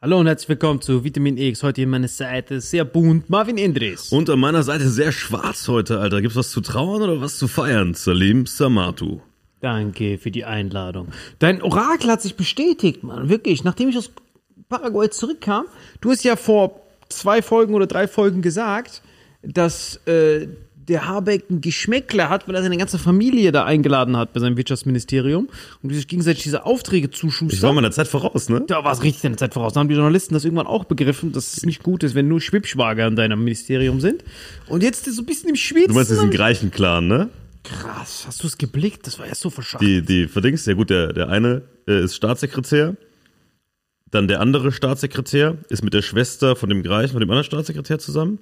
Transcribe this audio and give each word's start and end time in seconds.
Hallo 0.00 0.20
und 0.20 0.28
herzlich 0.28 0.50
willkommen 0.50 0.80
zu 0.80 1.02
Vitamin 1.02 1.36
X. 1.36 1.64
Heute 1.64 1.80
hier 1.80 1.88
meine 1.88 2.06
Seite 2.06 2.60
sehr 2.60 2.84
bunt. 2.84 3.28
Marvin 3.28 3.58
Indres. 3.58 4.12
Und 4.12 4.30
an 4.30 4.38
meiner 4.38 4.62
Seite 4.62 4.88
sehr 4.88 5.10
schwarz 5.10 5.66
heute, 5.66 5.98
Alter. 5.98 6.22
Gibt's 6.22 6.36
was 6.36 6.52
zu 6.52 6.60
trauern 6.60 7.02
oder 7.02 7.20
was 7.20 7.36
zu 7.36 7.48
feiern? 7.48 7.94
Salim 7.94 8.46
Samatu. 8.46 9.18
Danke 9.58 10.18
für 10.18 10.30
die 10.30 10.44
Einladung. 10.44 11.08
Dein 11.40 11.60
Orakel 11.62 12.12
hat 12.12 12.22
sich 12.22 12.36
bestätigt, 12.36 13.02
Mann. 13.02 13.28
Wirklich. 13.28 13.64
Nachdem 13.64 13.88
ich 13.88 13.98
aus 13.98 14.12
Paraguay 14.68 15.10
zurückkam, 15.10 15.64
du 16.00 16.12
hast 16.12 16.22
ja 16.22 16.36
vor 16.36 16.80
zwei 17.08 17.42
Folgen 17.42 17.74
oder 17.74 17.88
drei 17.88 18.06
Folgen 18.06 18.40
gesagt, 18.40 19.02
dass 19.42 19.96
äh, 20.06 20.46
der 20.88 21.06
Habeck 21.06 21.50
ein 21.50 21.60
Geschmäckler 21.60 22.28
hat, 22.28 22.48
weil 22.48 22.54
er 22.54 22.62
seine 22.62 22.76
ganze 22.76 22.98
Familie 22.98 23.52
da 23.52 23.64
eingeladen 23.64 24.16
hat 24.16 24.32
bei 24.32 24.40
seinem 24.40 24.56
Wirtschaftsministerium 24.56 25.48
und 25.82 25.88
die 25.90 25.94
sich 25.94 26.08
gegenseitig 26.08 26.42
diese 26.42 26.64
Aufträge 26.64 27.10
zuschustern. 27.10 27.56
Ich 27.56 27.62
war 27.62 27.72
mal 27.72 27.82
der 27.82 27.90
Zeit 27.90 28.08
voraus, 28.08 28.48
ne? 28.48 28.62
Da 28.66 28.84
war 28.84 28.92
es 28.92 29.02
richtig 29.02 29.24
in 29.24 29.32
der 29.32 29.38
Zeit 29.38 29.54
voraus. 29.54 29.74
Da 29.74 29.80
haben 29.80 29.88
die 29.88 29.94
Journalisten 29.94 30.34
das 30.34 30.44
irgendwann 30.44 30.66
auch 30.66 30.84
begriffen, 30.84 31.32
dass 31.32 31.56
es 31.56 31.64
nicht 31.64 31.82
gut 31.82 32.02
ist, 32.02 32.14
wenn 32.14 32.28
nur 32.28 32.40
Schwippschwager 32.40 33.06
in 33.06 33.16
deinem 33.16 33.44
Ministerium 33.44 34.00
sind. 34.00 34.24
Und 34.66 34.82
jetzt 34.82 35.06
ist 35.06 35.16
so 35.16 35.22
ein 35.22 35.26
bisschen 35.26 35.50
im 35.50 35.56
Schwitzen. 35.56 35.88
Du 35.88 35.94
meinst 35.94 36.10
diesen 36.10 36.30
Greichen-Clan, 36.30 37.06
ne? 37.06 37.28
Krass, 37.64 38.24
hast 38.26 38.42
du 38.42 38.46
es 38.46 38.56
geblickt? 38.56 39.06
Das 39.06 39.18
war 39.18 39.26
ja 39.26 39.34
so 39.34 39.50
verschafft. 39.50 39.82
Die, 39.82 40.02
die 40.02 40.26
verdingst, 40.26 40.66
ja 40.66 40.74
gut, 40.74 40.90
der, 40.90 41.12
der 41.12 41.28
eine 41.28 41.62
äh, 41.86 42.02
ist 42.02 42.16
Staatssekretär, 42.16 42.96
dann 44.10 44.26
der 44.26 44.40
andere 44.40 44.72
Staatssekretär 44.72 45.58
ist 45.68 45.84
mit 45.84 45.92
der 45.92 46.02
Schwester 46.02 46.56
von 46.56 46.70
dem 46.70 46.82
Greichen, 46.82 47.12
von 47.12 47.20
dem 47.20 47.28
anderen 47.28 47.44
Staatssekretär 47.44 47.98
zusammen. 47.98 48.38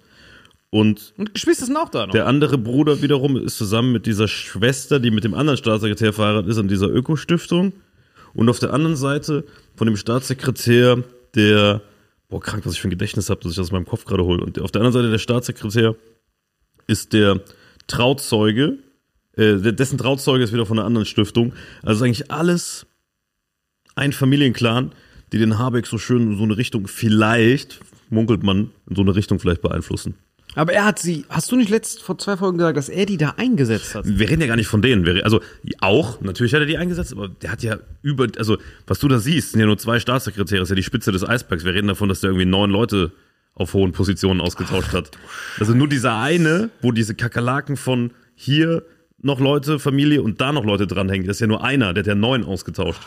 Und, 0.77 1.15
Und 1.17 1.33
Geschwister 1.33 1.65
sind 1.65 1.77
auch 1.79 1.89
da 1.89 2.07
noch. 2.07 2.13
der 2.13 2.27
andere 2.27 2.59
Bruder 2.59 3.01
wiederum 3.01 3.39
ist 3.39 3.57
zusammen 3.57 3.93
mit 3.93 4.05
dieser 4.05 4.29
Schwester, 4.29 5.01
die 5.01 5.11
mit 5.11 5.25
dem 5.25 5.33
anderen 5.33 5.57
Staatssekretär 5.57 6.13
verheiratet 6.13 6.51
ist, 6.51 6.59
an 6.59 6.69
dieser 6.69 6.89
Ökostiftung. 6.89 7.73
Und 8.35 8.51
auf 8.51 8.59
der 8.59 8.75
anderen 8.75 8.97
Seite 8.97 9.45
von 9.75 9.87
dem 9.87 9.97
Staatssekretär, 9.97 11.03
der, 11.35 11.81
boah, 12.29 12.43
krank, 12.43 12.67
was 12.67 12.75
ich 12.75 12.83
für 12.83 12.89
ein 12.89 12.91
Gedächtnis 12.91 13.31
habe, 13.31 13.41
dass 13.41 13.53
ich 13.53 13.57
das 13.57 13.69
aus 13.69 13.73
meinem 13.73 13.87
Kopf 13.87 14.05
gerade 14.05 14.25
hole. 14.25 14.45
Und 14.45 14.61
auf 14.61 14.71
der 14.71 14.83
anderen 14.83 14.93
Seite 14.93 15.11
der 15.11 15.19
Staatssekretär 15.19 15.97
ist 16.87 17.15
der 17.15 17.41
Trauzeuge, 17.87 18.77
äh, 19.33 19.57
dessen 19.73 19.97
Trauzeuge 19.97 20.45
ist 20.45 20.53
wieder 20.53 20.67
von 20.67 20.79
einer 20.79 20.87
anderen 20.87 21.07
Stiftung. 21.07 21.55
Also 21.83 22.05
ist 22.05 22.07
eigentlich 22.07 22.31
alles 22.31 22.85
ein 23.95 24.13
Familienclan, 24.13 24.93
die 25.33 25.39
den 25.39 25.59
Habeck 25.59 25.87
so 25.87 25.97
schön 25.97 26.33
in 26.33 26.37
so 26.37 26.43
eine 26.43 26.59
Richtung 26.59 26.87
vielleicht, 26.87 27.81
munkelt 28.11 28.43
man, 28.43 28.73
in 28.91 28.95
so 28.95 29.01
eine 29.01 29.15
Richtung 29.15 29.39
vielleicht 29.39 29.63
beeinflussen. 29.63 30.17
Aber 30.57 30.73
er 30.73 30.87
hat 30.87 30.99
sie, 30.99 31.27
hast 31.29 31.53
du 31.53 31.57
nicht 31.57 31.69
letzt 31.69 32.03
vor 32.03 32.17
zwei 32.17 32.39
Folgen 32.39 32.57
gesagt, 32.57 32.79
dass 32.79 32.89
er 32.89 33.05
die 33.05 33.19
da 33.19 33.35
eingesetzt 33.37 33.95
hat? 33.95 34.07
Wir 34.07 34.29
reden 34.29 34.41
ja 34.41 34.47
gar 34.47 34.57
nicht 34.57 34.69
von 34.69 34.81
denen. 34.81 35.05
Wir, 35.05 35.23
also 35.23 35.41
auch, 35.81 36.23
natürlich 36.23 36.55
hat 36.55 36.61
er 36.61 36.67
die 36.67 36.79
eingesetzt, 36.79 37.13
aber 37.13 37.29
der 37.29 37.53
hat 37.53 37.63
ja 37.63 37.77
über, 38.03 38.27
also 38.39 38.57
was 38.87 38.99
du 38.99 39.07
da 39.07 39.19
siehst, 39.19 39.53
sind 39.53 39.61
ja 39.61 39.67
nur 39.67 39.77
zwei 39.77 40.01
Staatssekretäre, 40.01 40.63
ist 40.63 40.71
ja 40.71 40.75
die 40.75 40.83
Spitze 40.83 41.13
des 41.13 41.23
Eisbergs. 41.29 41.65
Wir 41.65 41.75
reden 41.75 41.89
davon, 41.89 42.09
dass 42.09 42.21
der 42.21 42.31
irgendwie 42.31 42.47
neun 42.47 42.71
Leute 42.71 43.13
auf 43.55 43.75
hohen 43.75 43.93
Positionen 43.93 44.41
ausgetauscht 44.41 44.95
hat. 44.95 45.11
Also 45.61 45.75
nur 45.75 45.89
dieser 45.89 46.19
eine, 46.19 46.71
wo 46.81 46.91
diese 46.91 47.15
Kakerlaken 47.15 47.77
von 47.77 48.13
hier 48.35 48.83
noch 49.21 49.41
Leute, 49.41 49.79
Familie 49.79 50.23
und 50.23 50.41
da 50.41 50.53
noch 50.53 50.65
Leute 50.65 50.87
dranhängen, 50.87 51.27
das 51.27 51.37
ist 51.37 51.41
ja 51.41 51.47
nur 51.49 51.65
einer, 51.65 51.93
der 51.93 52.03
hat 52.03 52.07
ja 52.07 52.15
neun 52.15 52.45
ausgetauscht. 52.45 53.01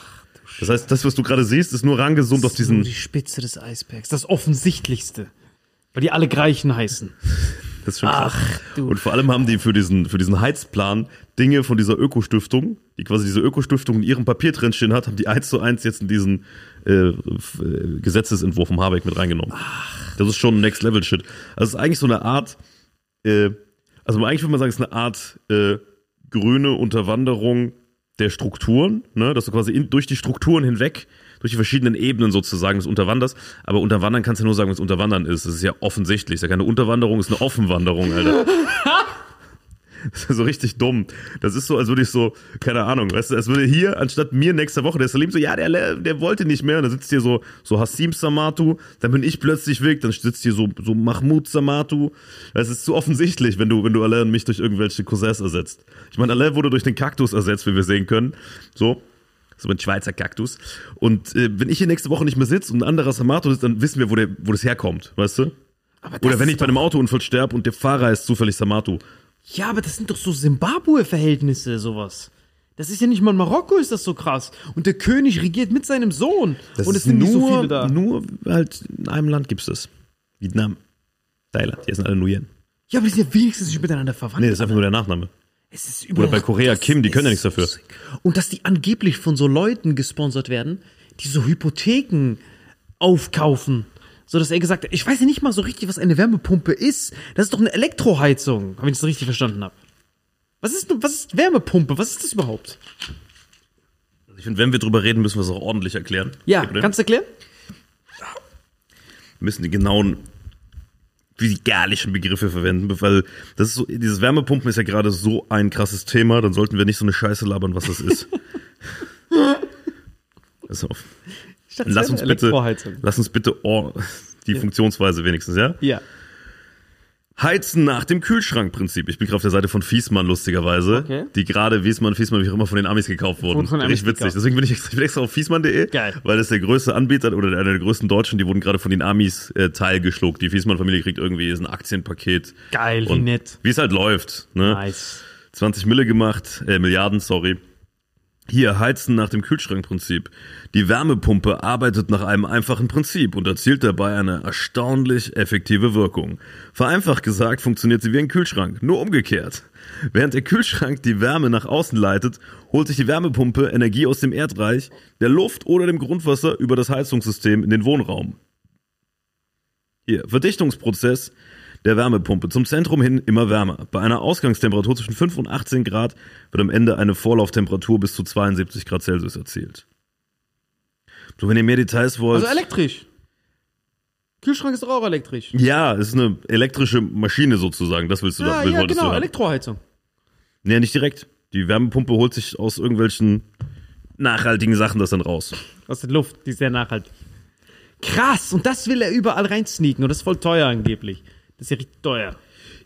Das 0.60 0.70
heißt, 0.70 0.92
das, 0.92 1.04
was 1.04 1.16
du 1.16 1.24
gerade 1.24 1.44
siehst, 1.44 1.74
ist 1.74 1.84
nur 1.86 1.98
rangezoomt 1.98 2.46
auf 2.46 2.52
Nur 2.52 2.58
diesen. 2.58 2.84
die 2.84 2.94
Spitze 2.94 3.42
des 3.42 3.58
Eisbergs, 3.58 4.10
das 4.10 4.30
Offensichtlichste. 4.30 5.28
Weil 5.94 6.02
die 6.02 6.12
alle 6.12 6.28
Greichen 6.28 6.76
heißen. 6.76 7.14
Das 7.86 7.96
ist 7.96 8.02
schon 8.02 8.10
krass. 8.10 8.34
Ach, 8.36 8.76
du 8.76 8.90
Und 8.90 9.00
vor 9.00 9.14
allem 9.14 9.32
haben 9.32 9.48
die 9.48 9.58
für 9.58 9.74
diesen, 9.74 10.06
für 10.06 10.18
diesen 10.18 10.40
Heizplan 10.40 11.08
Dinge 11.40 11.64
von 11.64 11.78
dieser 11.78 11.98
Ökostiftung, 11.98 12.78
die 12.98 13.04
quasi 13.04 13.26
diese 13.26 13.40
Ökostiftung 13.40 13.96
in 13.96 14.04
ihrem 14.04 14.26
Papier 14.26 14.52
drinstehen 14.52 14.94
hat, 14.94 15.08
haben 15.08 15.16
die 15.16 15.28
eins 15.28 15.50
zu 15.50 15.60
eins 15.60 15.84
jetzt 15.86 16.02
in 16.02 16.08
diesen 16.08 16.46
äh, 16.86 16.92
äh, 16.92 17.16
Gesetzesentwurf 18.02 18.68
vom 18.68 18.80
Habeck 18.80 19.06
mit 19.06 19.18
reingenommen. 19.18 19.56
Das 20.18 20.28
ist 20.28 20.36
schon 20.36 20.62
Next 20.62 20.84
Level 20.84 21.02
Shit. 21.04 21.24
Also 21.56 21.70
es 21.70 21.70
ist 21.70 21.76
eigentlich 21.80 22.00
so 22.00 22.06
eine 22.06 22.22
Art, 22.22 22.58
äh, 23.24 23.52
also 24.06 24.24
eigentlich 24.24 24.42
würde 24.42 24.52
man 24.52 24.60
sagen, 24.60 24.70
es 24.70 24.76
ist 24.76 24.86
eine 24.86 24.92
Art 24.92 25.40
äh, 25.50 25.78
grüne 26.30 26.74
Unterwanderung 26.74 27.72
der 28.20 28.30
Strukturen, 28.30 29.04
ne? 29.16 29.34
dass 29.34 29.46
du 29.46 29.52
quasi 29.52 29.72
in, 29.72 29.90
durch 29.90 30.06
die 30.06 30.16
Strukturen 30.16 30.64
hinweg, 30.64 31.08
durch 31.40 31.52
die 31.52 31.56
verschiedenen 31.56 31.96
Ebenen 31.96 32.32
sozusagen 32.32 32.80
des 32.80 32.88
Unterwanders, 32.88 33.36
aber 33.64 33.80
Unterwandern 33.80 34.24
kannst 34.24 34.40
du 34.40 34.44
ja 34.44 34.46
nur 34.46 34.56
sagen, 34.56 34.70
was 34.70 34.80
Unterwandern 34.80 35.26
ist. 35.26 35.46
Das 35.46 35.56
ist 35.56 35.64
ja 35.64 35.74
offensichtlich. 35.80 36.40
Das 36.40 36.44
ist 36.44 36.50
ja 36.50 36.56
keine 36.56 36.64
Unterwanderung, 36.64 37.20
es 37.20 37.28
ist 37.28 37.34
eine 37.34 37.42
Offenwanderung, 37.42 38.14
Alter. 38.14 38.46
Das 40.12 40.22
ist 40.22 40.30
ja 40.30 40.36
so 40.36 40.44
richtig 40.44 40.78
dumm. 40.78 41.08
Das 41.42 41.56
ist 41.56 41.68
so, 41.68 41.78
als 41.78 41.88
würde 41.88 42.02
ich 42.02 42.10
so, 42.10 42.34
keine 42.60 42.84
Ahnung, 42.86 43.12
weißt 43.12 43.32
du, 43.32 43.36
als 43.36 43.48
würde 43.48 43.66
hier, 43.66 44.00
anstatt 44.00 44.34
mir 44.34 44.54
nächste 44.54 44.84
Woche, 44.84 44.98
der 44.98 45.08
Salim 45.08 45.32
so, 45.32 45.38
ja, 45.38 45.56
der, 45.56 45.96
der 45.96 46.20
wollte 46.20 46.46
nicht 46.46 46.64
mehr, 46.64 46.78
und 46.78 46.84
dann 46.84 46.92
sitzt 46.92 47.10
hier 47.10 47.22
so, 47.22 47.42
so 47.64 47.80
Hassim 47.80 48.14
Samatu, 48.14 48.78
dann 49.00 49.12
bin 49.12 49.24
ich 49.24 49.40
plötzlich 49.40 49.84
weg, 49.84 50.02
dann 50.02 50.12
sitzt 50.12 50.44
hier 50.44 50.54
so, 50.54 50.70
so 50.82 50.94
Mahmoud 50.94 51.48
Samatu. 51.48 52.12
Das 52.54 52.70
ist 52.70 52.86
zu 52.86 52.96
offensichtlich, 52.96 53.60
wenn 53.60 53.70
du, 53.70 53.84
wenn 53.84 53.94
du 53.94 54.04
Alain 54.04 54.24
und 54.24 54.32
mich 54.32 54.46
durch 54.46 54.60
irgendwelche 54.60 55.04
Cousins 55.04 55.40
ersetzt. 55.40 55.86
Ich 56.12 56.18
meine, 56.18 56.34
Alain 56.34 56.56
wurde 56.56 56.70
durch 56.70 56.84
den 56.84 56.96
Kaktus 56.96 57.34
ersetzt, 57.34 57.66
wie 57.68 57.76
wir 57.76 57.84
sehen 57.84 58.06
können. 58.06 58.34
So. 58.76 59.02
So 59.60 59.70
ein 59.70 59.80
Schweizer 59.80 60.14
Kaktus. 60.14 60.58
Und 60.96 61.36
äh, 61.36 61.50
wenn 61.60 61.70
ich 61.70 61.78
hier 61.78 61.88
nächste 61.88 62.10
Woche 62.10 62.26
nicht 62.26 62.38
mehr 62.38 62.48
sitze 62.48 62.74
und 62.74 62.82
ein 62.82 62.88
anderer 62.88 63.12
Samato 63.12 63.50
sitzt, 63.50 63.64
dann 63.64 63.82
wissen 63.82 64.00
wir, 64.00 64.10
wo, 64.10 64.16
der, 64.16 64.30
wo 64.40 64.52
das 64.52 64.64
herkommt, 64.64 65.14
weißt 65.16 65.40
du? 65.40 65.52
Das 66.02 66.24
Oder 66.24 66.40
wenn 66.40 66.50
ich 66.50 66.58
bei 66.58 66.66
einem 66.66 66.78
Autounfall 66.78 67.22
sterbe 67.22 67.56
und 67.56 67.66
der 67.66 67.74
Fahrer 67.74 68.12
ist 68.12 68.26
zufällig 68.26 68.56
Samato. 68.56 69.00
Ja, 69.44 69.70
aber 69.70 69.82
das 69.82 69.98
sind 69.98 70.10
doch 70.10 70.16
so 70.16 70.32
Simbabwe-Verhältnisse, 70.32 71.78
sowas. 71.78 72.32
Das 72.78 72.90
ist 72.90 73.02
ja 73.02 73.08
nicht 73.08 73.22
mal 73.22 73.32
in 73.32 73.38
Marokko, 73.38 73.76
ist 73.76 73.92
das 73.92 74.06
so 74.06 74.14
krass. 74.14 74.52
Und 74.76 74.86
der 74.86 74.94
König 74.94 75.42
regiert 75.42 75.72
mit 75.72 75.86
seinem 75.86 76.14
Sohn. 76.14 76.56
und 76.78 76.96
es 76.96 77.04
sind 77.04 77.18
nicht 77.18 77.34
so 77.34 77.46
viele 77.46 77.68
da. 77.68 77.88
Nur 77.90 78.24
halt 78.46 78.86
in 78.98 79.10
einem 79.10 79.28
Land 79.28 79.50
gibt's 79.50 79.66
das. 79.66 79.90
Vietnam. 80.40 80.78
Thailand. 81.52 81.80
Hier 81.86 81.96
sind 81.96 82.08
alle 82.08 82.16
Nguyen. 82.16 82.48
Ja, 82.88 83.00
aber 83.00 83.08
die 83.10 83.14
sind 83.16 83.28
ja 83.28 83.34
wenigstens 83.34 83.68
nicht 83.68 83.82
miteinander 83.82 84.14
verwandt. 84.14 84.40
Nee, 84.40 84.48
das 84.48 84.60
ist 84.60 84.62
einfach 84.62 84.76
nur 84.76 84.82
der 84.82 84.92
Nachname. 84.92 85.28
Es 85.72 85.88
ist 85.88 86.12
Oder 86.18 86.28
bei 86.28 86.40
Korea 86.40 86.76
Kim, 86.76 87.04
die 87.04 87.12
können 87.12 87.26
ja 87.26 87.30
nichts 87.32 87.44
dafür. 87.44 87.68
Und 88.24 88.38
dass 88.38 88.50
die 88.50 88.66
angeblich 88.66 89.18
von 89.18 89.36
so 89.36 89.48
Leuten 89.48 89.96
gesponsert 89.96 90.50
werden, 90.50 90.82
die 91.20 91.28
so 91.28 91.46
Hypotheken 91.46 92.38
aufkaufen. 92.98 93.86
So 94.26 94.40
dass 94.40 94.52
er 94.52 94.60
gesagt 94.60 94.84
hat, 94.84 94.94
ich 94.94 95.06
weiß 95.06 95.20
ja 95.20 95.26
nicht 95.26 95.42
mal 95.42 95.54
so 95.54 95.62
richtig, 95.62 95.88
was 95.90 95.98
eine 95.98 96.18
Wärmepumpe 96.18 96.72
ist. 96.72 97.14
Das 97.36 97.46
ist 97.46 97.54
doch 97.54 97.60
eine 97.60 97.74
Elektroheizung, 97.74 98.78
wenn 98.80 98.90
ich 98.90 98.98
das 98.98 99.04
richtig 99.04 99.26
verstanden 99.26 99.64
habe. 99.64 99.74
Was 100.62 100.74
ist, 100.74 100.94
was 101.02 101.14
ist 101.14 101.38
Wärmepumpe? 101.38 101.98
Was 101.98 102.12
ist 102.12 102.24
das 102.24 102.34
überhaupt? 102.34 102.78
Ich 104.38 104.44
finde, 104.44 104.60
wenn 104.60 104.72
wir 104.72 104.80
drüber 104.80 105.04
reden, 105.04 105.22
müssen 105.22 105.38
wir 105.38 105.42
es 105.42 105.50
auch 105.50 105.62
ordentlich 105.62 105.96
erklären. 105.96 106.32
Ja, 106.46 106.66
kannst 106.66 106.98
du 106.98 107.02
erklären? 107.02 107.24
Wir 109.40 109.46
müssen 109.46 109.64
die 109.64 109.70
genauen 109.70 110.18
physikalischen 111.40 112.12
Begriffe 112.12 112.50
verwenden, 112.50 112.90
weil 113.02 113.24
das 113.56 113.70
ist 113.70 113.76
so, 113.76 113.86
dieses 113.86 114.20
Wärmepumpen 114.20 114.70
ist 114.70 114.76
ja 114.76 114.84
gerade 114.84 115.10
so 115.10 115.46
ein 115.48 115.70
krasses 115.70 116.04
Thema, 116.04 116.42
dann 116.42 116.52
sollten 116.52 116.78
wir 116.78 116.84
nicht 116.84 116.98
so 116.98 117.06
eine 117.06 117.14
Scheiße 117.14 117.46
labern, 117.46 117.76
was 117.76 117.86
das 117.86 118.02
ist. 118.02 118.28
Pass 120.68 120.84
auf. 120.84 121.04
Dachte, 121.78 121.92
Lass 121.92 122.10
uns 122.10 122.22
bitte, 122.22 122.52
lass 123.02 123.18
uns 123.18 123.30
bitte 123.30 123.64
or 123.64 123.94
die 124.48 124.56
Funktionsweise 124.56 125.24
wenigstens, 125.24 125.56
ja? 125.56 125.76
Ja. 125.80 126.02
Heizen 127.42 127.84
nach 127.84 128.04
dem 128.04 128.20
Kühlschrankprinzip. 128.20 129.08
Ich 129.08 129.18
bin 129.18 129.28
gerade 129.28 129.38
auf 129.38 129.42
der 129.42 129.52
Seite 129.52 129.68
von 129.68 129.82
Fiesmann, 129.82 130.26
lustigerweise. 130.26 131.04
Okay. 131.06 131.26
Die 131.36 131.46
gerade 131.46 131.84
Wiesmann, 131.84 132.16
Fiesmann, 132.16 132.44
wie 132.44 132.50
auch 132.50 132.54
immer 132.54 132.68
von 132.68 132.76
den 132.76 132.86
Amis 132.86 133.08
gekauft 133.08 133.42
wurden. 133.42 133.66
Von 133.68 133.80
Amis 133.80 133.92
Richtig 133.92 134.08
witzig. 134.08 134.20
gekauft. 134.20 134.36
Deswegen 134.36 134.56
bin 134.56 134.66
ich 134.66 134.72
extra, 134.72 134.90
ich 134.90 134.96
bin 134.96 135.04
extra 135.06 135.22
auf 135.22 135.32
fiesmann.de. 135.32 135.88
Weil 136.24 136.38
das 136.38 136.50
der 136.50 136.60
größte 136.60 136.94
Anbieter 136.96 137.34
oder 137.34 137.48
einer 137.48 137.64
der 137.64 137.80
größten 137.80 138.10
Deutschen, 138.10 138.38
die 138.38 138.46
wurden 138.46 138.60
gerade 138.60 138.80
von 138.80 138.92
den 138.92 139.02
Amis 139.02 139.52
äh, 139.52 139.70
teilgeschluckt. 139.70 140.42
Die 140.42 140.50
Fiesmann-Familie 140.50 141.02
kriegt 141.02 141.18
irgendwie 141.18 141.50
ein 141.52 141.66
Aktienpaket. 141.66 142.54
Geil, 142.72 143.08
wie 143.08 143.20
nett. 143.20 143.60
Wie 143.64 143.70
es 143.70 143.78
halt 143.78 143.92
läuft. 143.92 144.48
Ne? 144.54 144.74
Nice. 144.74 145.24
20 145.54 145.86
Mille 145.86 146.06
gemacht, 146.06 146.64
äh, 146.68 146.80
Milliarden, 146.80 147.20
sorry. 147.20 147.58
Hier 148.50 148.80
heizen 148.80 149.14
nach 149.14 149.30
dem 149.30 149.42
Kühlschrankprinzip. 149.42 150.32
Die 150.74 150.90
Wärmepumpe 150.90 151.62
arbeitet 151.64 152.10
nach 152.10 152.24
einem 152.24 152.46
einfachen 152.46 152.88
Prinzip 152.88 153.36
und 153.36 153.46
erzielt 153.46 153.84
dabei 153.84 154.18
eine 154.18 154.42
erstaunlich 154.44 155.38
effektive 155.38 155.94
Wirkung. 155.94 156.40
Vereinfacht 156.74 157.24
gesagt 157.24 157.62
funktioniert 157.62 158.02
sie 158.02 158.12
wie 158.12 158.20
ein 158.20 158.28
Kühlschrank, 158.28 158.82
nur 158.82 159.00
umgekehrt. 159.02 159.64
Während 160.14 160.34
der 160.34 160.42
Kühlschrank 160.42 161.04
die 161.04 161.22
Wärme 161.22 161.52
nach 161.52 161.66
außen 161.66 161.98
leitet, 161.98 162.40
holt 162.72 162.88
sich 162.88 162.98
die 162.98 163.08
Wärmepumpe 163.08 163.68
Energie 163.68 164.08
aus 164.08 164.20
dem 164.20 164.34
Erdreich, 164.34 164.90
der 165.22 165.30
Luft 165.30 165.68
oder 165.68 165.86
dem 165.86 166.00
Grundwasser 166.00 166.60
über 166.60 166.76
das 166.76 166.90
Heizungssystem 166.90 167.64
in 167.64 167.70
den 167.70 167.86
Wohnraum. 167.86 168.36
Hier, 170.08 170.28
Verdichtungsprozess 170.28 171.32
der 171.86 171.98
Wärmepumpe. 171.98 172.50
Zum 172.50 172.66
Zentrum 172.66 173.02
hin 173.02 173.22
immer 173.26 173.50
wärmer. 173.50 173.88
Bei 173.92 174.02
einer 174.02 174.22
Ausgangstemperatur 174.22 174.96
zwischen 174.96 175.14
5 175.14 175.38
und 175.38 175.48
18 175.48 175.84
Grad 175.84 176.16
wird 176.52 176.62
am 176.62 176.70
Ende 176.70 176.98
eine 176.98 177.16
Vorlauftemperatur 177.16 178.00
bis 178.00 178.16
zu 178.16 178.24
72 178.24 178.86
Grad 178.86 179.02
Celsius 179.04 179.36
erzielt. 179.36 179.88
So, 181.40 181.48
wenn 181.48 181.58
ihr 181.58 181.64
mehr 181.64 181.78
Details 181.78 182.20
wollt. 182.20 182.44
Also 182.44 182.58
elektrisch. 182.58 183.06
Kühlschrank 184.42 184.74
ist 184.74 184.84
doch 184.84 184.90
auch 184.90 185.06
elektrisch. 185.06 185.54
ja, 185.54 185.94
es 185.96 186.10
ist 186.10 186.14
eine 186.14 186.38
elektrische 186.48 187.02
Maschine 187.02 187.58
sozusagen. 187.58 188.08
Das 188.08 188.24
willst 188.24 188.40
du 188.40 188.44
Ja, 188.44 188.60
da, 188.62 188.66
will, 188.66 188.74
ja, 188.74 188.86
genau. 188.86 189.14
Elektroheizung. 189.14 189.78
Nee, 190.64 190.80
nicht 190.80 190.94
direkt. 190.94 191.28
Die 191.54 191.68
Wärmepumpe 191.68 192.14
holt 192.14 192.34
sich 192.34 192.58
aus 192.60 192.78
irgendwelchen 192.78 193.44
nachhaltigen 194.18 194.76
Sachen 194.76 195.00
das 195.00 195.10
dann 195.10 195.22
raus. 195.22 195.54
Aus 195.88 196.02
der 196.02 196.10
Luft, 196.10 196.46
die 196.46 196.52
ist 196.52 196.60
sehr 196.60 196.70
nachhaltig. 196.70 197.12
Krass, 198.02 198.54
und 198.54 198.66
das 198.66 198.88
will 198.88 199.02
er 199.02 199.12
überall 199.12 199.46
reinsneaken 199.46 200.04
und 200.04 200.10
das 200.10 200.20
ist 200.20 200.24
voll 200.24 200.38
teuer 200.38 200.68
angeblich. 200.68 201.24
Das 201.60 201.66
ist 201.66 201.72
ja 201.72 201.78
richtig 201.78 202.02
teuer. 202.02 202.36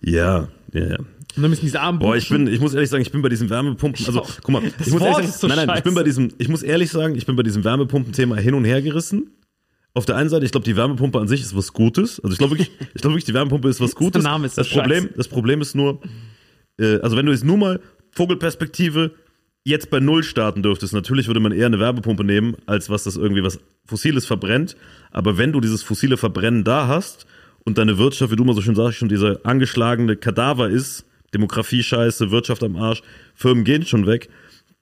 Ja, 0.01 0.49
ja, 0.73 0.87
ja. 0.87 0.97
Und 1.35 1.41
dann 1.41 1.49
müssen 1.49 1.61
diese 1.61 1.79
armen 1.79 1.99
Boah, 1.99 2.15
ich 2.15 2.29
bin, 2.29 2.47
ich 2.47 2.59
muss 2.59 2.73
ehrlich 2.73 2.89
sagen, 2.89 3.01
ich 3.01 3.11
bin 3.11 3.21
bei 3.21 3.29
diesem 3.29 3.49
Wärmepumpen, 3.49 4.05
also 4.05 4.21
guck 4.21 4.49
mal, 4.49 4.61
Das 4.77 4.87
ich 4.87 4.93
muss 4.93 5.01
Wort 5.01 5.13
ehrlich 5.13 5.29
ist 5.29 5.39
so 5.39 5.47
sagen, 5.47 5.59
nein, 5.59 5.67
nein, 5.67 5.77
ich 5.77 5.83
bin 5.83 5.95
bei 5.95 6.03
diesem, 6.03 6.31
ich 6.37 6.47
muss 6.47 6.61
ehrlich 6.61 6.91
sagen, 6.91 7.15
ich 7.15 7.25
bin 7.25 7.35
bei 7.35 7.43
diesem 7.43 7.63
Wärmepumpen-Thema 7.63 8.35
hin 8.37 8.53
und 8.53 8.65
her 8.65 8.81
gerissen. 8.81 9.31
Auf 9.95 10.05
der 10.05 10.15
einen 10.15 10.29
Seite, 10.29 10.45
ich 10.45 10.51
glaube, 10.51 10.65
die 10.65 10.75
Wärmepumpe 10.75 11.19
an 11.19 11.27
sich 11.27 11.41
ist 11.41 11.55
was 11.55 11.73
Gutes. 11.73 12.19
Also 12.19 12.33
ich 12.33 12.39
glaube 12.39 12.53
wirklich, 12.53 12.71
ich 12.95 13.01
glaube 13.01 13.13
wirklich, 13.13 13.25
die 13.25 13.33
Wärmepumpe 13.33 13.69
ist 13.69 13.79
was 13.79 13.95
Gutes. 13.95 14.23
Name 14.23 14.45
ist 14.45 14.57
das 14.57 14.69
Problem, 14.69 15.03
scheiße. 15.03 15.17
das 15.17 15.27
Problem 15.27 15.61
ist 15.61 15.75
nur, 15.75 16.01
äh, 16.79 16.99
also 16.99 17.15
wenn 17.15 17.25
du 17.25 17.31
jetzt 17.31 17.43
nur 17.43 17.57
mal 17.57 17.79
Vogelperspektive 18.11 19.11
jetzt 19.63 19.89
bei 19.89 19.99
Null 19.99 20.23
starten 20.23 20.61
dürftest, 20.61 20.93
natürlich 20.93 21.27
würde 21.27 21.39
man 21.39 21.51
eher 21.51 21.67
eine 21.67 21.79
Wärmepumpe 21.79 22.23
nehmen, 22.23 22.55
als 22.65 22.89
was 22.89 23.03
das 23.03 23.17
irgendwie 23.17 23.43
was 23.43 23.59
Fossiles 23.85 24.25
verbrennt. 24.25 24.75
Aber 25.11 25.37
wenn 25.37 25.51
du 25.51 25.61
dieses 25.61 25.83
fossile 25.83 26.17
Verbrennen 26.17 26.63
da 26.63 26.87
hast 26.87 27.25
und 27.65 27.77
deine 27.77 27.97
Wirtschaft, 27.97 28.31
wie 28.31 28.35
du 28.35 28.43
mal 28.43 28.55
so 28.55 28.61
schön 28.61 28.75
sagst, 28.75 28.97
schon 28.97 29.09
dieser 29.09 29.45
angeschlagene 29.45 30.15
Kadaver 30.15 30.69
ist, 30.69 31.05
Demografie 31.33 31.83
scheiße, 31.83 32.31
Wirtschaft 32.31 32.63
am 32.63 32.75
Arsch, 32.75 33.01
Firmen 33.33 33.63
gehen 33.63 33.85
schon 33.85 34.05
weg, 34.05 34.29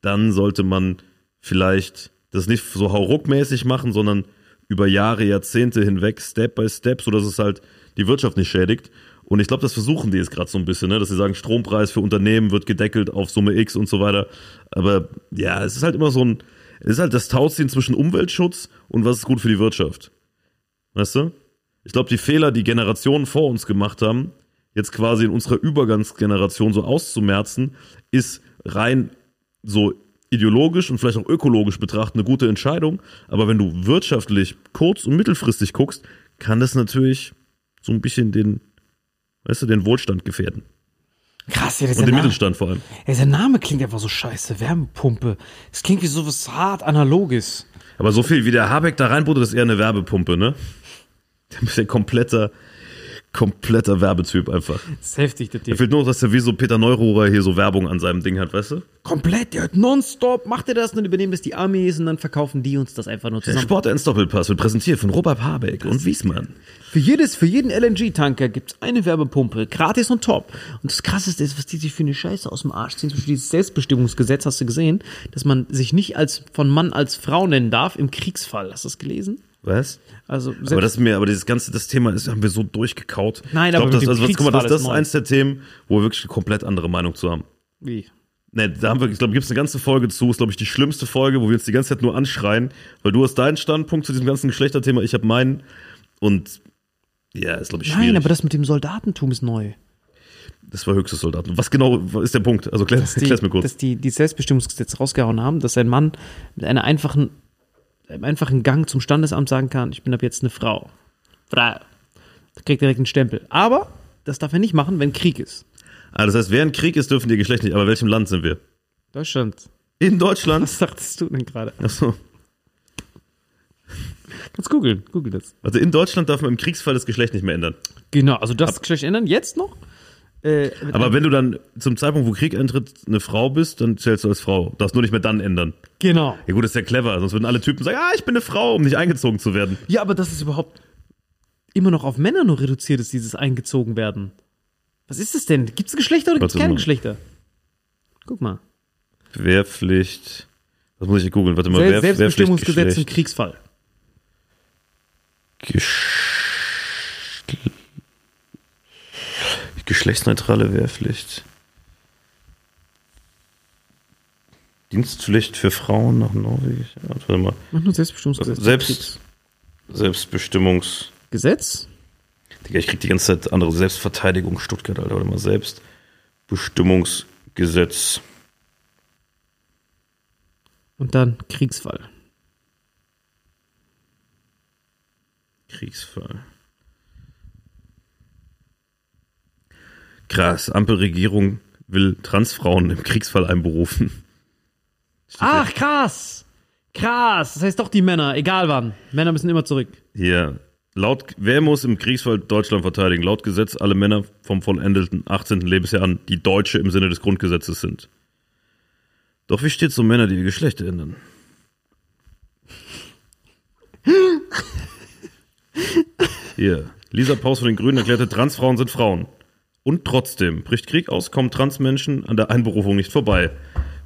dann 0.01 0.31
sollte 0.31 0.63
man 0.63 0.97
vielleicht 1.39 2.11
das 2.31 2.47
nicht 2.47 2.63
so 2.63 2.91
hauruckmäßig 2.91 3.65
machen, 3.65 3.93
sondern 3.93 4.25
über 4.67 4.87
Jahre, 4.87 5.23
Jahrzehnte 5.23 5.83
hinweg, 5.83 6.21
Step 6.21 6.55
by 6.55 6.69
Step, 6.69 7.01
sodass 7.01 7.23
es 7.23 7.39
halt 7.39 7.61
die 7.97 8.07
Wirtschaft 8.07 8.37
nicht 8.37 8.49
schädigt. 8.49 8.89
Und 9.23 9.39
ich 9.39 9.47
glaube, 9.47 9.61
das 9.61 9.73
versuchen 9.73 10.11
die 10.11 10.17
jetzt 10.17 10.31
gerade 10.31 10.49
so 10.49 10.57
ein 10.57 10.65
bisschen, 10.65 10.89
ne? 10.89 10.99
dass 10.99 11.09
sie 11.09 11.15
sagen, 11.15 11.35
Strompreis 11.35 11.91
für 11.91 11.99
Unternehmen 11.99 12.51
wird 12.51 12.65
gedeckelt 12.65 13.09
auf 13.09 13.29
Summe 13.29 13.53
X 13.53 13.75
und 13.75 13.87
so 13.87 13.99
weiter. 13.99 14.27
Aber 14.71 15.09
ja, 15.31 15.63
es 15.63 15.75
ist 15.75 15.83
halt 15.83 15.95
immer 15.95 16.11
so 16.11 16.23
ein, 16.23 16.43
es 16.79 16.91
ist 16.91 16.99
halt 16.99 17.13
das 17.13 17.27
Tauziehen 17.27 17.69
zwischen 17.69 17.95
Umweltschutz 17.95 18.69
und 18.87 19.05
was 19.05 19.17
ist 19.17 19.25
gut 19.25 19.39
für 19.39 19.49
die 19.49 19.59
Wirtschaft. 19.59 20.11
Weißt 20.93 21.15
du? 21.15 21.31
Ich 21.83 21.93
glaube, 21.93 22.09
die 22.09 22.17
Fehler, 22.17 22.51
die 22.51 22.63
Generationen 22.63 23.25
vor 23.25 23.49
uns 23.49 23.65
gemacht 23.65 24.01
haben, 24.01 24.31
jetzt 24.75 24.91
quasi 24.91 25.25
in 25.25 25.31
unserer 25.31 25.61
Übergangsgeneration 25.61 26.73
so 26.73 26.83
auszumerzen, 26.83 27.75
ist 28.11 28.41
rein 28.65 29.11
so 29.63 29.93
ideologisch 30.29 30.89
und 30.89 30.97
vielleicht 30.97 31.17
auch 31.17 31.27
ökologisch 31.27 31.79
betrachtet 31.79 32.15
eine 32.15 32.23
gute 32.23 32.47
Entscheidung. 32.47 33.01
Aber 33.27 33.47
wenn 33.47 33.57
du 33.57 33.85
wirtschaftlich 33.85 34.55
kurz- 34.73 35.05
und 35.05 35.15
mittelfristig 35.15 35.73
guckst, 35.73 36.03
kann 36.39 36.59
das 36.59 36.73
natürlich 36.75 37.33
so 37.81 37.91
ein 37.91 38.01
bisschen 38.01 38.31
den, 38.31 38.61
weißt 39.43 39.63
du, 39.63 39.65
den 39.65 39.85
Wohlstand 39.85 40.23
gefährden. 40.23 40.63
Krass, 41.49 41.79
ja, 41.79 41.87
Und 41.87 41.93
dieser 41.93 42.05
den 42.05 42.11
Name, 42.11 42.23
Mittelstand 42.23 42.55
vor 42.55 42.69
allem. 42.69 42.81
ja, 42.99 43.13
dieser 43.13 43.25
Name 43.25 43.59
klingt 43.59 43.81
einfach 43.83 43.99
so 43.99 44.07
scheiße. 44.07 44.59
Wärmepumpe. 44.59 45.37
Das 45.71 45.83
klingt 45.83 46.01
wie 46.01 46.07
so 46.07 46.25
was 46.25 46.47
hart 46.49 46.83
Analoges. 46.83 47.65
Aber 47.97 48.11
so 48.11 48.23
viel 48.23 48.45
wie 48.45 48.51
der 48.51 48.69
Habeck 48.69 48.95
da 48.97 49.07
reinbuddelt, 49.07 49.45
ist 49.45 49.53
eher 49.53 49.63
eine 49.63 49.77
Werbepumpe, 49.77 50.37
ne? 50.37 50.55
Der 51.61 51.67
ist 51.67 51.77
ja 51.77 51.85
kompletter, 51.85 52.51
kompletter 53.33 54.01
Werbetyp 54.01 54.49
einfach. 54.49 54.81
Das 54.99 55.11
ist 55.11 55.17
heftig, 55.17 55.49
der 55.51 55.61
Da 55.61 55.65
Typ. 55.65 55.77
fehlt 55.77 55.91
nur 55.91 56.03
dass 56.03 56.21
er 56.21 56.33
wie 56.33 56.39
so 56.41 56.51
Peter 56.53 56.77
Neururer 56.77 57.29
hier 57.29 57.41
so 57.41 57.55
Werbung 57.55 57.87
an 57.87 57.99
seinem 57.99 58.21
Ding 58.21 58.37
hat, 58.39 58.53
weißt 58.53 58.71
du? 58.71 58.81
Komplett, 59.03 59.53
der 59.53 59.63
hat 59.63 59.75
nonstop, 59.75 60.45
macht 60.45 60.67
er 60.67 60.75
das 60.75 60.91
und 60.91 60.97
dann 60.97 61.05
übernehmen 61.05 61.31
das 61.31 61.41
die 61.41 61.55
Armees 61.55 61.97
und 61.99 62.07
dann 62.07 62.17
verkaufen 62.17 62.61
die 62.61 62.77
uns 62.77 62.93
das 62.93 63.07
einfach 63.07 63.29
nur 63.29 63.39
Der 63.39 63.45
zusammen. 63.45 63.63
Sport 63.63 63.87
1 63.87 64.03
Doppelpass 64.03 64.49
wird 64.49 64.59
präsentiert 64.59 64.99
von 64.99 65.09
Robert 65.11 65.41
Habeck 65.41 65.85
und 65.85 66.03
Wiesmann. 66.03 66.49
Für 66.91 66.99
jedes, 66.99 67.37
für 67.37 67.45
jeden 67.45 67.71
LNG-Tanker 67.71 68.49
gibt's 68.49 68.75
eine 68.81 69.05
Werbepumpe, 69.05 69.65
gratis 69.65 70.11
und 70.11 70.23
top. 70.25 70.51
Und 70.83 70.91
das 70.91 71.01
krasseste 71.01 71.41
ist, 71.41 71.57
was 71.57 71.65
die 71.65 71.77
sich 71.77 71.93
für 71.93 72.03
eine 72.03 72.13
Scheiße 72.13 72.51
aus 72.51 72.63
dem 72.63 72.73
Arsch 72.73 72.97
ziehen. 72.97 73.09
Zum 73.09 73.17
Beispiel 73.17 73.35
dieses 73.35 73.49
Selbstbestimmungsgesetz, 73.49 74.45
hast 74.45 74.59
du 74.59 74.65
gesehen, 74.65 74.99
dass 75.31 75.45
man 75.45 75.67
sich 75.69 75.93
nicht 75.93 76.17
als, 76.17 76.43
von 76.51 76.69
Mann 76.69 76.91
als 76.91 77.15
Frau 77.15 77.47
nennen 77.47 77.71
darf 77.71 77.95
im 77.95 78.11
Kriegsfall. 78.11 78.71
Hast 78.73 78.83
du 78.83 78.89
das 78.89 78.97
gelesen? 78.97 79.39
Was? 79.63 79.99
Also, 80.27 80.55
Aber 80.71 80.81
das 80.81 80.93
ist 80.93 80.99
mir, 80.99 81.15
aber 81.17 81.27
dieses 81.27 81.45
ganze, 81.45 81.71
das 81.71 81.87
Thema 81.87 82.11
ist, 82.11 82.27
haben 82.27 82.41
wir 82.41 82.49
so 82.49 82.63
durchgekaut. 82.63 83.43
Nein, 83.53 83.67
ich 83.69 83.71
glaub, 83.77 83.83
aber 83.83 83.91
das, 83.91 84.07
also, 84.07 84.23
was- 84.23 84.33
guck 84.35 84.45
mal, 84.51 84.59
das, 84.59 84.71
das 84.71 84.81
ist 84.81 84.87
eins 84.87 85.11
der 85.11 85.23
Themen, 85.23 85.61
wo 85.87 85.97
wir 85.99 86.03
wirklich 86.03 86.23
eine 86.23 86.29
komplett 86.33 86.63
andere 86.63 86.89
Meinung 86.89 87.13
zu 87.15 87.29
haben. 87.31 87.43
wie? 87.79 88.05
Ne, 88.53 88.69
da 88.69 88.89
haben 88.89 88.99
wir, 88.99 89.07
ich 89.09 89.17
glaube, 89.17 89.31
gibt 89.31 89.45
es 89.45 89.49
eine 89.49 89.55
ganze 89.55 89.79
Folge 89.79 90.09
zu, 90.09 90.29
ist, 90.29 90.35
glaube 90.35 90.51
ich, 90.51 90.57
die 90.57 90.65
schlimmste 90.65 91.05
Folge, 91.05 91.39
wo 91.39 91.47
wir 91.47 91.53
uns 91.53 91.63
die 91.63 91.71
ganze 91.71 91.87
Zeit 91.89 92.01
nur 92.01 92.17
anschreien, 92.17 92.71
weil 93.01 93.13
du 93.13 93.23
hast 93.23 93.35
deinen 93.35 93.55
Standpunkt 93.55 94.05
zu 94.05 94.11
diesem 94.11 94.25
ganzen 94.27 94.47
Geschlechterthema, 94.49 95.01
ich 95.03 95.13
habe 95.13 95.25
meinen. 95.25 95.63
Und 96.19 96.59
ja, 97.33 97.53
ist, 97.55 97.69
glaube 97.69 97.85
ich, 97.85 97.91
schwierig. 97.93 98.07
Nein, 98.07 98.17
aber 98.17 98.27
das 98.27 98.43
mit 98.43 98.51
dem 98.51 98.65
Soldatentum 98.65 99.31
ist 99.31 99.41
neu. 99.41 99.71
das 100.63 100.85
war 100.85 100.95
höchstes 100.95 101.21
Soldaten. 101.21 101.57
Was 101.57 101.71
genau 101.71 101.97
ist 102.21 102.33
der 102.35 102.41
Punkt? 102.41 102.73
Also 102.73 102.83
klär, 102.83 102.99
Dass 102.99 103.13
die, 103.15 103.23
klär's 103.25 103.41
mir 103.41 103.47
kurz. 103.47 103.63
dass 103.63 103.77
die, 103.77 103.95
die 103.95 104.09
Selbstbestimmungsgesetz 104.09 104.99
rausgehauen 104.99 105.39
haben, 105.39 105.61
dass 105.61 105.77
ein 105.77 105.87
Mann 105.87 106.11
mit 106.57 106.65
einer 106.65 106.83
einfachen, 106.83 107.29
einem 108.11 108.23
einfachen 108.23 108.63
Gang 108.63 108.89
zum 108.89 109.01
Standesamt 109.01 109.49
sagen 109.49 109.69
kann, 109.69 109.91
ich 109.91 110.03
bin 110.03 110.13
ab 110.13 110.21
jetzt 110.21 110.43
eine 110.43 110.49
Frau. 110.49 110.89
Frau. 111.49 111.79
Da 112.55 112.61
kriegt 112.65 112.81
direkt 112.81 112.99
einen 112.99 113.05
Stempel. 113.05 113.45
Aber 113.49 113.91
das 114.23 114.39
darf 114.39 114.53
er 114.53 114.59
nicht 114.59 114.73
machen, 114.73 114.99
wenn 114.99 115.13
Krieg 115.13 115.39
ist. 115.39 115.65
Ah, 116.11 116.25
das 116.25 116.35
heißt, 116.35 116.51
während 116.51 116.75
Krieg 116.75 116.95
ist, 116.95 117.11
dürfen 117.11 117.29
die 117.29 117.37
Geschlechter 117.37 117.65
nicht. 117.65 117.73
Aber 117.73 117.83
in 117.83 117.87
welchem 117.87 118.07
Land 118.07 118.27
sind 118.27 118.43
wir? 118.43 118.59
Deutschland. 119.13 119.69
In 119.99 120.19
Deutschland? 120.19 120.63
Was 120.63 120.77
sagtest 120.77 121.21
du 121.21 121.29
denn 121.29 121.45
gerade? 121.45 121.73
Achso. 121.77 122.15
Kannst 124.53 124.69
googeln. 124.69 125.03
Google 125.11 125.31
das. 125.31 125.55
Also 125.61 125.79
in 125.79 125.91
Deutschland 125.91 126.29
darf 126.29 126.41
man 126.41 126.51
im 126.51 126.57
Kriegsfall 126.57 126.93
das 126.93 127.05
Geschlecht 127.05 127.33
nicht 127.33 127.43
mehr 127.43 127.55
ändern. 127.55 127.75
Genau, 128.11 128.35
also 128.35 128.53
das 128.53 128.79
Geschlecht 128.79 129.03
ändern 129.03 129.27
jetzt 129.27 129.57
noch. 129.57 129.75
Äh, 130.43 130.71
Aber 130.91 131.13
wenn 131.13 131.21
du 131.23 131.29
dann 131.29 131.59
zum 131.77 131.97
Zeitpunkt, 131.97 132.27
wo 132.27 132.31
Krieg 132.31 132.55
eintritt, 132.55 132.93
eine 133.05 133.19
Frau 133.19 133.49
bist, 133.51 133.79
dann 133.79 133.97
zählst 133.97 134.23
du 134.23 134.29
als 134.29 134.39
Frau. 134.39 134.73
Darfst 134.79 134.95
nur 134.95 135.03
nicht 135.03 135.11
mehr 135.11 135.19
dann 135.19 135.39
ändern. 135.39 135.73
genau. 135.99 136.37
Ja 136.47 136.53
gut, 136.53 136.63
das 136.63 136.71
ist 136.71 136.75
ja 136.75 136.81
clever. 136.81 137.19
Sonst 137.19 137.33
würden 137.33 137.45
alle 137.45 137.61
Typen 137.61 137.83
sagen, 137.83 137.97
ah, 138.01 138.11
ich 138.15 138.23
bin 138.23 138.35
eine 138.35 138.41
Frau, 138.41 138.75
um 138.75 138.81
nicht 138.81 138.97
eingezogen 138.97 139.37
zu 139.37 139.53
werden. 139.53 139.77
Ja, 139.87 140.01
aber 140.01 140.15
das 140.15 140.31
ist 140.31 140.41
überhaupt 140.41 140.81
immer 141.73 141.91
noch 141.91 142.03
auf 142.03 142.17
Männer 142.17 142.43
nur 142.43 142.59
reduziert 142.59 142.99
ist, 142.99 143.13
dieses 143.13 143.35
eingezogen 143.35 143.95
werden. 143.95 144.31
Was 145.07 145.19
ist 145.19 145.35
es 145.35 145.45
denn? 145.45 145.67
Gibt 145.67 145.89
es 145.89 145.95
Geschlechter 145.95 146.31
oder 146.31 146.39
gibt 146.39 146.51
es 146.51 146.57
keine 146.57 146.69
mal. 146.69 146.75
Geschlechter? 146.77 147.17
Guck 148.25 148.41
mal. 148.41 148.59
Wehrpflicht. 149.33 150.47
Was 150.99 151.07
muss 151.07 151.23
ich 151.23 151.31
googeln? 151.31 151.55
Warte 151.57 151.69
mal, 151.69 151.79
Sel 151.79 151.91
Wehr, 151.91 152.01
Selbstbestimmungsgesetz 152.01 152.97
im 152.97 153.05
Kriegsfall. 153.05 153.57
Geschlecht. 155.59 156.50
Geschlechtsneutrale 159.91 160.73
Wehrpflicht. 160.73 161.43
Dienstpflicht 164.93 165.57
für 165.57 165.69
Frauen 165.69 166.19
nach 166.19 166.31
Norwegen. 166.31 166.87
Warte 167.01 167.37
mal. 167.37 167.53
Mach 167.73 167.81
nur 167.81 167.93
Selbstbestimmungsgesetz. 167.93 168.57
im 168.57 168.63
Selbst, 168.63 168.87
Kriegs- 168.87 169.19
Selbstbestimmungs. 169.89 171.09
Gesetz? 171.29 171.89
Digga, 172.65 172.79
ich 172.79 172.87
krieg 172.87 173.01
die 173.01 173.09
ganze 173.09 173.25
Zeit 173.37 173.51
andere 173.51 173.73
Selbstverteidigung 173.73 174.59
Stuttgart, 174.59 174.97
Alter. 174.97 175.15
Warte 175.15 175.27
mal, 175.27 175.37
Selbstbestimmungsgesetz. 175.37 178.21
Und 180.97 181.15
dann 181.15 181.37
Kriegsfall. 181.49 181.99
Kriegsfall. 185.67 186.45
Krass, 190.31 190.69
Ampelregierung 190.69 191.59
will 191.87 192.15
Transfrauen 192.23 192.89
im 192.89 193.03
Kriegsfall 193.03 193.45
einberufen. 193.45 194.23
Ach, 195.39 195.73
krass. 195.73 196.45
Krass. 196.93 197.55
Das 197.55 197.63
heißt 197.63 197.79
doch 197.79 197.89
die 197.89 198.01
Männer, 198.01 198.37
egal 198.37 198.69
wann. 198.69 198.93
Männer 199.11 199.33
müssen 199.33 199.49
immer 199.49 199.65
zurück. 199.65 199.89
Hier, 200.15 200.61
laut, 200.93 201.33
wer 201.35 201.59
muss 201.59 201.83
im 201.83 201.97
Kriegsfall 201.97 202.39
Deutschland 202.39 202.83
verteidigen? 202.83 203.23
Laut 203.23 203.43
Gesetz 203.43 203.75
alle 203.75 203.93
Männer 203.93 204.23
vom 204.41 204.61
vollendeten 204.61 205.25
18. 205.27 205.59
Lebensjahr 205.59 206.03
an, 206.03 206.19
die 206.29 206.41
Deutsche 206.41 206.77
im 206.77 206.91
Sinne 206.91 207.09
des 207.09 207.19
Grundgesetzes 207.19 207.81
sind. 207.81 208.07
Doch 209.47 209.63
wie 209.63 209.69
steht 209.69 209.91
so 209.91 210.01
Männer, 210.01 210.27
die 210.27 210.35
ihr 210.35 210.43
Geschlecht 210.43 210.79
ändern? 210.79 211.17
Hier, 216.55 216.89
Lisa 217.09 217.35
Paus 217.35 217.59
von 217.59 217.67
den 217.67 217.75
Grünen 217.75 217.97
erklärte, 217.97 218.29
Transfrauen 218.29 218.77
sind 218.77 218.89
Frauen. 218.89 219.27
Und 219.83 220.05
trotzdem, 220.05 220.63
bricht 220.63 220.87
Krieg 220.87 221.09
aus, 221.09 221.31
kommen 221.31 221.49
Transmenschen 221.49 222.25
an 222.27 222.37
der 222.37 222.51
Einberufung 222.51 222.95
nicht 222.95 223.11
vorbei. 223.11 223.49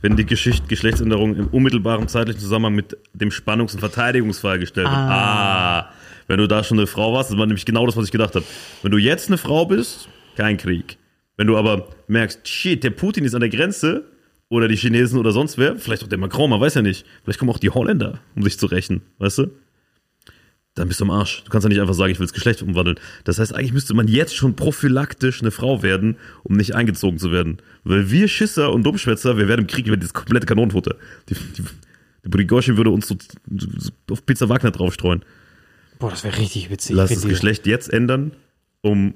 Wenn 0.01 0.15
die 0.15 0.25
Geschicht 0.25 0.69
Geschlechtsänderung 0.69 1.35
im 1.35 1.47
unmittelbaren 1.47 2.07
zeitlichen 2.07 2.39
Zusammenhang 2.39 2.75
mit 2.75 2.97
dem 3.13 3.29
Spannungs- 3.29 3.73
und 3.73 3.79
Verteidigungsfall 3.79 4.59
gestellt 4.59 4.87
wird. 4.87 4.95
Ah. 4.95 5.91
Wenn 6.27 6.37
du 6.37 6.47
da 6.47 6.63
schon 6.63 6.77
eine 6.77 6.87
Frau 6.87 7.13
warst, 7.13 7.31
das 7.31 7.37
war 7.37 7.45
nämlich 7.45 7.65
genau 7.65 7.85
das, 7.85 7.97
was 7.97 8.05
ich 8.05 8.11
gedacht 8.11 8.35
habe. 8.35 8.45
Wenn 8.83 8.91
du 8.91 8.97
jetzt 8.97 9.27
eine 9.27 9.37
Frau 9.37 9.65
bist, 9.65 10.07
kein 10.35 10.57
Krieg. 10.57 10.97
Wenn 11.37 11.47
du 11.47 11.57
aber 11.57 11.87
merkst, 12.07 12.47
shit, 12.47 12.83
der 12.83 12.91
Putin 12.91 13.25
ist 13.25 13.33
an 13.33 13.41
der 13.41 13.49
Grenze, 13.49 14.05
oder 14.49 14.67
die 14.67 14.75
Chinesen 14.75 15.19
oder 15.19 15.31
sonst 15.31 15.57
wer, 15.57 15.75
vielleicht 15.75 16.03
auch 16.03 16.07
der 16.07 16.17
Macron, 16.17 16.49
man 16.49 16.61
weiß 16.61 16.75
ja 16.75 16.81
nicht. 16.81 17.05
Vielleicht 17.23 17.39
kommen 17.39 17.51
auch 17.51 17.59
die 17.59 17.69
Holländer, 17.69 18.19
um 18.35 18.43
sich 18.43 18.59
zu 18.59 18.67
rächen, 18.67 19.01
weißt 19.17 19.39
du? 19.39 19.51
Dann 20.75 20.89
bist 20.89 20.99
du 20.99 21.05
am 21.05 21.11
Arsch. 21.11 21.41
Du 21.45 21.49
kannst 21.51 21.63
ja 21.63 21.69
nicht 21.69 21.79
einfach 21.79 21.93
sagen, 21.93 22.11
ich 22.11 22.19
will 22.19 22.25
das 22.25 22.33
Geschlecht 22.33 22.61
umwandeln. 22.61 22.99
Das 23.23 23.39
heißt, 23.39 23.55
eigentlich 23.55 23.71
müsste 23.71 23.93
man 23.93 24.09
jetzt 24.09 24.35
schon 24.35 24.55
prophylaktisch 24.57 25.41
eine 25.41 25.51
Frau 25.51 25.81
werden, 25.83 26.17
um 26.43 26.57
nicht 26.57 26.75
eingezogen 26.75 27.17
zu 27.17 27.31
werden. 27.31 27.57
Weil 27.85 28.11
wir 28.11 28.27
Schisser 28.27 28.73
und 28.73 28.83
Dummschwätzer, 28.83 29.37
wir 29.37 29.47
werden 29.47 29.61
im 29.61 29.67
Krieg, 29.67 29.87
werden 29.87 30.01
das 30.01 30.13
komplette 30.13 30.45
Kanonenfutter. 30.45 30.95
Die, 31.29 31.33
die, 31.35 31.63
die 32.25 32.29
Prigozhin 32.29 32.75
würde 32.75 32.89
uns 32.89 33.07
so, 33.07 33.15
so 33.57 33.91
auf 34.11 34.25
Pizza 34.25 34.49
Wagner 34.49 34.71
draufstreuen. 34.71 35.23
Boah, 35.97 36.09
das 36.09 36.25
wäre 36.25 36.37
richtig 36.37 36.69
witzig. 36.69 36.93
Lass 36.93 37.09
das 37.09 37.21
die- 37.21 37.29
Geschlecht 37.29 37.65
jetzt 37.67 37.91
ändern, 37.93 38.33
um 38.81 39.13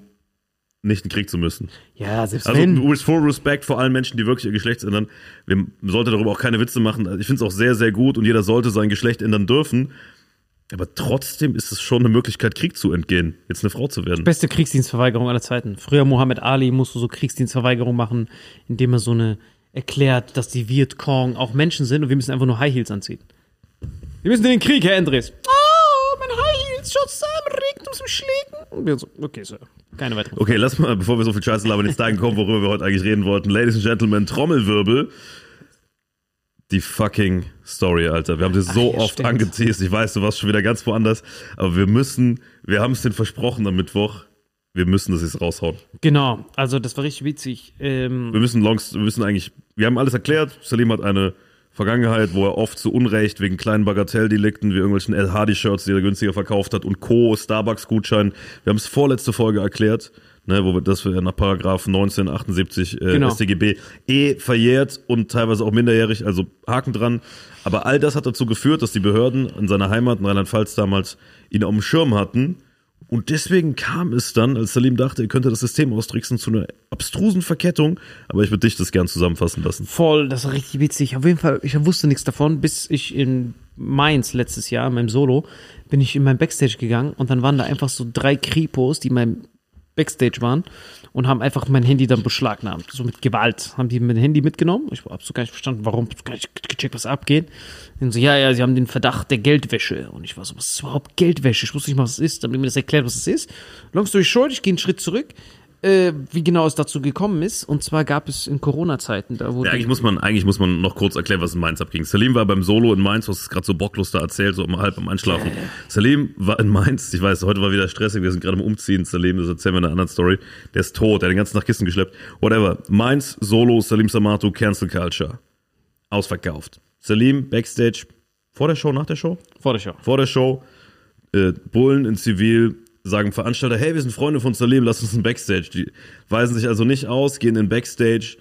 nicht 0.81 1.03
in 1.03 1.09
den 1.09 1.13
Krieg 1.13 1.29
zu 1.29 1.37
müssen. 1.37 1.67
Ja, 1.95 2.25
selbst 2.25 2.47
Also 2.47 2.61
wenn. 2.61 2.89
with 2.89 3.01
full 3.01 3.19
respect 3.21 3.65
vor 3.65 3.79
allen 3.79 3.91
Menschen, 3.91 4.15
die 4.15 4.25
wirklich 4.25 4.45
ihr 4.45 4.53
Geschlecht 4.53 4.81
ändern. 4.85 5.07
Wir 5.45 5.65
sollten 5.83 6.11
darüber 6.11 6.31
auch 6.31 6.39
keine 6.39 6.57
Witze 6.61 6.79
machen. 6.79 7.05
Also 7.05 7.19
Ich 7.19 7.27
finde 7.27 7.43
es 7.43 7.45
auch 7.45 7.51
sehr, 7.53 7.75
sehr 7.75 7.91
gut 7.91 8.17
und 8.17 8.23
jeder 8.23 8.43
sollte 8.43 8.69
sein 8.69 8.87
Geschlecht 8.87 9.21
ändern 9.21 9.45
dürfen. 9.45 9.91
Aber 10.71 10.93
trotzdem 10.93 11.55
ist 11.55 11.71
es 11.71 11.81
schon 11.81 12.03
eine 12.03 12.09
Möglichkeit, 12.09 12.53
Krieg 12.53 12.77
zu 12.77 12.93
entgehen, 12.93 13.35
jetzt 13.47 13.63
eine 13.63 13.71
Frau 13.71 13.87
zu 13.87 14.05
werden. 14.05 14.23
Beste 14.23 14.47
Kriegsdienstverweigerung 14.47 15.27
aller 15.27 15.41
Zeiten. 15.41 15.77
Früher 15.77 16.05
Muhammad 16.05 16.43
Ali 16.43 16.69
musste 16.71 16.99
so 16.99 17.07
Kriegsdienstverweigerung 17.07 17.95
machen, 17.95 18.29
indem 18.67 18.93
er 18.93 18.99
so 18.99 19.11
eine 19.11 19.39
erklärt, 19.71 20.37
dass 20.37 20.47
die 20.47 20.69
Vietcong 20.69 21.35
auch 21.35 21.53
Menschen 21.53 21.85
sind 21.85 22.03
und 22.03 22.09
wir 22.09 22.15
müssen 22.15 22.31
einfach 22.31 22.45
nur 22.45 22.59
High 22.59 22.73
Heels 22.73 22.91
anziehen. 22.91 23.19
Wir 24.21 24.31
müssen 24.31 24.45
in 24.45 24.51
den 24.51 24.59
Krieg, 24.59 24.83
Herr 24.83 24.95
Endres. 24.95 25.31
Oh, 25.47 26.17
mein 26.19 26.29
High 26.37 26.57
Heels 26.75 26.91
schaut 26.91 27.09
zusammen, 27.09 27.31
regt 27.47 27.87
uns 27.87 27.99
im 28.01 28.07
Schlägen. 28.07 29.11
Okay, 29.21 29.43
Sir. 29.43 29.59
Keine 29.97 30.15
weitere. 30.15 30.39
Okay, 30.39 30.55
lass 30.55 30.77
mal, 30.79 30.95
bevor 30.95 31.17
wir 31.17 31.25
so 31.25 31.33
viel 31.33 31.43
Scheiße 31.43 31.67
labern, 31.67 31.85
jetzt 31.87 31.99
dahin 31.99 32.17
kommen, 32.17 32.37
worüber 32.37 32.61
wir 32.61 32.69
heute 32.69 32.85
eigentlich 32.85 33.03
reden 33.03 33.25
wollten. 33.25 33.49
Ladies 33.49 33.75
and 33.75 33.83
Gentlemen, 33.83 34.25
Trommelwirbel. 34.25 35.09
Die 36.71 36.81
fucking 36.81 37.45
Story, 37.65 38.07
Alter. 38.07 38.37
Wir 38.37 38.45
haben 38.45 38.53
sie 38.53 38.61
so 38.61 38.93
Ach 38.95 39.01
oft 39.01 39.13
stimmt. 39.13 39.29
angeteased. 39.29 39.81
Ich 39.81 39.91
weiß, 39.91 40.13
du 40.13 40.21
warst 40.21 40.39
schon 40.39 40.49
wieder 40.49 40.61
ganz 40.61 40.85
woanders. 40.85 41.23
Aber 41.57 41.75
wir 41.75 41.87
müssen, 41.87 42.41
wir 42.63 42.79
haben 42.81 42.91
es 42.91 43.01
den 43.01 43.11
versprochen 43.11 43.65
am 43.65 43.75
Mittwoch. 43.75 44.25
Wir 44.73 44.85
müssen 44.85 45.11
das 45.13 45.23
jetzt 45.23 45.41
raushauen. 45.41 45.77
Genau, 46.01 46.45
also 46.55 46.77
das 46.77 46.95
war 46.95 47.03
richtig 47.03 47.25
witzig. 47.25 47.73
Ähm, 47.79 48.31
Wir 48.31 48.39
müssen 48.39 48.61
Longs, 48.61 48.93
wir 48.93 49.01
müssen 49.01 49.23
eigentlich, 49.23 49.51
wir 49.75 49.87
haben 49.87 49.97
alles 49.97 50.13
erklärt. 50.13 50.59
Salim 50.61 50.91
hat 50.91 51.01
eine 51.01 51.33
Vergangenheit, 51.71 52.35
wo 52.35 52.45
er 52.45 52.55
oft 52.55 52.77
zu 52.77 52.93
Unrecht 52.93 53.39
wegen 53.39 53.57
kleinen 53.57 53.83
Bagatelldelikten 53.83 54.71
wie 54.71 54.75
irgendwelchen 54.77 55.15
El 55.15 55.33
Hardy-Shirts, 55.33 55.85
die 55.85 55.91
er 55.91 56.01
günstiger 56.01 56.33
verkauft 56.33 56.75
hat 56.75 56.85
und 56.85 56.99
Co., 56.99 57.35
Starbucks-Gutschein. 57.35 58.31
Wir 58.63 58.69
haben 58.71 58.77
es 58.77 58.85
vorletzte 58.85 59.33
Folge 59.33 59.59
erklärt, 59.61 60.11
ne, 60.49 60.65
wo 60.65 60.73
wir 60.73 60.81
das 60.81 61.05
wir 61.05 61.21
nach 61.21 61.35
Paragraph 61.35 61.87
1978 61.87 63.01
äh, 63.01 63.05
Genau. 63.13 63.29
StGB 63.29 63.77
eh 64.07 64.35
verjährt 64.35 64.99
und 65.07 65.31
teilweise 65.31 65.63
auch 65.63 65.71
minderjährig, 65.71 66.25
also 66.25 66.47
Haken 66.67 66.91
dran. 66.91 67.21
Aber 67.63 67.85
all 67.85 67.99
das 67.99 68.15
hat 68.15 68.25
dazu 68.25 68.45
geführt, 68.45 68.81
dass 68.81 68.91
die 68.91 68.99
Behörden 68.99 69.47
in 69.47 69.67
seiner 69.67 69.89
Heimat 69.89 70.19
in 70.19 70.25
Rheinland-Pfalz 70.25 70.75
damals 70.75 71.17
ihn 71.49 71.63
auf 71.63 71.71
dem 71.71 71.81
Schirm 71.81 72.13
hatten. 72.15 72.57
Und 73.07 73.29
deswegen 73.29 73.75
kam 73.75 74.13
es 74.13 74.33
dann, 74.33 74.55
als 74.55 74.73
Salim 74.73 74.95
dachte, 74.95 75.23
er 75.23 75.27
könnte 75.27 75.49
das 75.49 75.61
System 75.61 75.93
austricksen, 75.93 76.37
zu 76.37 76.51
einer 76.51 76.67
abstrusen 76.91 77.41
Verkettung. 77.41 77.99
Aber 78.27 78.43
ich 78.43 78.51
würde 78.51 78.67
dich 78.67 78.75
das 78.75 78.91
gern 78.91 79.07
zusammenfassen 79.07 79.63
lassen. 79.63 79.85
voll, 79.85 80.29
das 80.29 80.45
war 80.45 80.53
richtig 80.53 80.79
witzig. 80.79 81.15
Auf 81.15 81.25
jeden 81.25 81.39
Fall, 81.39 81.59
ich 81.63 81.83
wusste 81.85 82.07
nichts 82.07 82.23
davon, 82.23 82.61
bis 82.61 82.87
ich 82.89 83.15
in 83.15 83.55
Mainz 83.75 84.33
letztes 84.33 84.69
Jahr, 84.69 84.87
in 84.87 84.93
meinem 84.93 85.09
Solo, 85.09 85.45
bin 85.89 86.01
ich 86.01 86.15
in 86.15 86.23
mein 86.23 86.37
Backstage 86.37 86.77
gegangen 86.77 87.13
und 87.13 87.29
dann 87.29 87.41
waren 87.41 87.57
da 87.57 87.63
einfach 87.63 87.89
so 87.89 88.05
drei 88.11 88.35
Kripos, 88.35 88.99
die 88.99 89.07
in 89.07 89.13
meinem 89.15 89.41
Backstage 89.99 90.41
waren 90.41 90.63
und 91.11 91.27
haben 91.27 91.41
einfach 91.41 91.67
mein 91.67 91.83
Handy 91.83 92.07
dann 92.07 92.23
beschlagnahmt. 92.23 92.85
So 92.91 93.03
mit 93.03 93.21
Gewalt. 93.21 93.73
Haben 93.77 93.89
die 93.89 93.99
mein 93.99 94.15
Handy 94.15 94.41
mitgenommen. 94.41 94.87
Ich 94.91 95.03
habe 95.03 95.21
so 95.21 95.33
gar 95.33 95.43
nicht 95.43 95.51
verstanden, 95.51 95.83
warum, 95.83 96.07
hab 96.09 96.23
gar 96.23 96.33
nicht 96.33 96.49
gecheckt, 96.69 96.95
was 96.95 97.05
abgeht. 97.05 97.49
Und 97.99 98.11
so, 98.11 98.19
ja, 98.19 98.37
ja, 98.37 98.53
sie 98.53 98.61
haben 98.61 98.75
den 98.75 98.87
Verdacht 98.87 99.29
der 99.29 99.39
Geldwäsche. 99.39 100.09
Und 100.11 100.23
ich 100.23 100.37
war 100.37 100.45
so, 100.45 100.55
was 100.55 100.71
ist 100.71 100.79
überhaupt 100.79 101.17
Geldwäsche? 101.17 101.65
Ich 101.65 101.73
wusste 101.73 101.89
nicht 101.89 101.97
mal, 101.97 102.03
was 102.03 102.13
es 102.13 102.19
ist. 102.19 102.43
Dann 102.43 102.49
haben 102.49 102.53
die 102.53 102.59
mir 102.59 102.67
das 102.67 102.75
erklärt, 102.77 103.05
was 103.05 103.15
es 103.15 103.27
ist. 103.27 103.49
Long 103.91 104.05
story 104.05 104.23
short, 104.23 104.51
ich 104.51 104.61
gehe 104.61 104.71
einen 104.71 104.77
Schritt 104.77 105.01
zurück. 105.01 105.33
Äh, 105.81 106.11
wie 106.33 106.43
genau 106.43 106.67
es 106.67 106.75
dazu 106.75 107.01
gekommen 107.01 107.41
ist. 107.41 107.63
Und 107.63 107.85
zwar 107.85 108.03
gab 108.03 108.27
es 108.27 108.47
in 108.47 108.59
Corona-Zeiten, 108.59 109.37
da 109.37 109.53
wurde 109.53 109.69
Ja, 109.69 109.73
eigentlich 109.73 109.87
muss 109.87 110.01
man, 110.01 110.17
eigentlich 110.17 110.43
muss 110.43 110.59
man 110.59 110.81
noch 110.81 110.95
kurz 110.95 111.15
erklären, 111.15 111.39
was 111.39 111.53
in 111.53 111.61
Mainz 111.61 111.79
abging. 111.79 112.03
Salim 112.03 112.35
war 112.35 112.45
beim 112.45 112.63
Solo 112.63 112.93
in 112.93 112.99
Mainz, 112.99 113.29
was 113.29 113.41
es 113.43 113.49
gerade 113.49 113.65
so 113.65 113.73
bocklos 113.73 114.11
da 114.11 114.19
erzählt, 114.19 114.55
so 114.55 114.65
um 114.65 114.77
halb 114.77 114.97
am 114.97 115.07
Einschlafen. 115.07 115.51
Salim 115.87 116.33
war 116.35 116.59
in 116.59 116.67
Mainz, 116.67 117.13
ich 117.13 117.21
weiß, 117.21 117.43
heute 117.43 117.61
war 117.61 117.71
wieder 117.71 117.87
stressig, 117.87 118.21
wir 118.21 118.31
sind 118.31 118.41
gerade 118.41 118.57
im 118.57 118.63
Umziehen. 118.63 119.05
Salim, 119.05 119.37
das 119.37 119.47
erzählen 119.47 119.75
wir 119.75 119.79
in 119.79 119.85
einer 119.85 119.91
anderen 119.93 120.09
Story. 120.09 120.37
Der 120.73 120.81
ist 120.81 120.97
tot, 120.97 121.21
der 121.21 121.27
hat 121.29 121.31
den 121.31 121.37
ganzen 121.37 121.55
Tag 121.55 121.65
Kisten 121.65 121.85
geschleppt. 121.85 122.13
Whatever. 122.41 122.79
Mainz, 122.89 123.37
Solo, 123.39 123.79
Salim 123.79 124.09
Samato, 124.09 124.51
Cancel 124.51 124.89
Culture. 124.89 125.39
Ausverkauft. 126.09 126.81
Salim, 126.99 127.49
Backstage, 127.49 128.05
vor 128.51 128.67
der 128.67 128.75
Show, 128.75 128.91
nach 128.91 129.05
der 129.05 129.15
Show? 129.15 129.37
vor 129.61 129.71
der 129.71 129.79
Show. 129.79 129.93
vor 130.01 130.17
der 130.17 130.25
Show, 130.25 130.61
äh, 131.33 131.53
Bullen 131.71 132.05
in 132.05 132.15
Zivil 132.17 132.75
sagen 133.09 133.31
Veranstalter, 133.31 133.77
hey, 133.77 133.93
wir 133.93 134.01
sind 134.01 134.11
Freunde 134.11 134.39
von 134.39 134.53
Salim, 134.53 134.83
lass 134.83 135.01
uns 135.01 135.13
ein 135.13 135.23
Backstage. 135.23 135.69
Die 135.73 135.91
weisen 136.29 136.55
sich 136.55 136.67
also 136.67 136.83
nicht 136.83 137.07
aus, 137.07 137.39
gehen 137.39 137.55
in 137.55 137.69
Backstage, 137.69 138.37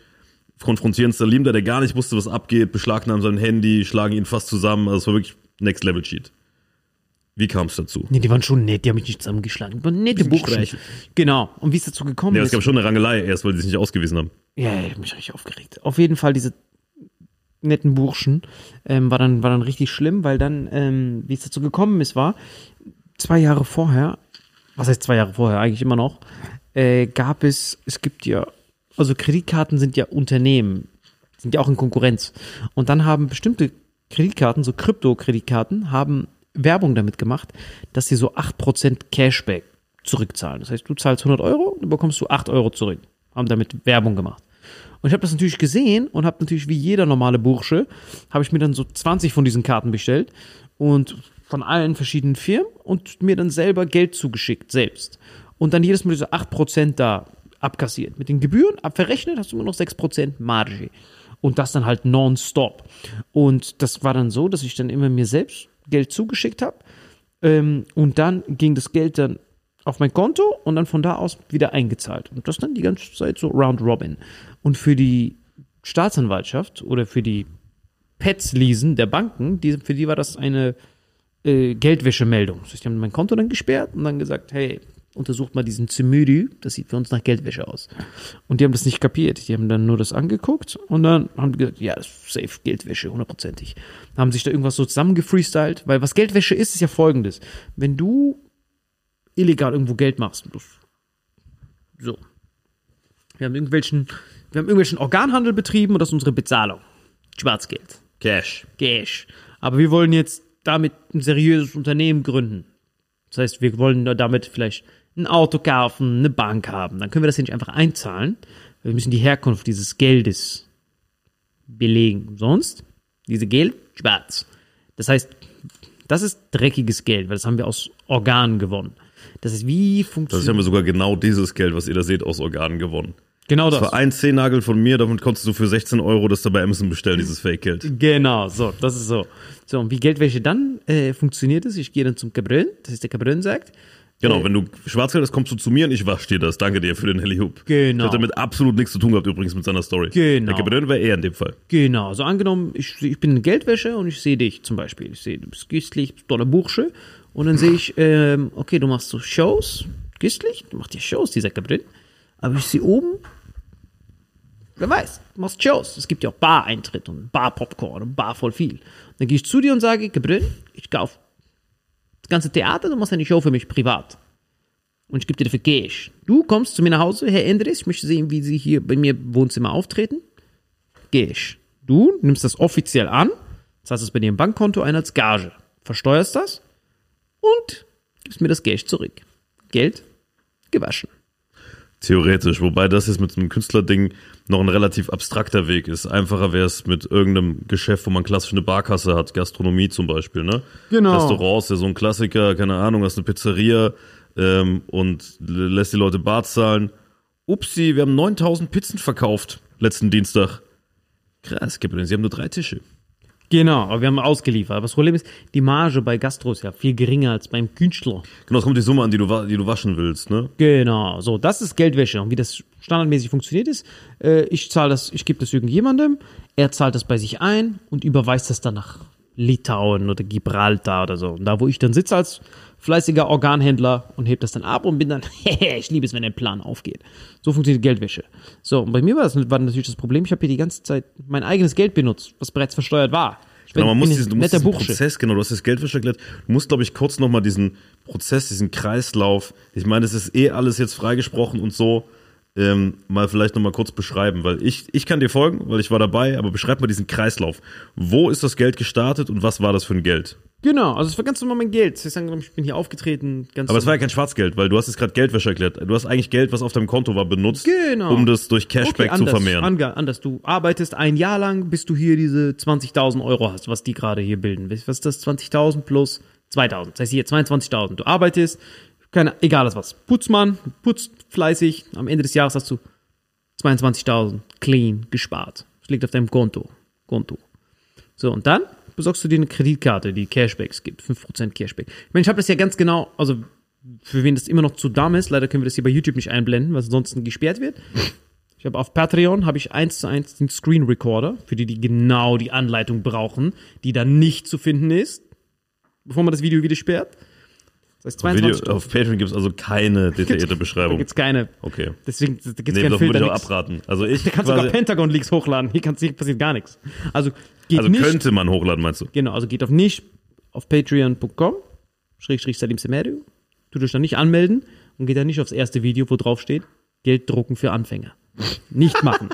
konfrontieren 0.63 1.13
Salim, 1.13 1.45
der, 1.45 1.53
der 1.53 1.63
gar 1.63 1.81
nicht 1.81 1.97
wusste, 1.97 2.17
was 2.17 2.29
abgeht, 2.29 2.73
beschlagnahmen 2.73 3.23
sein 3.23 3.39
Handy, 3.39 3.85
schlagen 3.85 4.15
ihn 4.15 4.25
fast 4.25 4.49
zusammen. 4.49 4.89
Also 4.89 4.99
es 4.99 5.07
war 5.07 5.15
wirklich 5.15 5.35
Next 5.61 5.85
Level 5.85 6.03
Cheat. 6.03 6.33
Wie 7.35 7.47
kam 7.47 7.67
es 7.67 7.77
dazu? 7.77 8.05
Nee, 8.11 8.19
die 8.19 8.31
waren 8.31 8.43
schon 8.43 8.65
nett, 8.65 8.85
die 8.85 8.89
haben 8.89 8.97
mich 8.97 9.07
nicht 9.07 9.23
zusammengeschlagen. 9.23 9.79
Die 9.79 9.85
waren 9.85 10.03
nette 10.03 10.25
Burschen. 10.25 10.67
Genau. 11.15 11.51
Und 11.61 11.73
wie 11.73 11.77
es 11.77 11.85
dazu 11.85 12.05
gekommen 12.05 12.37
Ja, 12.37 12.43
es 12.43 12.49
ist. 12.49 12.53
gab 12.53 12.63
schon 12.63 12.77
eine 12.77 12.85
Rangelei 12.85 13.23
erst, 13.23 13.45
weil 13.45 13.53
die 13.53 13.59
sich 13.59 13.67
nicht 13.67 13.77
ausgewiesen 13.77 14.19
haben. 14.19 14.31
Ja, 14.57 14.75
ja, 14.75 14.87
ich 14.87 14.91
hab 14.91 14.99
mich 14.99 15.15
richtig 15.15 15.35
aufgeregt. 15.35 15.85
Auf 15.85 15.99
jeden 15.99 16.17
Fall 16.17 16.33
diese 16.33 16.53
netten 17.61 17.95
Burschen 17.95 18.43
ähm, 18.85 19.11
war 19.11 19.19
dann 19.19 19.43
war 19.43 19.51
dann 19.51 19.63
richtig 19.63 19.91
schlimm, 19.91 20.25
weil 20.25 20.39
dann 20.39 20.69
ähm, 20.73 21.25
wie 21.27 21.35
es 21.35 21.43
dazu 21.43 21.61
gekommen 21.61 22.01
ist 22.01 22.15
war 22.17 22.35
zwei 23.19 23.39
Jahre 23.39 23.65
vorher, 23.65 24.19
was 24.79 24.89
heißt 24.89 25.03
zwei 25.03 25.17
Jahre 25.17 25.35
vorher 25.35 25.61
eigentlich 25.61 25.83
immer 25.83 25.97
noch, 25.97 26.21
äh, 26.75 27.07
gab 27.07 27.45
es 27.45 27.79
es 27.85 28.01
gibt 28.01 28.25
ja 28.25 28.47
also 28.97 29.15
Kreditkarten 29.15 29.79
sind 29.79 29.97
ja 29.97 30.07
Unternehmen 30.07 30.89
sind 31.37 31.55
ja 31.55 31.61
auch 31.61 31.69
in 31.69 31.77
Konkurrenz 31.77 32.33
und 32.75 32.89
dann 32.89 33.05
haben 33.05 33.29
bestimmte 33.29 33.71
Kreditkarten 34.11 34.65
so 34.65 34.73
Krypto-Kreditkarten 34.73 35.91
haben 35.91 36.29
Werbung 36.55 36.95
damit 36.95 37.19
gemacht, 37.19 37.53
dass 37.93 38.07
sie 38.07 38.17
so 38.17 38.35
8% 38.35 39.11
Cashback 39.13 39.65
zurückzahlen. 40.03 40.61
Das 40.61 40.71
heißt, 40.71 40.89
du 40.89 40.95
zahlst 40.95 41.25
100 41.25 41.41
Euro, 41.41 41.77
dann 41.81 41.91
bekommst 41.91 42.21
du 42.21 42.27
8 42.27 42.49
Euro 42.49 42.71
zurück. 42.71 43.01
Haben 43.35 43.47
damit 43.47 43.87
Werbung 43.87 44.17
gemacht. 44.17 44.43
Und 45.01 45.09
ich 45.09 45.13
habe 45.13 45.21
das 45.21 45.33
natürlich 45.33 45.59
gesehen 45.59 46.09
und 46.09 46.27
habe 46.27 46.39
natürlich 46.41 46.69
wie 46.69 46.77
jeder 46.77 47.07
normale 47.07 47.39
Bursche, 47.39 47.87
habe 48.31 48.43
ich 48.43 48.51
mir 48.51 48.59
dann 48.59 48.75
so 48.75 48.83
20 48.83 49.33
von 49.33 49.45
diesen 49.45 49.63
Karten 49.63 49.93
bestellt 49.93 50.33
und 50.77 51.17
von 51.49 51.63
allen 51.63 51.95
verschiedenen 51.95 52.37
Firmen 52.37 52.71
und 52.85 53.23
mir 53.23 53.35
dann 53.35 53.49
selber 53.51 53.87
Geld 53.87 54.15
zugeschickt, 54.15 54.71
selbst. 54.71 55.19
Und 55.57 55.73
dann 55.73 55.83
jedes 55.83 56.05
Mal 56.05 56.13
diese 56.13 56.33
8% 56.33 56.95
da 56.95 57.25
abkassiert. 57.59 58.19
Mit 58.19 58.29
den 58.29 58.39
Gebühren 58.39 58.79
abverrechnet 58.81 59.39
hast 59.39 59.53
du 59.53 59.57
immer 59.57 59.65
noch 59.65 59.75
6% 59.75 60.35
Marge. 60.39 60.91
Und 61.41 61.59
das 61.59 61.73
dann 61.73 61.87
halt 61.87 62.05
nonstop. 62.05 62.85
Und 63.33 63.81
das 63.81 64.05
war 64.05 64.13
dann 64.13 64.31
so, 64.31 64.49
dass 64.49 64.63
ich 64.63 64.75
dann 64.75 64.91
immer 64.91 65.09
mir 65.09 65.25
selbst 65.25 65.69
Geld 65.89 66.13
zugeschickt 66.13 66.61
habe. 66.61 66.77
Ähm, 67.41 67.87
und 67.95 68.19
dann 68.19 68.43
ging 68.49 68.75
das 68.75 68.93
Geld 68.93 69.17
dann 69.17 69.39
auf 69.85 70.01
mein 70.01 70.13
Konto 70.13 70.43
und 70.65 70.77
dann 70.77 70.85
von 70.85 71.03
da 71.03 71.15
aus 71.15 71.39
wieder 71.49 71.73
eingezahlt. 71.73 72.31
Und 72.31 72.47
das 72.47 72.59
dann 72.59 72.75
die 72.75 72.83
ganze 72.83 73.11
Zeit 73.15 73.39
so 73.39 73.49
round 73.49 73.81
robin. 73.81 74.19
Und 74.63 74.77
für 74.77 74.97
die 74.97 75.39
Staatsanwaltschaft 75.83 76.83
oder 76.83 77.07
für 77.07 77.23
die 77.23 77.47
Pets-Leasen 78.19 78.97
der 78.97 79.07
Banken, 79.07 79.61
die, 79.61 79.79
für 79.79 79.95
die 79.95 80.09
war 80.09 80.17
das 80.17 80.37
eine 80.37 80.75
äh, 81.45 81.75
Geldwäschemeldung. 81.75 82.61
Das 82.63 82.73
heißt, 82.73 82.85
die 82.85 82.89
haben 82.89 82.99
mein 82.99 83.13
Konto 83.13 83.35
dann 83.37 83.49
gesperrt 83.49 83.95
und 83.95 84.05
dann 84.05 84.19
gesagt, 84.19 84.53
hey, 84.53 84.81
untersucht 85.15 85.55
mal 85.55 85.65
diesen 85.65 85.89
Zimüdi, 85.89 86.49
das 86.61 86.75
sieht 86.75 86.89
für 86.89 86.97
uns 86.97 87.11
nach 87.11 87.23
Geldwäsche 87.25 87.67
aus. 87.67 87.89
Und 88.47 88.61
die 88.61 88.65
haben 88.65 88.73
das 88.73 88.85
nicht 88.85 89.01
kapiert. 89.01 89.49
Die 89.49 89.55
haben 89.55 89.69
dann 89.69 89.85
nur 89.85 89.97
das 89.97 90.13
angeguckt 90.13 90.77
und 90.77 91.03
dann 91.03 91.29
haben 91.37 91.53
die 91.53 91.59
gesagt, 91.59 91.81
ja, 91.81 91.95
das 91.97 92.07
ist 92.07 92.33
safe 92.33 92.61
Geldwäsche, 92.63 93.11
hundertprozentig. 93.11 93.75
Haben 94.17 94.33
sich 94.33 94.45
da 94.45 94.51
irgendwas 94.51 94.77
so 94.77 94.85
zusammengefreestylt, 94.85 95.83
weil 95.87 96.01
was 96.03 96.15
Geldwäsche 96.15 96.55
ist, 96.55 96.75
ist 96.75 96.81
ja 96.81 96.89
folgendes. 96.89 97.41
Wenn 97.75 97.97
du 97.97 98.41
illegal 99.35 99.73
irgendwo 99.73 99.95
Geld 99.95 100.19
machst, 100.19 100.49
so. 101.99 102.17
Wir 103.37 103.47
haben 103.47 103.55
irgendwelchen, 103.55 104.07
wir 104.53 104.61
haben 104.61 104.67
irgendwelchen 104.67 104.99
Organhandel 104.99 105.53
betrieben 105.53 105.95
und 105.95 106.01
das 106.01 106.11
ist 106.11 106.15
unsere 106.15 106.33
Bezahlung. 106.33 106.81
Schwarzgeld. 107.39 108.01
Cash. 108.21 108.67
Cash. 108.79 109.27
Aber 109.61 109.79
wir 109.79 109.91
wollen 109.91 110.13
jetzt 110.13 110.43
damit 110.69 110.93
ein 111.15 111.21
seriöses 111.21 111.75
Unternehmen 111.75 112.23
gründen. 112.23 112.65
Das 113.31 113.39
heißt, 113.39 113.61
wir 113.61 113.77
wollen 113.79 114.05
da 114.05 114.15
damit 114.15 114.47
vielleicht 114.47 114.85
ein 115.17 115.27
Auto 115.27 115.59
kaufen, 115.59 116.19
eine 116.21 116.31
Bank 116.31 116.69
haben. 116.69 116.99
Dann 116.99 117.11
können 117.11 117.25
wir 117.25 117.27
das 117.29 117.37
ja 117.37 117.43
nicht 117.43 117.53
einfach 117.53 117.69
einzahlen. 117.69 118.37
Wir 118.83 118.95
müssen 118.95 119.11
die 119.11 119.19
Herkunft 119.19 119.67
dieses 119.67 119.99
Geldes 119.99 120.69
belegen. 121.67 122.37
Sonst, 122.37 122.85
diese 123.27 123.47
Geld, 123.47 123.75
schwarz. 123.95 124.47
Das 124.97 125.09
heißt, 125.09 125.29
das 126.07 126.23
ist 126.23 126.41
dreckiges 126.53 127.05
Geld, 127.05 127.29
weil 127.29 127.37
das 127.37 127.45
haben 127.45 127.59
wir 127.59 127.67
aus 127.67 127.91
Organen 128.07 128.59
gewonnen. 128.59 128.93
Das 129.41 129.53
ist 129.53 129.67
wie 129.67 130.03
Das 130.03 130.13
funktioniert. 130.13 130.49
haben 130.49 130.57
wir 130.57 130.63
sogar 130.63 130.83
genau 130.83 131.17
dieses 131.17 131.55
Geld, 131.55 131.75
was 131.75 131.89
ihr 131.89 131.95
da 131.95 132.03
seht, 132.03 132.23
aus 132.23 132.41
Organen 132.41 132.79
gewonnen. 132.79 133.15
Genau 133.49 133.71
Das 133.71 133.81
das. 133.81 133.93
war 133.93 133.99
ein 133.99 134.13
Zehennagel 134.13 134.63
von 134.63 134.81
mir, 134.81 134.99
damit 134.99 135.21
konntest 135.21 135.47
du 135.47 135.53
für 135.53 135.67
16 135.67 135.99
Euro 136.01 136.29
das 136.29 136.43
da 136.43 136.51
bei 136.51 136.63
Amazon 136.63 136.89
bestellen, 136.89 137.19
dieses 137.19 137.41
Fake-Geld. 137.41 137.99
Genau, 137.99 138.49
so, 138.49 138.73
das 138.81 138.95
ist 138.95 139.09
so. 139.09 139.27
So, 139.67 139.81
und 139.81 139.91
wie 139.91 139.99
Geldwäsche 139.99 140.41
dann 140.41 140.81
äh, 140.87 141.13
funktioniert 141.13 141.65
ist, 141.65 141.77
ich 141.77 141.93
gehe 141.93 142.05
dann 142.05 142.17
zum 142.17 142.33
Cabrön, 142.33 142.67
das 142.85 142.95
ist 142.95 143.03
der 143.03 143.11
Cabrön 143.11 143.43
sagt, 143.43 143.73
Genau, 144.21 144.43
wenn 144.43 144.53
du 144.53 144.65
Schwarzgeld 144.87 145.23
hast, 145.23 145.31
kommst 145.31 145.53
du 145.53 145.57
zu 145.57 145.71
mir 145.71 145.87
und 145.87 145.93
ich 145.93 146.05
wasch 146.05 146.27
dir 146.27 146.41
das. 146.41 146.59
Danke 146.59 146.81
dir 146.81 146.97
für 146.97 147.07
den 147.07 147.21
Heli-Hoop. 147.21 147.65
Genau. 147.67 147.99
Das 148.03 148.07
hat 148.07 148.15
damit 148.15 148.37
absolut 148.37 148.75
nichts 148.75 148.91
zu 148.91 148.99
tun 148.99 149.13
gehabt 149.13 149.29
übrigens 149.29 149.55
mit 149.55 149.63
seiner 149.63 149.81
Story. 149.81 150.11
Genau. 150.13 150.47
Der 150.47 150.57
Gabriel 150.57 150.89
wäre 150.89 150.99
er 150.99 151.15
in 151.15 151.23
dem 151.23 151.35
Fall. 151.35 151.55
Genau, 151.69 152.13
so 152.15 152.25
angenommen, 152.25 152.73
ich, 152.75 153.01
ich 153.01 153.21
bin 153.21 153.37
ein 153.37 153.43
Geldwäscher 153.43 153.97
und 153.97 154.09
ich 154.09 154.21
sehe 154.21 154.37
dich 154.37 154.65
zum 154.65 154.77
Beispiel. 154.77 155.13
Ich 155.13 155.21
sehe, 155.21 155.39
du 155.39 155.49
bist 155.49 155.69
güstlich, 155.69 156.15
bist 156.15 156.27
toller 156.27 156.47
Bursche 156.47 156.91
Und 157.33 157.47
dann 157.47 157.59
sehe 157.59 157.71
ich, 157.71 157.95
ähm, 157.97 158.51
okay, 158.57 158.81
du 158.81 158.89
machst 158.89 159.09
so 159.09 159.21
Shows, 159.21 159.85
güstlich, 160.19 160.65
du 160.69 160.79
machst 160.79 160.95
ja 160.95 161.01
Shows, 161.01 161.31
die 161.31 161.41
Säcke 161.41 161.63
drin. 161.63 161.83
Aber 162.39 162.57
ich 162.57 162.65
sehe 162.65 162.83
oben, 162.83 163.19
wer 164.79 164.89
weiß, 164.89 165.21
du 165.35 165.41
machst 165.41 165.63
Shows. 165.63 165.97
Es 165.97 166.09
gibt 166.09 166.25
ja 166.25 166.31
auch 166.31 166.35
Bar-Eintritt 166.35 167.09
und 167.09 167.31
Bar-Popcorn 167.33 168.03
und 168.03 168.15
Bar 168.15 168.35
voll 168.35 168.53
viel. 168.53 168.81
Dann 169.19 169.29
gehe 169.29 169.37
ich 169.37 169.45
zu 169.45 169.61
dir 169.61 169.73
und 169.73 169.81
sage, 169.81 170.09
Gabriel, 170.09 170.47
ich 170.73 170.91
kauf 170.91 171.19
das 172.29 172.29
ganze 172.29 172.51
Theater, 172.51 172.91
du 172.91 172.97
machst 172.97 173.13
eine 173.13 173.25
Show 173.25 173.41
für 173.41 173.51
mich 173.51 173.69
privat. 173.69 174.19
Und 175.09 175.21
ich 175.21 175.27
gebe 175.27 175.39
dir 175.39 175.45
dafür 175.45 175.61
Cash. 175.61 176.11
Du 176.27 176.43
kommst 176.43 176.77
zu 176.77 176.83
mir 176.83 176.91
nach 176.91 177.01
Hause, 177.01 177.31
Herr 177.31 177.47
Endres, 177.47 177.81
ich 177.81 177.87
möchte 177.87 178.07
sehen, 178.07 178.31
wie 178.31 178.43
Sie 178.43 178.59
hier 178.59 178.87
bei 178.87 178.97
mir 178.97 179.13
im 179.13 179.35
Wohnzimmer 179.35 179.73
auftreten. 179.73 180.21
Cash. 181.11 181.59
Du 181.87 182.19
nimmst 182.21 182.45
das 182.45 182.61
offiziell 182.61 183.09
an, 183.09 183.31
zahlst 183.83 184.05
es 184.05 184.11
bei 184.11 184.19
dir 184.19 184.29
im 184.29 184.37
Bankkonto 184.37 184.83
ein 184.83 184.95
als 184.95 185.15
Gage, 185.15 185.53
versteuerst 185.85 186.37
das 186.37 186.61
und 187.41 187.87
gibst 188.25 188.43
mir 188.43 188.49
das 188.49 188.63
Cash 188.63 188.85
zurück. 188.85 189.23
Geld 189.71 190.05
gewaschen. 190.71 191.09
Theoretisch, 192.01 192.61
wobei 192.61 192.87
das 192.87 193.09
jetzt 193.09 193.21
mit 193.21 193.37
einem 193.37 193.49
Künstlerding 193.49 194.15
noch 194.47 194.61
ein 194.61 194.69
relativ 194.69 195.11
abstrakter 195.11 195.67
Weg 195.67 195.89
ist. 195.89 196.07
Einfacher 196.07 196.53
wäre 196.53 196.67
es 196.67 196.87
mit 196.87 197.11
irgendeinem 197.11 197.67
Geschäft, 197.67 198.07
wo 198.07 198.11
man 198.11 198.23
klassisch 198.23 198.53
eine 198.53 198.63
Barkasse 198.63 199.17
hat, 199.17 199.35
Gastronomie 199.35 199.89
zum 199.89 200.07
Beispiel, 200.07 200.45
ne? 200.45 200.63
Genau. 200.91 201.15
Restaurants, 201.15 201.71
ja 201.71 201.77
so 201.77 201.87
ein 201.87 201.95
Klassiker, 201.95 202.55
keine 202.55 202.77
Ahnung, 202.77 203.03
hast 203.03 203.19
eine 203.19 203.25
Pizzeria 203.25 203.95
ähm, 204.37 204.83
und 204.87 205.39
lässt 205.41 205.93
die 205.93 205.97
Leute 205.97 206.21
Bar 206.21 206.45
zahlen. 206.45 206.93
Upsi, 207.47 207.97
wir 207.97 208.03
haben 208.03 208.15
9000 208.15 208.71
Pizzen 208.71 208.99
verkauft 208.99 209.61
letzten 209.81 210.11
Dienstag. 210.11 210.61
Krass, 211.43 211.81
Gabriel, 211.81 212.07
sie 212.07 212.15
haben 212.15 212.21
nur 212.21 212.31
drei 212.31 212.49
Tische. 212.49 212.81
Genau, 213.51 213.85
aber 213.85 214.01
wir 214.01 214.09
haben 214.09 214.19
ausgeliefert. 214.19 214.77
Aber 214.77 214.85
das 214.85 214.95
Problem 214.95 215.15
ist, 215.15 215.27
die 215.55 215.61
Marge 215.61 216.03
bei 216.03 216.19
Gastro 216.19 216.53
ist 216.53 216.63
ja 216.63 216.73
viel 216.73 216.95
geringer 216.95 217.33
als 217.33 217.49
beim 217.49 217.75
Künstler. 217.75 218.23
Genau, 218.47 218.59
es 218.59 218.65
kommt 218.65 218.77
die 218.77 218.83
Summe 218.83 219.03
an, 219.03 219.11
die 219.11 219.19
du, 219.19 219.27
die 219.47 219.57
du 219.57 219.67
waschen 219.67 219.97
willst, 219.97 220.31
ne? 220.31 220.51
Genau, 220.59 221.21
so, 221.21 221.39
das 221.39 221.63
ist 221.63 221.77
Geldwäsche. 221.77 222.21
Und 222.21 222.31
wie 222.31 222.37
das 222.37 222.63
standardmäßig 222.81 223.31
funktioniert 223.31 223.69
ist, 223.69 223.87
äh, 224.23 224.45
ich 224.45 224.71
zahle 224.71 224.91
das, 224.91 225.11
ich 225.13 225.25
gebe 225.25 225.41
das 225.41 225.53
irgendjemandem, 225.53 226.19
er 226.57 226.73
zahlt 226.73 226.95
das 226.95 227.05
bei 227.05 227.17
sich 227.17 227.41
ein 227.41 227.79
und 227.91 228.05
überweist 228.05 228.51
das 228.51 228.61
dann 228.61 228.75
nach 228.75 228.99
Litauen 229.39 230.11
oder 230.11 230.25
Gibraltar 230.25 231.05
oder 231.05 231.17
so. 231.17 231.29
Und 231.31 231.45
da, 231.45 231.61
wo 231.61 231.69
ich 231.69 231.79
dann 231.79 231.93
sitze 231.93 232.17
als 232.17 232.41
fleißiger 232.79 233.29
Organhändler 233.29 234.13
und 234.17 234.27
heb 234.27 234.41
das 234.41 234.51
dann 234.51 234.65
ab 234.65 234.85
und 234.85 234.99
bin 234.99 235.09
dann, 235.09 235.23
ich 235.45 235.91
liebe 235.91 236.05
es, 236.05 236.13
wenn 236.13 236.25
ein 236.25 236.35
Plan 236.35 236.61
aufgeht. 236.61 237.05
So 237.41 237.53
funktioniert 237.53 237.83
Geldwäsche. 237.83 238.25
So, 238.63 238.81
und 238.81 238.93
bei 238.93 239.01
mir 239.01 239.15
war 239.15 239.23
das 239.23 239.37
war 239.49 239.61
natürlich 239.61 239.87
das 239.87 239.95
Problem, 239.95 240.25
ich 240.25 240.33
habe 240.33 240.41
hier 240.41 240.49
die 240.49 240.57
ganze 240.57 240.83
Zeit 240.83 241.05
mein 241.29 241.45
eigenes 241.45 241.77
Geld 241.77 241.95
benutzt, 241.95 242.35
was 242.41 242.51
bereits 242.51 242.75
versteuert 242.75 243.13
war. 243.13 243.39
Ich 243.69 243.75
Genau, 243.75 243.87
man 243.87 243.99
muss 243.99 244.09
diesen, 244.09 244.31
du 244.31 244.35
ein 244.35 244.39
musst 244.39 244.55
diesen. 244.55 244.71
Prozess, 244.73 245.19
genau, 245.19 245.35
du 245.35 245.41
hast 245.41 245.53
das 245.53 245.63
Geldwäsche 245.63 245.99
erklärt. 245.99 246.17
Du 246.47 246.53
musst, 246.53 246.69
glaube 246.69 246.83
ich, 246.83 246.93
kurz 246.93 247.21
nochmal 247.21 247.43
diesen 247.43 247.77
Prozess, 248.07 248.49
diesen 248.49 248.73
Kreislauf, 248.73 249.55
ich 249.73 249.87
meine, 249.87 250.05
es 250.05 250.15
ist 250.15 250.35
eh 250.35 250.51
alles 250.51 250.79
jetzt 250.79 250.95
freigesprochen 250.95 251.61
und 251.61 251.73
so, 251.73 252.05
ähm, 252.59 252.95
mal 253.09 253.29
vielleicht 253.29 253.55
nochmal 253.55 253.73
kurz 253.73 253.93
beschreiben, 253.93 254.43
weil 254.45 254.63
ich, 254.63 254.87
ich 254.93 255.07
kann 255.07 255.21
dir 255.21 255.31
folgen, 255.31 255.61
weil 255.71 255.81
ich 255.81 255.91
war 255.91 255.99
dabei, 255.99 256.37
aber 256.39 256.51
beschreib 256.51 256.81
mal 256.81 256.87
diesen 256.89 257.07
Kreislauf. 257.07 257.61
Wo 257.97 258.29
ist 258.31 258.43
das 258.43 258.57
Geld 258.57 258.77
gestartet 258.77 259.31
und 259.31 259.43
was 259.43 259.61
war 259.61 259.73
das 259.73 259.85
für 259.85 259.95
ein 259.95 260.03
Geld? 260.03 260.39
Genau, 260.63 260.95
also 260.95 261.09
es 261.09 261.17
war 261.17 261.25
ganz 261.25 261.41
normal 261.41 261.57
mein 261.59 261.71
Geld. 261.71 262.05
Ich 262.05 262.13
sagen, 262.13 262.37
ich 262.37 262.53
bin 262.53 262.65
hier 262.65 262.75
aufgetreten, 262.75 263.47
ganz 263.55 263.71
Aber 263.71 263.79
es 263.79 263.87
war 263.87 263.95
ja 263.95 263.99
kein 263.99 264.11
Schwarzgeld, 264.11 264.57
weil 264.57 264.69
du 264.69 264.77
hast 264.77 264.89
jetzt 264.89 264.97
gerade 264.97 265.13
Geldwäsche 265.13 265.51
erklärt. 265.51 265.79
Du 265.81 265.95
hast 265.95 266.05
eigentlich 266.05 266.31
Geld, 266.31 266.51
was 266.51 266.63
auf 266.63 266.73
deinem 266.73 266.89
Konto 266.89 267.15
war, 267.15 267.27
benutzt, 267.27 267.65
Genau. 267.65 268.13
um 268.13 268.27
das 268.27 268.49
durch 268.49 268.67
Cashback 268.69 269.07
zu 269.07 269.13
anders, 269.15 269.31
vermehren. 269.31 269.65
Anga- 269.65 269.93
anders. 269.93 270.21
Du 270.21 270.41
arbeitest 270.43 270.95
ein 270.95 271.17
Jahr 271.17 271.39
lang, 271.39 271.71
bis 271.71 271.85
du 271.85 271.95
hier 271.95 272.17
diese 272.17 272.57
20.000 272.57 273.23
Euro 273.25 273.53
hast, 273.53 273.69
was 273.69 273.85
die 273.85 273.95
gerade 273.95 274.21
hier 274.21 274.37
bilden. 274.41 274.69
Was 274.69 274.81
ist 274.89 275.07
das? 275.07 275.25
20.000 275.25 275.83
plus 275.83 276.21
2.000. 276.53 276.91
Das 276.91 277.01
heißt 277.01 277.13
hier 277.13 277.25
22.000. 277.25 277.95
Du 277.95 278.05
arbeitest, 278.07 278.59
keine, 279.11 279.35
egal 279.41 279.67
was. 279.75 279.95
Putzmann, 279.95 280.59
putzt 280.83 281.13
fleißig. 281.31 281.87
Am 281.97 282.09
Ende 282.09 282.23
des 282.23 282.35
Jahres 282.35 282.55
hast 282.55 282.71
du 282.71 282.79
22.000 283.63 284.41
clean 284.61 285.07
gespart. 285.11 285.67
Das 285.81 285.89
liegt 285.89 286.05
auf 286.05 286.11
deinem 286.11 286.31
Konto. 286.31 286.69
Konto. 287.07 287.39
So, 288.15 288.33
und 288.33 288.47
dann 288.47 288.63
besorgst 288.97 289.23
du 289.25 289.29
dir 289.29 289.37
eine 289.37 289.47
Kreditkarte, 289.47 290.13
die 290.13 290.27
Cashbacks 290.27 290.83
gibt. 290.83 291.03
5% 291.03 291.51
Cashback. 291.51 291.87
Ich 291.89 292.15
meine, 292.15 292.23
ich 292.23 292.29
habe 292.29 292.37
das 292.37 292.49
ja 292.49 292.57
ganz 292.57 292.77
genau, 292.77 293.11
also 293.17 293.45
für 294.03 294.25
wen 294.25 294.35
das 294.35 294.49
immer 294.49 294.63
noch 294.63 294.73
zu 294.73 294.89
dumm 294.89 295.15
ist, 295.15 295.31
leider 295.31 295.49
können 295.49 295.63
wir 295.63 295.67
das 295.67 295.77
hier 295.77 295.85
bei 295.85 295.91
YouTube 295.91 296.17
nicht 296.17 296.31
einblenden, 296.31 296.75
was 296.75 296.87
ansonsten 296.87 297.25
gesperrt 297.25 297.61
wird. 297.61 297.77
Ich 298.59 298.67
habe 298.67 298.77
auf 298.77 298.93
Patreon 298.93 299.47
habe 299.47 299.57
ich 299.57 299.71
eins 299.71 300.01
zu 300.01 300.09
eins 300.09 300.35
den 300.35 300.49
Screen 300.49 300.83
Recorder, 300.83 301.37
für 301.47 301.55
die, 301.55 301.65
die 301.65 301.81
genau 301.81 302.37
die 302.37 302.51
Anleitung 302.51 303.03
brauchen, 303.03 303.55
die 303.85 303.93
da 303.93 304.05
nicht 304.05 304.49
zu 304.49 304.59
finden 304.59 304.91
ist, 304.91 305.23
bevor 306.05 306.25
man 306.25 306.33
das 306.33 306.43
Video 306.43 306.63
wieder 306.63 306.75
sperrt. 306.75 307.17
Das 308.03 308.15
heißt 308.15 308.23
Video, 308.37 308.51
22 308.55 308.69
auf 308.71 308.89
Patreon 308.89 309.19
gibt 309.19 309.31
es 309.31 309.37
also 309.37 309.51
keine 309.53 310.13
detaillierte 310.13 310.47
Da 310.49 310.55
Beschreibung. 310.55 310.99
gibt's 310.99 311.15
keine. 311.15 311.49
Okay. 311.63 311.91
Deswegen 312.07 312.39
da 312.45 312.51
gibt's 312.53 312.73
Nee, 312.75 312.83
keinen 312.83 312.93
würde 312.93 312.99
Filter. 312.99 313.19
ich 313.21 313.25
auch 313.27 313.33
nix. 313.35 313.45
abraten. 313.45 313.83
Also 313.87 314.05
ich 314.07 314.23
Da 314.23 314.31
kannst 314.31 314.49
du 314.49 314.53
sogar 314.53 314.65
quasi, 314.67 314.77
Pentagon 314.77 315.11
Leaks 315.11 315.33
hochladen. 315.33 315.71
Hier, 315.73 315.81
kannst, 315.81 316.01
hier 316.01 316.13
passiert 316.13 316.39
gar 316.39 316.53
nichts. 316.53 316.79
Also 317.13 317.31
geht 317.69 317.79
also 317.79 317.91
nicht. 317.91 318.03
könnte 318.03 318.31
man 318.31 318.49
hochladen, 318.49 318.83
meinst 318.83 319.01
du? 319.01 319.07
Genau, 319.13 319.33
also 319.33 319.47
geht 319.49 319.63
auf 319.65 319.71
nicht 319.71 320.05
auf 320.53 320.69
patreon.com, 320.69 321.55
schrägstrich 322.19 322.59
Salim 322.59 322.79
Semerio, 322.79 323.25
tut 323.73 323.83
euch 323.83 323.93
dann 323.93 324.03
nicht 324.03 324.17
anmelden 324.17 324.65
und 324.97 325.07
geht 325.07 325.17
dann 325.17 325.27
nicht 325.27 325.41
aufs 325.41 325.53
erste 325.53 325.83
Video, 325.83 326.09
wo 326.09 326.17
drauf 326.17 326.41
steht, 326.41 326.63
Geld 327.03 327.29
drucken 327.29 327.57
für 327.57 327.73
Anfänger. 327.73 328.13
Nicht 328.71 329.03
machen. 329.03 329.29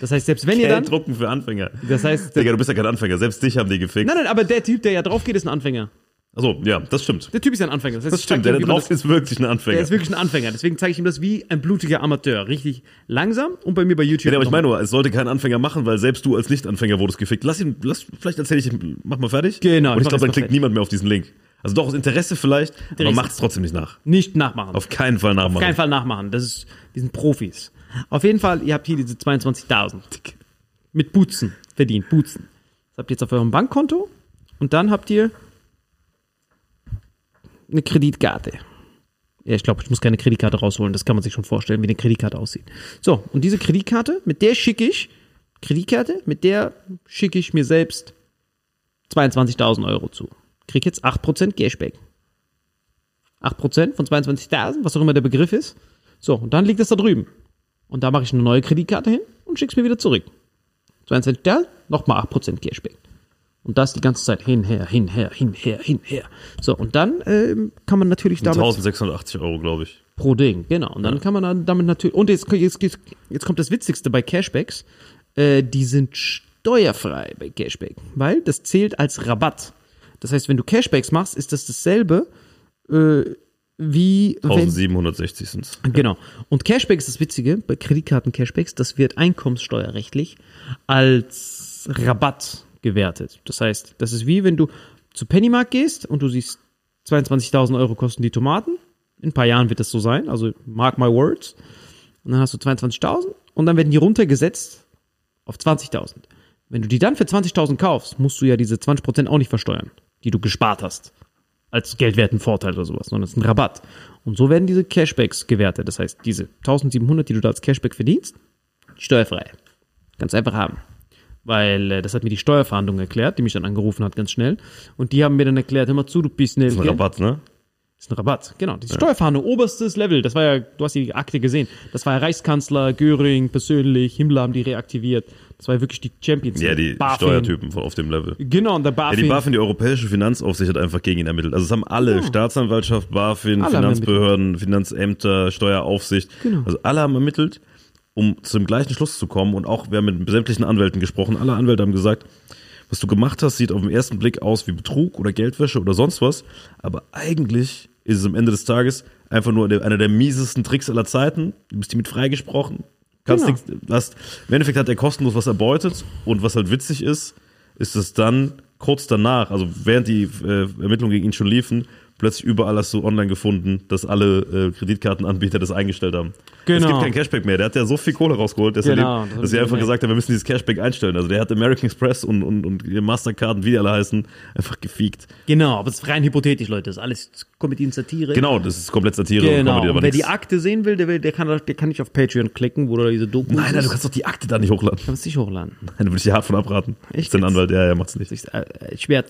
Das 0.00 0.10
heißt, 0.10 0.24
selbst 0.26 0.46
wenn 0.46 0.58
ihr 0.58 0.68
dann, 0.68 0.82
Geld 0.82 0.90
drucken 0.92 1.14
für 1.14 1.28
Anfänger. 1.28 1.70
das 1.88 2.02
heißt, 2.04 2.34
Digga, 2.34 2.50
du 2.52 2.56
bist 2.58 2.68
ja 2.68 2.74
kein 2.74 2.86
Anfänger. 2.86 3.18
Selbst 3.18 3.42
dich 3.42 3.58
haben 3.58 3.68
die 3.70 3.78
gefickt. 3.78 4.06
nein, 4.06 4.16
nein, 4.16 4.26
aber 4.26 4.44
der 4.44 4.62
Typ, 4.64 4.82
der 4.82 4.92
ja 4.92 5.02
drauf 5.02 5.24
geht, 5.24 5.36
ist 5.36 5.46
ein 5.46 5.52
Anfänger. 5.52 5.90
Achso, 6.34 6.62
ja, 6.64 6.78
das 6.78 7.02
stimmt. 7.02 7.32
Der 7.34 7.40
Typ 7.40 7.52
ist 7.52 7.58
ja 7.58 7.66
ein 7.66 7.72
Anfänger. 7.72 7.96
Das, 7.96 8.04
heißt, 8.04 8.12
Das 8.14 8.22
stimmt. 8.22 8.44
Der 8.44 8.54
ihm, 8.54 8.60
da 8.60 8.66
drauf 8.68 8.88
ist 8.88 9.08
wirklich 9.08 9.40
ein 9.40 9.44
Anfänger. 9.44 9.74
der 9.74 9.82
ist 9.82 9.90
wirklich 9.90 10.10
ein 10.10 10.14
Anfänger. 10.14 10.52
Deswegen 10.52 10.78
zeige 10.78 10.92
ich 10.92 10.98
ihm 11.00 11.04
das 11.04 11.20
wie 11.20 11.44
ein 11.50 11.60
blutiger 11.60 12.02
Amateur. 12.02 12.46
Richtig 12.46 12.84
langsam 13.08 13.52
und 13.64 13.74
bei 13.74 13.84
mir 13.84 13.96
bei 13.96 14.04
YouTube. 14.04 14.32
Ja, 14.32 14.38
aber 14.38 14.44
ich 14.44 14.50
meine 14.50 14.68
nur, 14.68 14.80
es 14.80 14.90
sollte 14.90 15.10
kein 15.10 15.26
Anfänger 15.26 15.58
machen, 15.58 15.86
weil 15.86 15.98
selbst 15.98 16.24
du 16.24 16.36
als 16.36 16.48
Nicht-Anfänger 16.48 17.00
wurdest 17.00 17.18
gefickt. 17.18 17.42
Lass 17.42 17.60
ihn, 17.60 17.74
lass, 17.82 18.06
vielleicht 18.20 18.38
erzähle 18.38 18.60
ich, 18.60 18.70
mach 19.02 19.18
mal 19.18 19.28
fertig. 19.28 19.58
Genau, 19.60 19.94
Und 19.94 20.02
ich 20.02 20.08
glaube, 20.08 20.20
dann 20.20 20.30
klickt 20.30 20.44
fertig. 20.44 20.52
niemand 20.52 20.74
mehr 20.74 20.82
auf 20.82 20.88
diesen 20.88 21.08
Link. 21.08 21.32
Also 21.64 21.74
doch 21.74 21.88
aus 21.88 21.94
Interesse 21.94 22.36
vielleicht, 22.36 22.74
aber 22.90 22.94
Direkt. 22.96 23.16
macht's 23.16 23.36
trotzdem 23.36 23.62
nicht 23.62 23.74
nach. 23.74 23.98
nicht 24.04 24.36
nachmachen. 24.36 24.74
Auf 24.76 24.88
keinen 24.88 25.18
Fall 25.18 25.34
nachmachen. 25.34 25.56
Auf 25.56 25.62
keinen 25.62 25.74
Fall 25.74 25.88
nachmachen. 25.88 26.30
Das 26.30 26.44
ist, 26.44 26.66
die 26.94 27.00
sind 27.00 27.12
Profis. 27.12 27.72
Auf 28.08 28.22
jeden 28.22 28.38
Fall, 28.38 28.62
ihr 28.62 28.74
habt 28.74 28.86
hier 28.86 28.96
diese 28.96 29.14
22.000 29.14 29.96
mit 30.92 31.12
Putzen 31.12 31.54
verdient. 31.74 32.08
Putzen. 32.08 32.48
Das 32.92 32.98
habt 32.98 33.10
ihr 33.10 33.14
jetzt 33.14 33.22
auf 33.24 33.32
eurem 33.32 33.50
Bankkonto 33.50 34.08
und 34.60 34.72
dann 34.72 34.90
habt 34.92 35.10
ihr 35.10 35.32
eine 37.70 37.82
Kreditkarte. 37.82 38.52
Ja, 39.44 39.54
ich 39.54 39.62
glaube, 39.62 39.82
ich 39.82 39.90
muss 39.90 40.00
keine 40.00 40.16
Kreditkarte 40.16 40.58
rausholen. 40.58 40.92
Das 40.92 41.04
kann 41.04 41.16
man 41.16 41.22
sich 41.22 41.32
schon 41.32 41.44
vorstellen, 41.44 41.82
wie 41.82 41.86
eine 41.86 41.94
Kreditkarte 41.94 42.38
aussieht. 42.38 42.64
So, 43.00 43.24
und 43.32 43.42
diese 43.42 43.58
Kreditkarte, 43.58 44.20
mit 44.24 44.42
der 44.42 44.54
schicke 44.54 44.84
ich, 44.84 45.08
Kreditkarte, 45.62 46.22
mit 46.26 46.44
der 46.44 46.72
schicke 47.06 47.38
ich 47.38 47.54
mir 47.54 47.64
selbst 47.64 48.14
22.000 49.14 49.86
Euro 49.86 50.08
zu. 50.08 50.28
Krieg 50.66 50.84
jetzt 50.84 51.04
8% 51.04 51.52
Cashback. 51.52 51.94
8% 53.40 53.94
von 53.94 54.06
22.000, 54.06 54.84
was 54.84 54.96
auch 54.96 55.00
immer 55.00 55.14
der 55.14 55.22
Begriff 55.22 55.52
ist. 55.52 55.76
So, 56.18 56.36
und 56.36 56.52
dann 56.52 56.66
liegt 56.66 56.80
es 56.80 56.88
da 56.88 56.96
drüben. 56.96 57.26
Und 57.88 58.04
da 58.04 58.10
mache 58.10 58.22
ich 58.22 58.32
eine 58.32 58.42
neue 58.42 58.60
Kreditkarte 58.60 59.10
hin 59.10 59.20
und 59.46 59.58
schick's 59.58 59.76
mir 59.76 59.84
wieder 59.84 59.98
zurück. 59.98 60.24
22.000, 61.08 61.66
nochmal 61.88 62.22
8% 62.22 62.60
Cashback. 62.60 62.96
Und 63.62 63.76
das 63.76 63.92
die 63.92 64.00
ganze 64.00 64.24
Zeit 64.24 64.42
hinher, 64.42 64.86
hinher, 64.86 65.30
hinher, 65.30 65.78
hinher. 65.78 66.24
So, 66.62 66.74
und 66.74 66.94
dann 66.94 67.22
ähm, 67.26 67.72
kann 67.86 67.98
man 67.98 68.08
natürlich 68.08 68.40
damit 68.40 68.58
1680 68.58 69.40
Euro, 69.40 69.58
glaube 69.58 69.82
ich. 69.82 70.02
pro 70.16 70.34
Ding, 70.34 70.64
genau. 70.68 70.94
Und 70.94 71.02
dann 71.02 71.20
kann 71.20 71.34
man 71.34 71.42
dann 71.42 71.66
damit 71.66 71.86
natürlich. 71.86 72.14
Und 72.14 72.30
jetzt, 72.30 72.50
jetzt, 72.50 72.82
jetzt, 73.28 73.44
kommt 73.44 73.58
das 73.58 73.70
Witzigste 73.70 74.08
bei 74.08 74.22
Cashbacks. 74.22 74.84
Äh, 75.34 75.62
die 75.62 75.84
sind 75.84 76.16
steuerfrei 76.16 77.34
bei 77.38 77.50
Cashback, 77.50 77.96
weil 78.14 78.40
das 78.40 78.62
zählt 78.62 78.98
als 78.98 79.26
Rabatt. 79.26 79.74
Das 80.20 80.32
heißt, 80.32 80.48
wenn 80.48 80.56
du 80.56 80.64
Cashbacks 80.64 81.12
machst, 81.12 81.36
ist 81.36 81.52
das 81.52 81.66
dasselbe 81.66 82.28
äh, 82.90 83.24
wie 83.82 84.38
wenn, 84.42 84.50
1760 84.50 85.48
sind's. 85.48 85.80
Genau. 85.82 86.18
Und 86.50 86.66
Cashback 86.66 86.98
ist 86.98 87.08
das 87.08 87.18
Witzige, 87.18 87.56
bei 87.56 87.76
Kreditkarten-Cashbacks, 87.76 88.74
das 88.74 88.98
wird 88.98 89.16
einkommenssteuerrechtlich 89.16 90.36
als 90.86 91.88
Rabatt 91.90 92.66
gewertet. 92.82 93.40
Das 93.44 93.60
heißt, 93.60 93.96
das 93.98 94.12
ist 94.12 94.26
wie 94.26 94.44
wenn 94.44 94.56
du 94.56 94.68
zu 95.12 95.26
Pennymark 95.26 95.70
gehst 95.70 96.06
und 96.06 96.22
du 96.22 96.28
siehst, 96.28 96.58
22.000 97.08 97.76
Euro 97.76 97.94
kosten 97.94 98.22
die 98.22 98.30
Tomaten. 98.30 98.78
In 99.20 99.30
ein 99.30 99.32
paar 99.32 99.46
Jahren 99.46 99.68
wird 99.68 99.80
das 99.80 99.90
so 99.90 99.98
sein, 99.98 100.28
also 100.28 100.52
mark 100.66 100.98
my 100.98 101.06
words. 101.06 101.56
Und 102.24 102.32
dann 102.32 102.40
hast 102.40 102.54
du 102.54 102.58
22.000 102.58 103.34
und 103.54 103.66
dann 103.66 103.76
werden 103.76 103.90
die 103.90 103.96
runtergesetzt 103.96 104.86
auf 105.44 105.56
20.000. 105.56 106.14
Wenn 106.68 106.82
du 106.82 106.88
die 106.88 106.98
dann 106.98 107.16
für 107.16 107.24
20.000 107.24 107.76
kaufst, 107.76 108.18
musst 108.18 108.40
du 108.40 108.46
ja 108.46 108.56
diese 108.56 108.76
20% 108.76 109.26
auch 109.26 109.38
nicht 109.38 109.48
versteuern, 109.48 109.90
die 110.22 110.30
du 110.30 110.38
gespart 110.38 110.82
hast 110.82 111.12
als 111.70 111.96
geldwerten 111.96 112.40
Vorteil 112.40 112.74
oder 112.74 112.84
sowas, 112.84 113.08
sondern 113.08 113.24
es 113.24 113.30
ist 113.30 113.36
ein 113.36 113.42
Rabatt. 113.42 113.82
Und 114.24 114.36
so 114.36 114.50
werden 114.50 114.66
diese 114.66 114.84
Cashbacks 114.84 115.46
gewertet. 115.46 115.88
Das 115.88 115.98
heißt, 115.98 116.18
diese 116.24 116.48
1700, 116.58 117.28
die 117.28 117.34
du 117.34 117.40
da 117.40 117.48
als 117.48 117.60
Cashback 117.60 117.94
verdienst, 117.94 118.36
steuerfrei. 118.96 119.50
Ganz 120.18 120.34
einfach 120.34 120.52
haben. 120.52 120.78
Weil 121.44 121.90
äh, 121.90 122.02
das 122.02 122.14
hat 122.14 122.22
mir 122.22 122.30
die 122.30 122.36
Steuerverhandlung 122.36 122.98
erklärt, 122.98 123.38
die 123.38 123.42
mich 123.42 123.54
dann 123.54 123.64
angerufen 123.64 124.04
hat, 124.04 124.14
ganz 124.16 124.30
schnell. 124.30 124.58
Und 124.96 125.12
die 125.12 125.24
haben 125.24 125.36
mir 125.36 125.44
dann 125.46 125.56
erklärt, 125.56 125.88
hör 125.88 125.94
mal 125.94 126.06
zu, 126.06 126.20
du 126.22 126.28
bist 126.28 126.54
schnell. 126.54 126.66
Das 126.66 126.74
ist 126.74 126.80
ein 126.82 126.88
Rabatt, 126.88 127.18
ne? 127.18 127.40
Das 127.96 128.06
ist 128.06 128.12
ein 128.12 128.16
Rabatt, 128.16 128.54
genau. 128.56 128.76
Die 128.78 128.88
Steuerverhandlung, 128.88 129.44
oberstes 129.44 129.96
Level. 129.96 130.22
Das 130.22 130.34
war 130.34 130.42
ja, 130.42 130.58
du 130.60 130.84
hast 130.84 130.94
die 130.94 131.14
Akte 131.14 131.38
gesehen. 131.40 131.68
Das 131.92 132.06
war 132.06 132.14
ja 132.14 132.18
Reichskanzler, 132.18 132.92
Göring 132.94 133.50
persönlich, 133.50 134.16
Himmler 134.16 134.40
haben 134.42 134.54
die 134.54 134.62
reaktiviert. 134.62 135.26
Das 135.58 135.68
war 135.68 135.74
ja 135.74 135.82
wirklich 135.82 136.00
die 136.00 136.10
Champions. 136.22 136.62
Ja, 136.62 136.74
die 136.74 136.94
BaFin. 136.94 137.16
Steuertypen 137.16 137.74
auf 137.74 137.94
dem 137.94 138.10
Level. 138.10 138.36
Genau, 138.38 138.76
und 138.76 138.84
der 138.84 138.92
Ja, 138.92 138.96
BaFin. 138.96 139.22
die 139.24 139.28
BaFin, 139.28 139.52
die 139.52 139.58
Europäische 139.58 140.06
Finanzaufsicht, 140.08 140.70
hat 140.70 140.78
einfach 140.78 141.02
gegen 141.02 141.20
ihn 141.20 141.26
ermittelt. 141.26 141.52
Also 141.52 141.66
es 141.66 141.70
haben 141.70 141.84
alle, 141.84 142.22
Staatsanwaltschaft, 142.22 143.10
BaFin, 143.10 143.60
Alle 143.60 143.76
Finanzbehörden, 143.76 144.56
Finanzämter, 144.58 145.50
Steueraufsicht, 145.50 146.30
Genau. 146.42 146.62
also 146.64 146.78
alle 146.82 147.00
haben 147.00 147.14
ermittelt, 147.14 147.60
um 148.20 148.36
zum 148.42 148.66
gleichen 148.66 148.92
Schluss 148.92 149.18
zu 149.18 149.26
kommen. 149.26 149.54
Und 149.54 149.64
auch, 149.64 149.90
wir 149.90 149.96
haben 149.96 150.04
mit 150.04 150.28
sämtlichen 150.28 150.62
Anwälten 150.62 151.00
gesprochen, 151.00 151.38
alle 151.38 151.54
Anwälte 151.54 151.82
haben 151.82 151.92
gesagt, 151.92 152.26
was 152.90 153.00
du 153.00 153.06
gemacht 153.06 153.42
hast, 153.42 153.56
sieht 153.56 153.72
auf 153.72 153.80
den 153.80 153.90
ersten 153.90 154.18
Blick 154.18 154.42
aus 154.42 154.66
wie 154.66 154.72
Betrug 154.72 155.18
oder 155.18 155.32
Geldwäsche 155.32 155.80
oder 155.80 155.94
sonst 155.94 156.20
was, 156.20 156.44
aber 156.82 157.04
eigentlich 157.12 157.88
ist 158.04 158.18
es 158.18 158.26
am 158.26 158.34
Ende 158.34 158.50
des 158.50 158.66
Tages 158.66 159.04
einfach 159.30 159.52
nur 159.52 159.70
einer 159.70 159.96
der 159.96 160.10
miesesten 160.10 160.64
Tricks 160.64 160.90
aller 160.90 161.06
Zeiten. 161.06 161.54
Du 161.70 161.78
bist 161.78 161.92
hiermit 161.92 162.08
freigesprochen. 162.08 162.84
Kannst 163.24 163.46
Genau. 163.46 163.56
nichts, 163.56 163.86
hast, 163.90 164.16
Im 164.48 164.54
Endeffekt 164.54 164.76
hat 164.76 164.88
er 164.88 164.96
kostenlos 164.96 165.34
was 165.34 165.46
erbeutet 165.46 166.04
und 166.26 166.42
was 166.42 166.56
halt 166.56 166.70
witzig 166.70 167.02
ist, 167.02 167.34
ist 167.76 167.96
es 167.96 168.12
dann 168.12 168.52
kurz 168.76 169.06
danach, 169.06 169.50
also 169.50 169.66
während 169.84 170.08
die 170.08 170.24
äh, 170.24 170.68
Ermittlungen 170.82 171.12
gegen 171.12 171.24
ihn 171.26 171.32
schon 171.32 171.46
liefen, 171.46 171.86
plötzlich 172.20 172.44
überall 172.44 172.76
hast 172.76 172.94
du 172.94 173.02
online 173.04 173.26
gefunden, 173.26 173.82
dass 173.88 174.06
alle 174.06 174.38
äh, 174.40 174.70
Kreditkartenanbieter 174.78 175.58
das 175.58 175.70
eingestellt 175.70 176.14
haben. 176.14 176.32
Es 176.60 176.66
Genau. 176.66 176.88
gibt 176.88 177.00
kein 177.02 177.12
Cashback 177.12 177.44
mehr. 177.46 177.56
Der 177.56 177.66
hat 177.66 177.74
ja 177.74 177.84
so 177.84 177.96
viel 177.96 178.12
Kohle 178.12 178.34
rausgeholt, 178.36 178.76
dass, 178.76 178.84
Genau, 178.84 179.24
er, 179.24 179.40
dass 179.40 179.52
ich 179.52 179.56
er 179.58 179.64
einfach 179.64 179.78
gesagt 179.78 180.02
hat, 180.02 180.08
wir 180.08 180.14
müssen 180.14 180.30
dieses 180.32 180.44
Cashback 180.44 180.78
einstellen. 180.78 181.16
Also 181.16 181.26
der 181.26 181.40
hat 181.40 181.50
American 181.50 181.86
Express 181.86 182.22
und, 182.22 182.42
und, 182.42 182.64
und 182.66 182.86
Mastercard 183.02 183.56
und 183.56 183.64
wie 183.64 183.70
die 183.70 183.78
alle 183.78 183.90
heißen, 183.90 184.26
einfach 184.54 184.80
gefiegt. 184.80 185.26
Genau, 185.46 185.76
aber 185.78 185.88
es 185.88 185.94
ist 185.96 186.06
rein 186.08 186.22
hypothetisch, 186.22 186.68
Leute. 186.68 186.84
Das 186.84 186.96
ist 186.96 187.02
alles 187.02 187.30
Comedy 187.58 187.86
und 187.86 187.94
Satire. 187.94 188.34
Genau, 188.34 188.58
das 188.58 188.78
ist 188.78 188.92
komplett 188.92 189.14
Satire 189.16 189.48
und 189.48 189.56
Genau. 189.56 189.72
Aber 189.78 189.88
und 189.90 189.94
wer 189.96 190.02
nichts. 190.02 190.16
die 190.18 190.24
Akte 190.24 190.60
sehen 190.60 190.84
will, 190.84 190.96
der, 190.96 191.08
will 191.08 191.18
der, 191.18 191.32
kann, 191.32 191.48
der 191.48 191.74
kann 191.74 191.88
nicht 191.88 192.00
auf 192.02 192.12
Patreon 192.12 192.52
klicken, 192.54 192.88
wo 192.88 192.96
da 192.96 193.08
diese 193.10 193.26
Doku 193.26 193.52
Nein, 193.54 193.72
nein, 193.74 193.82
du 193.82 193.88
kannst 193.90 194.04
doch 194.04 194.10
die 194.10 194.24
Akte 194.26 194.46
da 194.46 194.58
nicht 194.58 194.70
hochladen. 194.70 194.98
kannst 195.04 195.24
nicht 195.26 195.36
hochladen. 195.36 195.72
Nein, 195.80 195.92
da 195.98 196.04
würde 196.04 196.16
ich 196.16 196.22
dir 196.22 196.32
hart 196.34 196.44
von 196.44 196.56
abraten. 196.56 196.96
Dein 197.12 197.20
jetzt? 197.22 197.34
Anwalt, 197.34 197.70
ja, 197.70 197.86
ja, 197.86 197.94
macht's 197.94 198.16
nicht. 198.16 198.30
Ich, 198.32 198.46
äh, 198.52 198.58
äh, 198.60 198.96
schwer. 198.96 199.24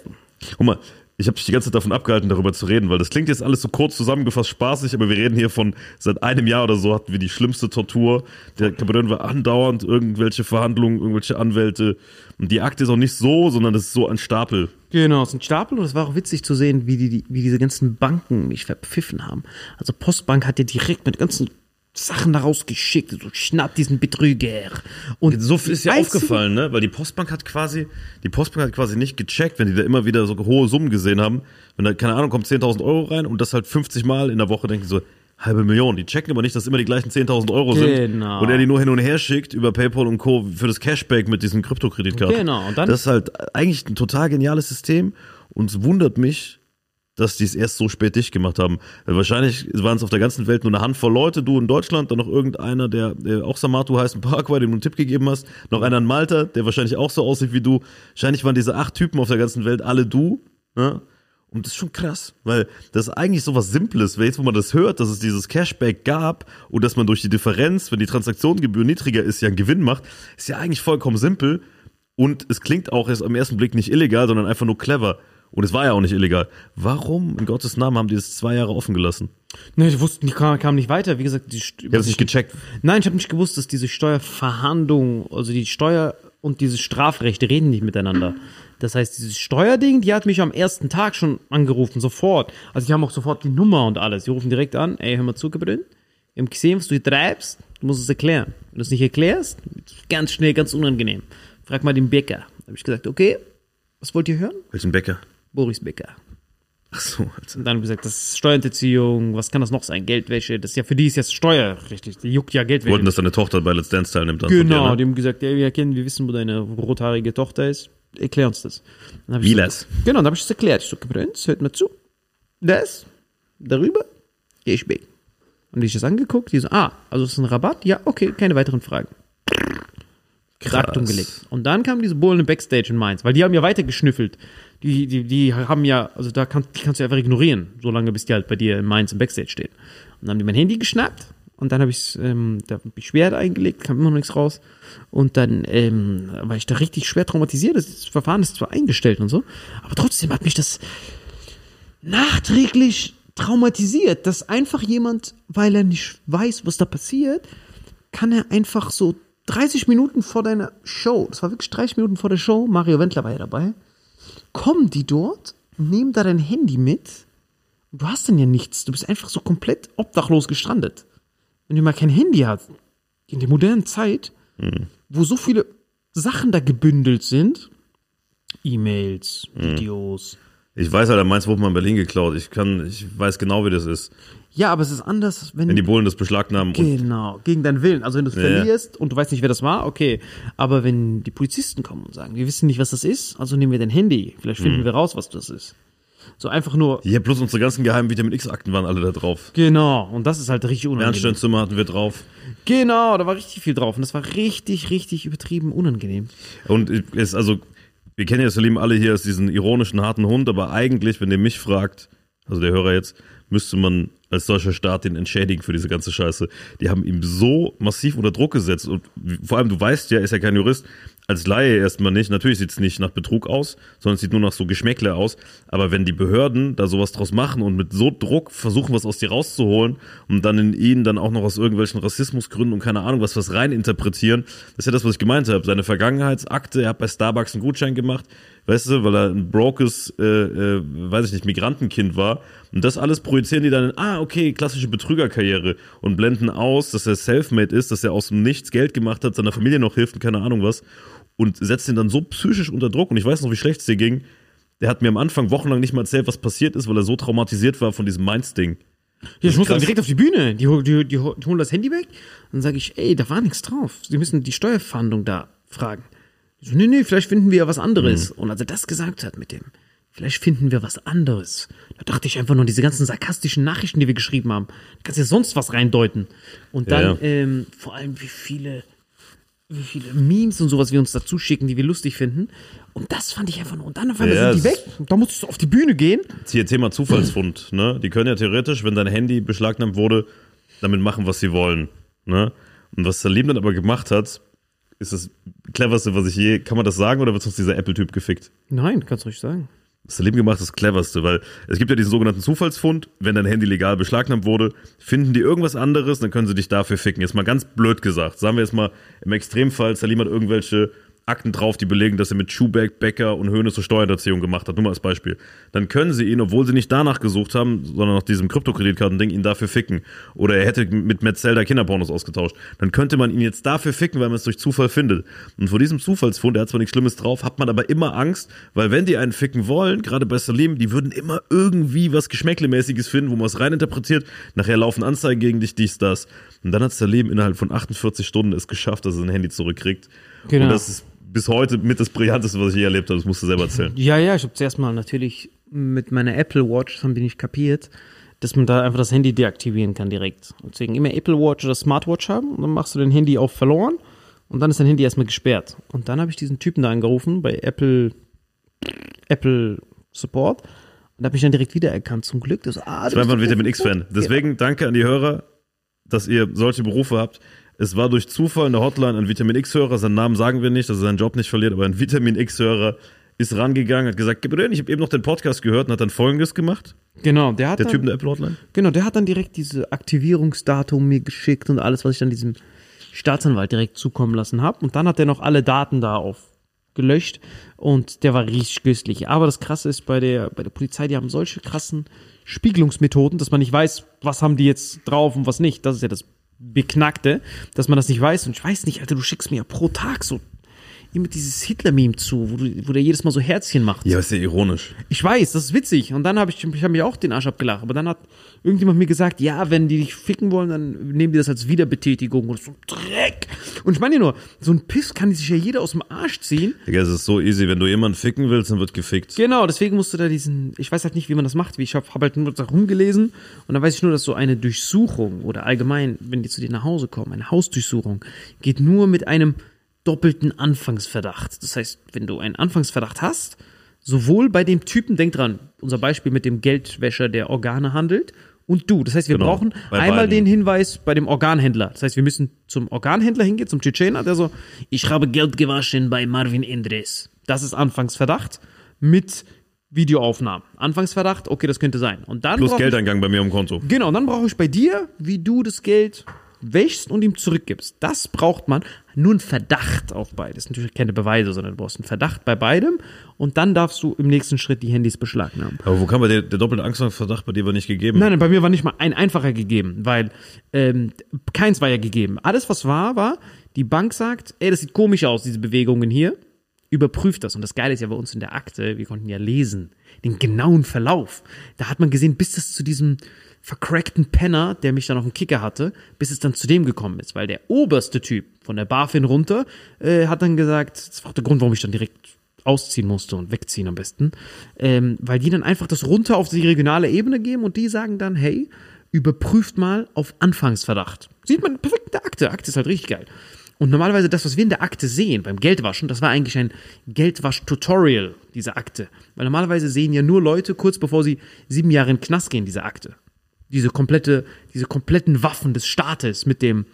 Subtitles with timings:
[0.56, 0.78] Guck mal,
[1.20, 3.42] ich habe dich die ganze Zeit davon abgehalten, darüber zu reden, weil das klingt jetzt
[3.42, 6.94] alles so kurz zusammengefasst spaßig, aber wir reden hier von seit einem Jahr oder so
[6.94, 8.24] hatten wir die schlimmste Tortur.
[8.58, 11.98] Der Kapitän war andauernd irgendwelche Verhandlungen, irgendwelche Anwälte.
[12.38, 14.70] Und die Akte ist auch nicht so, sondern das ist so ein Stapel.
[14.90, 17.42] Genau, es ist ein Stapel und es war auch witzig zu sehen, wie, die, wie
[17.42, 19.42] diese ganzen Banken mich verpfiffen haben.
[19.76, 21.50] Also Postbank hat ja direkt mit ganzen
[21.92, 24.70] Sachen da rausgeschickt, so schnapp diesen Betrüger.
[25.18, 26.72] Und So ist ja aufgefallen, ne?
[26.72, 27.88] Weil die Postbank hat quasi,
[28.22, 31.20] die Postbank hat quasi nicht gecheckt, wenn die da immer wieder so hohe Summen gesehen
[31.20, 31.42] haben.
[31.76, 34.48] Wenn da, keine Ahnung, kommt 10.000 Euro rein und das halt 50 Mal in der
[34.48, 35.00] Woche, denken so,
[35.36, 35.96] halbe Million.
[35.96, 37.86] Die checken aber nicht, dass immer die gleichen 10.000 Euro sind.
[38.12, 38.40] Genau.
[38.42, 40.46] Und er die nur hin und her schickt über PayPal und Co.
[40.54, 42.36] für das Cashback mit diesen Kryptokreditkarten.
[42.36, 45.12] Genau, und dann- das ist halt eigentlich ein total geniales System
[45.48, 46.59] und es wundert mich,
[47.20, 48.78] dass die es erst so spät dicht gemacht haben.
[49.04, 52.18] Wahrscheinlich waren es auf der ganzen Welt nur eine Handvoll Leute, du in Deutschland, dann
[52.18, 55.46] noch irgendeiner, der, der auch Samatu heißt, in Paraguay, dem du einen Tipp gegeben hast,
[55.70, 57.80] noch einer in Malta, der wahrscheinlich auch so aussieht wie du.
[58.14, 60.42] Wahrscheinlich waren diese acht Typen auf der ganzen Welt alle du.
[60.74, 61.02] Ne?
[61.50, 64.42] Und das ist schon krass, weil das ist eigentlich so was Simples, weil jetzt, wo
[64.42, 67.98] man das hört, dass es dieses Cashback gab und dass man durch die Differenz, wenn
[67.98, 70.04] die Transaktionsgebühr niedriger ist, ja einen Gewinn macht,
[70.36, 71.60] ist ja eigentlich vollkommen simpel.
[72.14, 75.18] Und es klingt auch erst am ersten Blick nicht illegal, sondern einfach nur clever.
[75.52, 76.48] Und es war ja auch nicht illegal.
[76.76, 79.30] Warum in Gottes Namen haben die das zwei Jahre offen gelassen?
[79.74, 81.18] Ne, ich wusste, die kam, kam nicht weiter.
[81.18, 82.54] Wie gesagt, die, Ich habe es nicht gecheckt.
[82.82, 87.70] Nein, ich habe nicht gewusst, dass diese Steuerverhandlung, also die Steuer und dieses Strafrecht reden
[87.70, 88.34] nicht miteinander.
[88.78, 92.52] Das heißt, dieses Steuerding, die hat mich am ersten Tag schon angerufen, sofort.
[92.72, 94.24] Also die haben auch sofort die Nummer und alles.
[94.24, 95.84] Die rufen direkt an, ey, hör mal zu, Gabriel.
[96.34, 97.58] Wir haben gesehen, was du hier treibst.
[97.80, 98.54] Du musst es erklären.
[98.70, 99.58] Wenn du es nicht erklärst,
[100.08, 101.22] ganz schnell, ganz unangenehm.
[101.64, 102.46] Frag mal den Bäcker.
[102.60, 103.36] Da habe ich gesagt, okay,
[103.98, 104.54] was wollt ihr hören?
[104.70, 105.18] Welchen Bäcker?
[105.52, 106.16] Boris Bäcker.
[106.92, 107.58] Ach so, Alter.
[107.58, 110.06] Und dann haben wir gesagt, das ist Steuerhinterziehung, was kann das noch sein?
[110.06, 112.92] Geldwäsche, das ist ja für die ist ja steuerrechtlich, die juckt ja Geldwäsche.
[112.92, 114.42] Wollten, dass deine Tochter bei Let's Dance teilnimmt.
[114.42, 115.10] Dann Genau, dir, die ne?
[115.10, 117.90] haben gesagt, ja, wir kennen, wir wissen, wo deine rothaarige Tochter ist.
[118.18, 118.82] Erklär uns das.
[119.28, 119.86] Wie so, das?
[120.04, 120.82] Genau, dann habe ich das erklärt.
[120.82, 121.90] Ich so, Prinz, hört mal zu.
[122.60, 123.06] Das,
[123.60, 124.04] darüber,
[124.64, 125.02] gehe ich weg.
[125.72, 127.84] Und ich das angeguckt, die so, ah, also ist ein Rabatt?
[127.84, 129.08] Ja, okay, keine weiteren Fragen.
[130.60, 131.08] Krass.
[131.08, 131.46] gelegt.
[131.48, 134.36] Und dann kam diese Bullen im Backstage in Mainz, weil die haben ja weiter geschnüffelt.
[134.82, 138.26] Die, die, die haben ja, also da kann, die kannst du einfach ignorieren, solange bis
[138.26, 139.70] die halt bei dir in Mainz im Backstage stehen.
[140.20, 143.06] Und dann haben die mein Handy geschnappt und dann habe ich ähm, da hab ich
[143.06, 144.60] Schwert eingelegt, kam immer noch nichts raus.
[145.10, 147.76] Und dann ähm, war ich da richtig schwer traumatisiert.
[147.76, 149.44] Das Verfahren ist zwar eingestellt und so,
[149.82, 150.78] aber trotzdem hat mich das
[152.02, 157.46] nachträglich traumatisiert, dass einfach jemand, weil er nicht weiß, was da passiert,
[158.12, 159.14] kann er einfach so
[159.46, 163.24] 30 Minuten vor deiner Show, das war wirklich 30 Minuten vor der Show, Mario Wendler
[163.24, 163.72] war ja dabei,
[164.52, 167.26] kommen die dort, nehmen da dein Handy mit,
[167.92, 171.06] du hast dann ja nichts, du bist einfach so komplett obdachlos gestrandet.
[171.66, 172.70] Wenn du mal kein Handy hast,
[173.26, 174.32] in der modernen Zeit,
[175.08, 175.66] wo so viele
[176.12, 177.70] Sachen da gebündelt sind,
[178.62, 180.36] E-Mails, Videos,
[180.74, 182.36] Ich weiß halt, meins wurde mal in Berlin geklaut.
[182.36, 184.12] Ich kann, ich weiß genau, wie das ist.
[184.52, 188.02] Ja, aber es ist anders, wenn, Wenn die Bullen das beschlagnahmen genau gegen deinen Willen.
[188.02, 188.42] Also wenn du es Ja.
[188.42, 190.18] verlierst und du weißt nicht, wer das war, okay.
[190.56, 193.70] Aber wenn die Polizisten kommen und sagen, wir wissen nicht, was das ist, also nehmen
[193.70, 194.34] wir dein Handy.
[194.40, 194.64] Vielleicht Mhm.
[194.64, 195.76] finden wir raus, was das ist.
[196.36, 197.00] So einfach nur.
[197.04, 199.52] Ja, bloß unsere ganzen geheimen Vitamin X-Akten waren alle da drauf.
[199.54, 200.08] Genau.
[200.12, 201.12] Und das ist halt richtig unangenehm.
[201.12, 202.24] Bernsteinzimmer hatten wir drauf.
[202.64, 206.28] Genau, da war richtig viel drauf und das war richtig, richtig übertrieben unangenehm.
[206.66, 207.58] Und es, also,
[208.16, 211.38] wir kennen ja Salim alle hier als diesen ironischen, harten Hund, aber eigentlich, wenn ihr
[211.38, 212.08] mich fragt,
[212.46, 213.14] also der Hörer jetzt,
[213.48, 216.48] müsste man als deutscher Staat den entschädigen für diese ganze Scheiße.
[216.80, 219.02] Die haben ihm so massiv unter Druck gesetzt und
[219.44, 220.86] vor allem, du weißt ja, ist ja kein Jurist,
[221.30, 222.28] als Laie erstmal nicht.
[222.28, 225.36] Natürlich sieht es nicht nach Betrug aus, sondern es sieht nur nach so Geschmäckle aus.
[225.68, 229.18] Aber wenn die Behörden da sowas draus machen und mit so Druck versuchen, was aus
[229.18, 229.96] dir rauszuholen
[230.28, 233.54] und dann in ihnen dann auch noch aus irgendwelchen Rassismusgründen und keine Ahnung was was
[233.54, 235.64] rein interpretieren, das ist ja das, was ich gemeint habe.
[235.64, 238.24] Seine Vergangenheitsakte, er hat bei Starbucks einen Gutschein gemacht,
[238.66, 242.40] weißt du, weil er ein brokes, äh, äh, weiß ich nicht, Migrantenkind war.
[242.72, 247.06] Und das alles projizieren die dann in, ah, okay, klassische Betrügerkarriere und blenden aus, dass
[247.06, 250.14] er self-made ist, dass er aus dem Nichts Geld gemacht hat, seiner Familie noch hilft
[250.14, 250.82] und keine Ahnung was
[251.36, 253.10] und setzt ihn dann so psychisch unter Druck.
[253.10, 254.22] Und ich weiß noch, wie schlecht es dir ging.
[254.80, 257.16] Der hat mir am Anfang wochenlang nicht mal erzählt, was passiert ist, weil er so
[257.16, 258.78] traumatisiert war von diesem Mainz-Ding.
[259.42, 260.54] Ja, ich muss dann direkt auf die Bühne.
[260.54, 262.08] Die, die, die, hol- die holen das Handy weg.
[262.52, 263.98] Dann sage ich, ey, da war nichts drauf.
[264.08, 266.02] Sie müssen die Steuerfahndung da fragen.
[266.62, 268.30] Die so, nee, nee, vielleicht finden wir ja was anderes.
[268.30, 269.60] Und als er das gesagt hat mit dem,
[270.10, 274.06] vielleicht finden wir was anderes, da dachte ich einfach nur, diese ganzen sarkastischen Nachrichten, die
[274.06, 276.26] wir geschrieben haben, da kannst du ja sonst was reindeuten.
[276.72, 277.18] Und dann Ja, ja.
[277.20, 278.82] Ähm, vor allem, wie viele,
[279.70, 282.48] wie viele Memes und sowas wir uns dazu schicken, die wir lustig finden.
[282.92, 283.86] Und das fand ich einfach nur.
[283.86, 285.06] Und dann auf einmal Ja, sind die es- weg.
[285.08, 286.20] Da musstest du auf die Bühne gehen.
[286.50, 287.98] Hier Thema Zufallsfund, ne?
[288.02, 290.26] Die können ja theoretisch, wenn dein Handy beschlagnahmt wurde,
[290.80, 291.88] damit machen, was sie wollen,
[292.24, 292.52] ne?
[292.96, 294.40] Und was Salim dann aber gemacht hat,
[294.98, 295.30] ist das
[295.72, 298.50] cleverste, was ich je, kann man das sagen oder wird uns dieser Apple-Typ gefickt?
[298.68, 299.68] Nein, kannst du ruhig sagen.
[300.06, 303.96] Salim gemacht das cleverste, weil es gibt ja diesen sogenannten Zufallsfund, wenn dein Handy legal
[303.96, 307.20] beschlagnahmt wurde, finden die irgendwas anderes, dann können sie dich dafür ficken.
[307.20, 308.38] Jetzt mal ganz blöd gesagt.
[308.38, 308.90] Sagen wir jetzt mal,
[309.24, 310.90] im Extremfall, Salim hat irgendwelche
[311.30, 314.76] Akten drauf, die belegen, dass er mit Schubeck, Becker und Höhne zur Steuerhinterziehung gemacht hat.
[314.76, 315.38] Nur mal als Beispiel.
[315.72, 319.42] Dann können sie ihn, obwohl sie nicht danach gesucht haben, sondern nach diesem Kryptokreditkartending, ihn
[319.42, 320.02] dafür ficken.
[320.34, 322.56] Oder er hätte mit Metzelda Kinderpornos ausgetauscht.
[322.78, 325.24] Dann könnte man ihn jetzt dafür ficken, weil man es durch Zufall findet.
[325.58, 328.50] Und vor diesem Zufallsfund, der hat zwar nichts Schlimmes drauf, hat man aber immer Angst,
[328.74, 333.08] weil wenn die einen ficken wollen, gerade bei Salim, die würden immer irgendwie was Geschmäcklemäßiges
[333.08, 334.26] finden, wo man es reininterpretiert.
[334.56, 336.26] Nachher laufen Anzeigen gegen dich, dies, das.
[336.64, 340.08] Und dann hat Salim innerhalb von 48 Stunden es geschafft, dass er sein Handy zurückkriegt.
[340.48, 340.64] Genau.
[340.66, 343.18] Und das ist bis heute mit das Brillanteste, was ich je erlebt habe.
[343.18, 343.92] Das musst du selber erzählen.
[343.94, 347.38] Ja, ja, ich habe zuerst mal natürlich mit meiner Apple Watch, das haben die nicht
[347.38, 347.90] kapiert,
[348.40, 350.54] dass man da einfach das Handy deaktivieren kann direkt.
[350.62, 353.52] Und Deswegen immer Apple Watch oder Smartwatch haben und dann machst du dein Handy auf
[353.52, 353.98] verloren
[354.48, 355.76] und dann ist dein Handy erstmal gesperrt.
[355.92, 358.10] Und dann habe ich diesen Typen da angerufen bei Apple,
[359.28, 359.78] Apple
[360.12, 360.62] Support
[361.18, 362.62] und habe mich dann direkt wiedererkannt, zum Glück.
[362.64, 364.06] Das, ah, Ich war einfach ein Vitamin X-Fan.
[364.10, 365.44] Deswegen danke an die Hörer,
[366.06, 367.40] dass ihr solche Berufe habt.
[367.80, 370.90] Es war durch Zufall in der Hotline ein Vitamin X-Hörer, seinen Namen sagen wir nicht,
[370.90, 372.98] dass er seinen Job nicht verliert, aber ein Vitamin X-Hörer
[373.38, 376.10] ist rangegangen, hat gesagt, Gabriel, ich habe eben noch den Podcast gehört und hat dann
[376.10, 376.94] folgendes gemacht.
[377.22, 378.56] Genau, der hat Der dann, Typ in der Apple Hotline.
[378.74, 382.52] Genau, der hat dann direkt diese Aktivierungsdatum mir geschickt und alles, was ich dann diesem
[383.12, 384.80] Staatsanwalt direkt zukommen lassen habe.
[384.84, 387.40] Und dann hat er noch alle Daten da aufgelöscht
[387.78, 389.30] und der war richtig güstlich.
[389.30, 392.04] Aber das Krasse ist bei der, bei der Polizei, die haben solche krassen
[392.44, 395.86] Spiegelungsmethoden, dass man nicht weiß, was haben die jetzt drauf und was nicht.
[395.86, 396.26] Das ist ja das
[396.60, 397.40] Beknackte,
[397.74, 398.46] dass man das nicht weiß.
[398.46, 400.40] Und ich weiß nicht, Alter, du schickst mir ja pro Tag so
[401.12, 404.06] immer dieses Hitler-Meme zu, wo, du, wo der jedes Mal so Herzchen macht.
[404.06, 404.94] Ja, ist ja ironisch.
[405.08, 406.12] Ich weiß, das ist witzig.
[406.12, 407.82] Und dann habe ich, ich habe mir auch den Arsch abgelacht.
[407.82, 408.18] Aber dann hat
[408.62, 412.48] irgendjemand mir gesagt, ja, wenn die dich ficken wollen, dann nehmen die das als Wiederbetätigung
[412.48, 413.48] oder so Dreck.
[413.84, 416.74] Und ich meine nur, so ein Piss kann sich ja jeder aus dem Arsch ziehen.
[416.86, 417.66] Digga, es ist so easy.
[417.66, 419.34] Wenn du jemanden ficken willst, dann wird gefickt.
[419.34, 421.78] Genau, deswegen musst du da diesen, ich weiß halt nicht, wie man das macht.
[421.78, 423.32] Ich habe hab halt nur da rumgelesen
[423.66, 426.70] und dann weiß ich nur, dass so eine Durchsuchung oder allgemein, wenn die zu dir
[426.70, 428.24] nach Hause kommen, eine Hausdurchsuchung,
[428.62, 429.54] geht nur mit einem
[430.04, 431.62] doppelten Anfangsverdacht.
[431.62, 433.56] Das heißt, wenn du einen Anfangsverdacht hast,
[434.00, 438.32] sowohl bei dem Typen, denk dran, unser Beispiel mit dem Geldwäscher, der Organe handelt,
[438.66, 439.02] und du.
[439.02, 440.30] Das heißt, wir Genau, brauchen einmal beiden.
[440.30, 441.88] den Hinweis bei dem Organhändler.
[441.88, 444.50] Das heißt, wir müssen zum Organhändler hingehen, zum Tschetschener, der so,
[444.90, 447.30] ich habe Geld gewaschen bei Marvin Endres.
[447.46, 448.60] Das ist Anfangsverdacht
[449.00, 449.44] mit
[449.90, 450.62] Videoaufnahmen.
[450.76, 452.22] Anfangsverdacht, okay, das könnte sein.
[452.24, 453.80] Und dann Plus Geldeingang bei mir im Konto.
[453.82, 456.24] Ich, genau, und dann brauche ich bei dir, wie du das Geld
[456.60, 457.96] wäschst und ihm zurückgibst.
[458.00, 458.82] Das braucht man.
[459.16, 460.68] Nur ein Verdacht auf beides.
[460.70, 462.98] Natürlich keine Beweise, sondern du brauchst einen Verdacht bei beidem.
[463.36, 465.78] Und dann darfst du im nächsten Schritt die Handys beschlagnahmen.
[465.84, 468.18] Aber wo kam bei der, der doppelte Angstverdacht bei dir war nicht gegeben?
[468.18, 470.30] Nein, nein, bei mir war nicht mal ein einfacher gegeben, weil
[470.72, 471.12] ähm,
[471.52, 472.38] keins war ja gegeben.
[472.42, 473.38] Alles, was war, war,
[473.76, 476.36] die Bank sagt, ey, das sieht komisch aus, diese Bewegungen hier.
[476.90, 477.54] Überprüft das.
[477.54, 479.92] Und das Geile ist ja bei uns in der Akte, wir konnten ja lesen,
[480.24, 481.42] den genauen Verlauf.
[481.76, 483.16] Da hat man gesehen, bis das zu diesem
[483.62, 487.20] vercrackten Penner, der mich dann auf dem Kicker hatte, bis es dann zu dem gekommen
[487.20, 487.34] ist.
[487.34, 489.66] Weil der oberste Typ von der BaFin runter
[489.98, 493.36] äh, hat dann gesagt, das war auch der Grund, warum ich dann direkt ausziehen musste
[493.36, 494.32] und wegziehen am besten,
[494.78, 498.18] ähm, weil die dann einfach das runter auf die regionale Ebene geben und die sagen
[498.18, 498.68] dann, hey,
[499.12, 501.28] überprüft mal auf Anfangsverdacht.
[501.44, 502.50] Sieht man perfekt in der Akte.
[502.50, 503.24] Akte ist halt richtig geil.
[503.80, 506.70] Und normalerweise das, was wir in der Akte sehen, beim Geldwaschen, das war eigentlich ein
[507.08, 509.08] Geldwasch-Tutorial, diese Akte.
[509.36, 512.66] Weil normalerweise sehen ja nur Leute kurz bevor sie sieben Jahre in den Knast gehen,
[512.66, 513.14] diese Akte.
[513.70, 516.84] Diese komplette, diese kompletten Waffen des Staates mit dem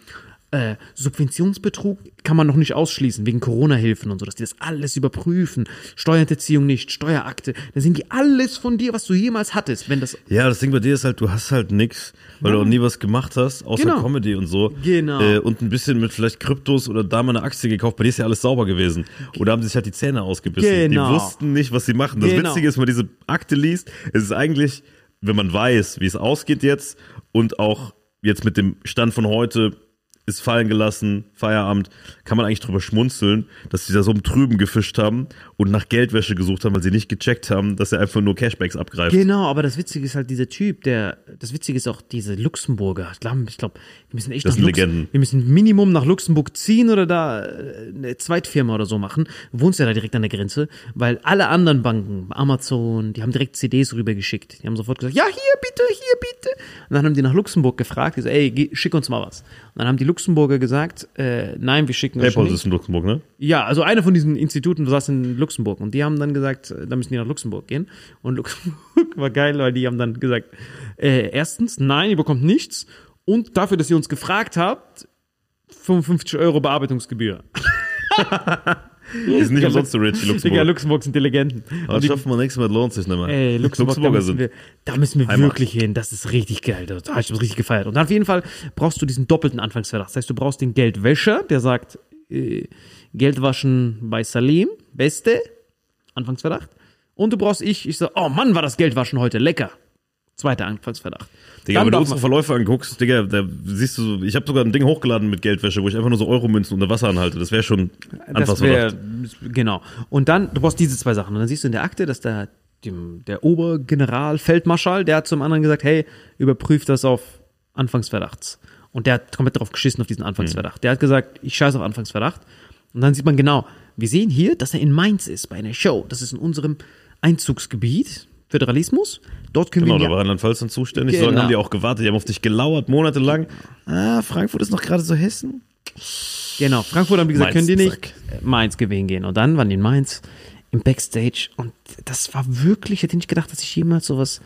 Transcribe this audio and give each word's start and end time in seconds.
Äh, 0.51 0.75
Subventionsbetrug 0.95 1.99
kann 2.23 2.37
man 2.37 2.47
noch 2.47 2.55
nicht 2.55 2.73
ausschließen, 2.73 3.25
wegen 3.25 3.41
Corona-Hilfen 3.41 4.11
und 4.11 4.19
so, 4.19 4.25
dass 4.25 4.35
die 4.35 4.43
das 4.43 4.55
alles 4.59 4.95
überprüfen. 4.95 5.65
Steuerhinterziehung 5.97 6.65
nicht, 6.65 6.91
Steuerakte. 6.91 7.53
Dann 7.73 7.83
sind 7.83 7.97
die 7.97 8.09
alles 8.11 8.55
von 8.57 8.77
dir, 8.77 8.93
was 8.93 9.03
du 9.05 9.13
jemals 9.13 9.55
hattest. 9.55 9.89
Wenn 9.89 9.99
das 9.99 10.17
Ja, 10.29 10.47
das 10.47 10.59
Ding 10.59 10.71
bei 10.71 10.79
dir 10.79 10.93
ist 10.93 11.03
halt, 11.03 11.19
du 11.19 11.29
hast 11.31 11.51
halt 11.51 11.71
nix, 11.71 12.13
weil 12.39 12.53
du 12.53 12.61
auch 12.61 12.65
nie 12.65 12.79
was 12.79 12.99
gemacht 12.99 13.35
hast, 13.35 13.63
außer 13.63 13.83
Genau. 13.83 14.01
Comedy 14.01 14.35
und 14.35 14.47
so. 14.47 14.73
Genau. 14.83 15.19
Äh, 15.19 15.39
und 15.39 15.61
ein 15.61 15.69
bisschen 15.69 15.99
mit 15.99 16.13
vielleicht 16.13 16.39
Kryptos 16.39 16.87
oder 16.87 17.03
da 17.03 17.23
mal 17.23 17.35
eine 17.35 17.43
Aktie 17.45 17.69
gekauft. 17.69 17.97
Bei 17.97 18.03
dir 18.03 18.09
ist 18.09 18.19
ja 18.19 18.25
alles 18.25 18.41
sauber 18.41 18.65
gewesen. 18.65 19.03
Oder 19.39 19.51
haben 19.51 19.63
sich 19.63 19.75
halt 19.75 19.85
die 19.85 19.91
Zähne 19.91 20.21
ausgebissen. 20.21 20.69
Genau. 20.91 21.09
Die 21.09 21.15
wussten 21.15 21.51
nicht, 21.53 21.71
was 21.73 21.85
sie 21.85 21.93
machen. 21.93 22.21
Das 22.21 22.29
Genau. 22.29 22.51
Witzige 22.51 22.69
ist, 22.69 22.77
wenn 22.77 22.81
man 22.83 22.87
diese 22.87 23.09
Akte 23.27 23.55
liest, 23.55 23.91
es 24.13 24.23
ist 24.23 24.31
eigentlich, 24.31 24.83
wenn 25.19 25.35
man 25.35 25.51
weiß, 25.51 25.99
wie 25.99 26.05
es 26.05 26.15
ausgeht 26.15 26.63
jetzt 26.63 26.97
und 27.33 27.59
auch 27.59 27.93
jetzt 28.21 28.45
mit 28.45 28.55
dem 28.55 28.77
Stand 28.85 29.13
von 29.13 29.25
heute 29.27 29.75
ist 30.27 30.41
fallen 30.41 30.67
gelassen, 30.67 31.23
Feierabend, 31.33 31.89
kann 32.25 32.35
man 32.35 32.45
eigentlich 32.45 32.59
drüber 32.59 32.81
schmunzeln, 32.81 33.45
dass 33.69 33.87
sie 33.87 33.93
da 33.93 34.03
so 34.03 34.11
im 34.11 34.23
Trüben 34.23 34.57
gefischt 34.57 34.97
haben 34.97 35.27
und 35.55 35.71
nach 35.71 35.87
Geldwäsche 35.87 36.35
gesucht 36.35 36.65
haben, 36.65 36.75
weil 36.75 36.83
sie 36.83 36.91
nicht 36.91 37.07
gecheckt 37.07 37.49
haben, 37.49 37.77
dass 37.77 37.93
er 37.93 38.01
einfach 38.01 38.19
nur 38.19 38.35
Cashbacks 38.35 38.75
abgreift. 38.75 39.15
Genau, 39.15 39.45
aber 39.45 39.63
das 39.63 39.77
Witzige 39.77 40.05
ist 40.05 40.15
halt 40.15 40.29
dieser 40.29 40.49
Typ, 40.49 40.83
der, 40.83 41.17
das 41.39 41.53
Witzige 41.53 41.77
ist 41.77 41.87
auch 41.87 42.01
diese 42.01 42.35
Luxemburger. 42.35 43.09
Ich 43.13 43.57
glaube, 43.57 43.79
wir 44.09 44.15
müssen 44.15 44.31
echt 44.31 44.45
Das 44.45 44.51
nach 44.53 44.55
sind 44.55 44.65
Lux- 44.65 44.77
Legenden. 44.77 45.07
Wir 45.11 45.19
müssen 45.19 45.53
Minimum 45.53 45.91
nach 45.91 46.05
Luxemburg 46.05 46.55
ziehen 46.55 46.89
oder 46.89 47.05
da 47.05 47.43
äh, 47.45 47.91
eine 47.93 48.15
Zweitfirma 48.17 48.73
oder 48.73 48.85
so 48.85 48.97
machen. 48.97 49.27
Du 49.51 49.59
wohnst 49.59 49.79
ja 49.79 49.85
da 49.85 49.93
direkt 49.93 50.15
an 50.15 50.21
der 50.21 50.29
Grenze, 50.29 50.69
weil 50.95 51.19
alle 51.23 51.49
anderen 51.49 51.81
Banken, 51.81 52.27
Amazon, 52.29 53.11
die 53.11 53.21
haben 53.21 53.31
direkt 53.33 53.57
CDs 53.57 53.93
rübergeschickt. 53.93 54.63
Die 54.63 54.67
haben 54.67 54.77
sofort 54.77 54.99
gesagt, 54.99 55.15
ja, 55.15 55.25
hier 55.25 55.59
bitte, 55.61 55.83
hier 55.89 56.19
bitte. 56.21 56.49
Und 56.89 56.95
dann 56.95 57.05
haben 57.05 57.13
die 57.15 57.21
nach 57.21 57.33
Luxemburg 57.33 57.77
gefragt, 57.77 58.15
die 58.15 58.21
so, 58.21 58.29
ey, 58.29 58.49
geh, 58.49 58.69
schick 58.73 58.93
uns 58.93 59.09
mal 59.09 59.25
was. 59.25 59.41
Und 59.41 59.79
dann 59.79 59.87
haben 59.87 59.97
die 59.97 60.05
Luxemburger 60.05 60.57
gesagt, 60.57 61.07
äh, 61.17 61.57
nein, 61.59 61.87
wir 61.89 61.93
schicken 61.93 62.19
euch 62.21 62.27
PayPal 62.27 62.45
nicht. 62.45 62.53
ist 62.53 62.65
in 62.65 62.71
Luxemburg, 62.71 63.03
ne? 63.03 63.21
Ja, 63.39 63.65
also 63.65 63.81
eine 63.81 64.03
von 64.03 64.13
diesen 64.13 64.37
Instituten 64.37 64.85
saß 64.87 65.09
in 65.09 65.37
Luxemburg 65.37 65.81
und 65.81 65.93
die 65.93 66.03
haben 66.05 66.17
dann 66.17 66.33
gesagt, 66.33 66.73
da 66.87 66.95
müssen 66.95 67.09
die 67.11 67.17
nach 67.17 67.27
Luxemburg 67.27 67.67
gehen. 67.67 67.89
Und 68.21 68.35
Luxemburg 68.37 68.77
war 69.17 69.29
geil, 69.31 69.57
weil 69.59 69.73
die 69.73 69.85
haben 69.85 69.97
dann 69.97 70.17
gesagt, 70.19 70.45
äh, 70.97 71.29
erstens, 71.29 71.77
nein, 71.79 72.09
ihr 72.09 72.15
bekommt 72.15 72.41
nichts 72.43 72.87
und 73.27 73.57
dafür, 73.57 73.75
dass 73.77 73.89
ihr 73.89 73.95
uns 73.97 74.07
gefragt 74.09 74.55
habt, 74.57 75.07
55 75.69 76.39
Euro 76.39 76.61
Bearbeitungsgebühr. 76.61 77.43
Sind 79.13 79.51
nicht 79.51 79.65
umsonst 79.65 79.91
so 79.91 79.99
rich, 79.99 80.19
die 80.19 80.25
Digga, 80.25 80.63
Luxemburg. 80.63 80.67
Luxemburg 80.67 81.03
sind 81.03 81.15
Und 81.87 82.03
die, 82.03 82.07
schaffen 82.07 82.29
wir 82.29 82.37
nächstes 82.37 82.57
Mal, 82.59 82.71
lohnt 82.71 82.93
sich 82.93 83.07
nicht 83.07 83.17
mehr. 83.17 83.27
ey, 83.27 83.57
Luxemburg, 83.57 83.95
da 83.95 84.01
Luxemburger 84.01 84.17
müssen 84.17 84.27
sind. 84.27 84.39
wir, 84.39 84.49
da 84.85 84.97
müssen 84.97 85.19
wir 85.19 85.27
Heimat. 85.27 85.45
wirklich 85.51 85.71
hin. 85.71 85.93
Das 85.93 86.11
ist 86.11 86.31
richtig 86.31 86.61
geil. 86.61 86.85
Da 86.85 86.95
habe 86.95 87.21
ich 87.21 87.27
das 87.27 87.39
richtig 87.39 87.55
gefeiert. 87.57 87.87
Und 87.87 87.95
dann 87.95 88.05
auf 88.05 88.11
jeden 88.11 88.25
Fall 88.25 88.43
brauchst 88.75 89.01
du 89.01 89.05
diesen 89.05 89.27
doppelten 89.27 89.59
Anfangsverdacht. 89.59 90.09
Das 90.09 90.15
heißt, 90.17 90.29
du 90.29 90.33
brauchst 90.35 90.61
den 90.61 90.73
Geldwäscher, 90.73 91.43
der 91.49 91.59
sagt, 91.59 91.99
äh, 92.29 92.67
Geld 93.13 93.41
waschen 93.41 93.97
bei 94.01 94.23
Salim, 94.23 94.69
beste, 94.93 95.41
Anfangsverdacht. 96.15 96.69
Und 97.15 97.33
du 97.33 97.37
brauchst 97.37 97.61
ich, 97.61 97.87
ich 97.87 97.97
sag, 97.97 98.11
oh 98.15 98.29
Mann, 98.29 98.55
war 98.55 98.61
das 98.61 98.77
Geldwaschen 98.77 99.19
heute 99.19 99.37
lecker. 99.37 99.71
Zweiter 100.37 100.67
Anfangsverdacht. 100.67 101.27
Digga, 101.67 101.79
Dann 101.79 101.87
wenn 101.87 101.91
du 101.93 101.97
unsere 101.97 102.19
Verläufe 102.19 102.53
anguckst, 102.53 103.01
Digga, 103.01 103.23
da 103.23 103.43
siehst 103.65 103.97
du, 103.97 104.23
ich 104.23 104.35
habe 104.35 104.45
sogar 104.45 104.63
ein 104.63 104.71
Ding 104.71 104.83
hochgeladen 104.83 105.31
mit 105.31 105.41
Geldwäsche, 105.41 105.81
wo 105.81 105.87
ich 105.87 105.95
einfach 105.95 106.09
nur 106.09 106.19
so 106.19 106.27
Euromünzen 106.27 106.75
unter 106.75 106.91
Wasser 106.91 107.09
anhalte. 107.09 107.39
Das 107.39 107.51
wäre 107.51 107.63
schon 107.63 107.89
Anfangsverdacht. 108.27 108.95
wär, 109.41 109.49
genau. 109.49 109.81
Und 110.11 110.29
dann, 110.29 110.53
du 110.53 110.61
brauchst 110.61 110.79
diese 110.79 110.95
zwei 110.95 111.15
Sachen. 111.15 111.33
Und 111.33 111.39
dann 111.39 111.47
siehst 111.47 111.63
du 111.63 111.69
in 111.69 111.71
der 111.71 111.81
Akte, 111.81 112.05
dass 112.05 112.19
der, 112.19 112.49
dem, 112.85 113.25
der 113.25 113.43
Obergeneral, 113.43 114.37
Feldmarschall, 114.37 115.05
der 115.05 115.15
hat 115.15 115.27
zum 115.27 115.41
anderen 115.41 115.63
gesagt, 115.63 115.83
hey, 115.83 116.05
überprüf 116.37 116.85
das 116.85 117.03
auf 117.03 117.41
Anfangsverdachts. 117.73 118.59
Und 118.91 119.07
der 119.07 119.15
hat 119.15 119.35
komplett 119.35 119.59
drauf 119.59 119.71
geschissen 119.71 120.01
auf 120.01 120.07
diesen 120.07 120.23
Anfangsverdacht. 120.23 120.83
Der 120.83 120.91
hat 120.91 120.99
gesagt, 120.99 121.39
ich 121.41 121.55
scheiße 121.55 121.79
auf 121.79 121.83
Anfangsverdacht. 121.83 122.41
Und 122.93 123.01
dann 123.01 123.15
sieht 123.15 123.25
man 123.25 123.37
genau, 123.37 123.65
wir 123.95 124.07
sehen 124.07 124.29
hier, 124.29 124.55
dass 124.55 124.75
er 124.75 124.81
in 124.81 124.91
Mainz 124.91 125.27
ist, 125.27 125.47
bei 125.47 125.55
einer 125.55 125.73
Show. 125.73 126.05
Das 126.07 126.21
ist 126.21 126.33
in 126.33 126.37
unserem 126.37 126.77
Einzugsgebiet, 127.21 128.27
Föderalismus. 128.49 129.19
Dort 129.57 129.71
können 129.71 129.85
Genau, 129.87 129.95
wir 129.95 129.99
da 130.01 130.05
ihn 130.05 130.11
war 130.11 130.17
Rheinland-Pfalz 130.19 130.59
dann 130.59 130.69
zuständig. 130.69 131.15
So 131.15 131.21
lange 131.21 131.31
Genau. 131.31 131.41
haben 131.41 131.49
die 131.49 131.55
auch 131.55 131.69
gewartet. 131.71 132.03
Die 132.05 132.07
haben 132.09 132.15
auf 132.15 132.25
dich 132.25 132.43
gelauert, 132.43 132.89
monatelang. 132.89 133.47
Ah, 133.87 134.21
Frankfurt 134.21 134.61
ist 134.61 134.69
noch 134.71 134.81
gerade 134.83 135.01
so 135.01 135.15
Hessen. 135.15 135.61
Genau, 136.59 136.83
Frankfurt 136.83 137.19
haben 137.19 137.27
die 137.27 137.33
gesagt, 137.33 137.55
Mainz, 137.55 137.67
können 137.67 137.77
die 137.79 137.83
nicht. 137.85 138.05
zack. 138.05 138.13
Äh, 138.31 138.45
Mainz 138.45 138.77
gewinnen 138.77 139.07
gehen. 139.07 139.25
Und 139.25 139.35
dann 139.35 139.57
waren 139.57 139.67
die 139.69 139.73
in 139.73 139.81
Mainz 139.81 140.21
im 140.69 140.81
Backstage 140.81 141.49
und 141.55 141.71
das 142.05 142.35
war 142.35 142.43
wirklich, 142.47 142.99
ich 142.99 143.03
hätte 143.03 143.15
nicht 143.15 143.29
gedacht, 143.29 143.51
dass 143.51 143.61
ich 143.63 143.75
jemals 143.75 144.05
sowas 144.05 144.41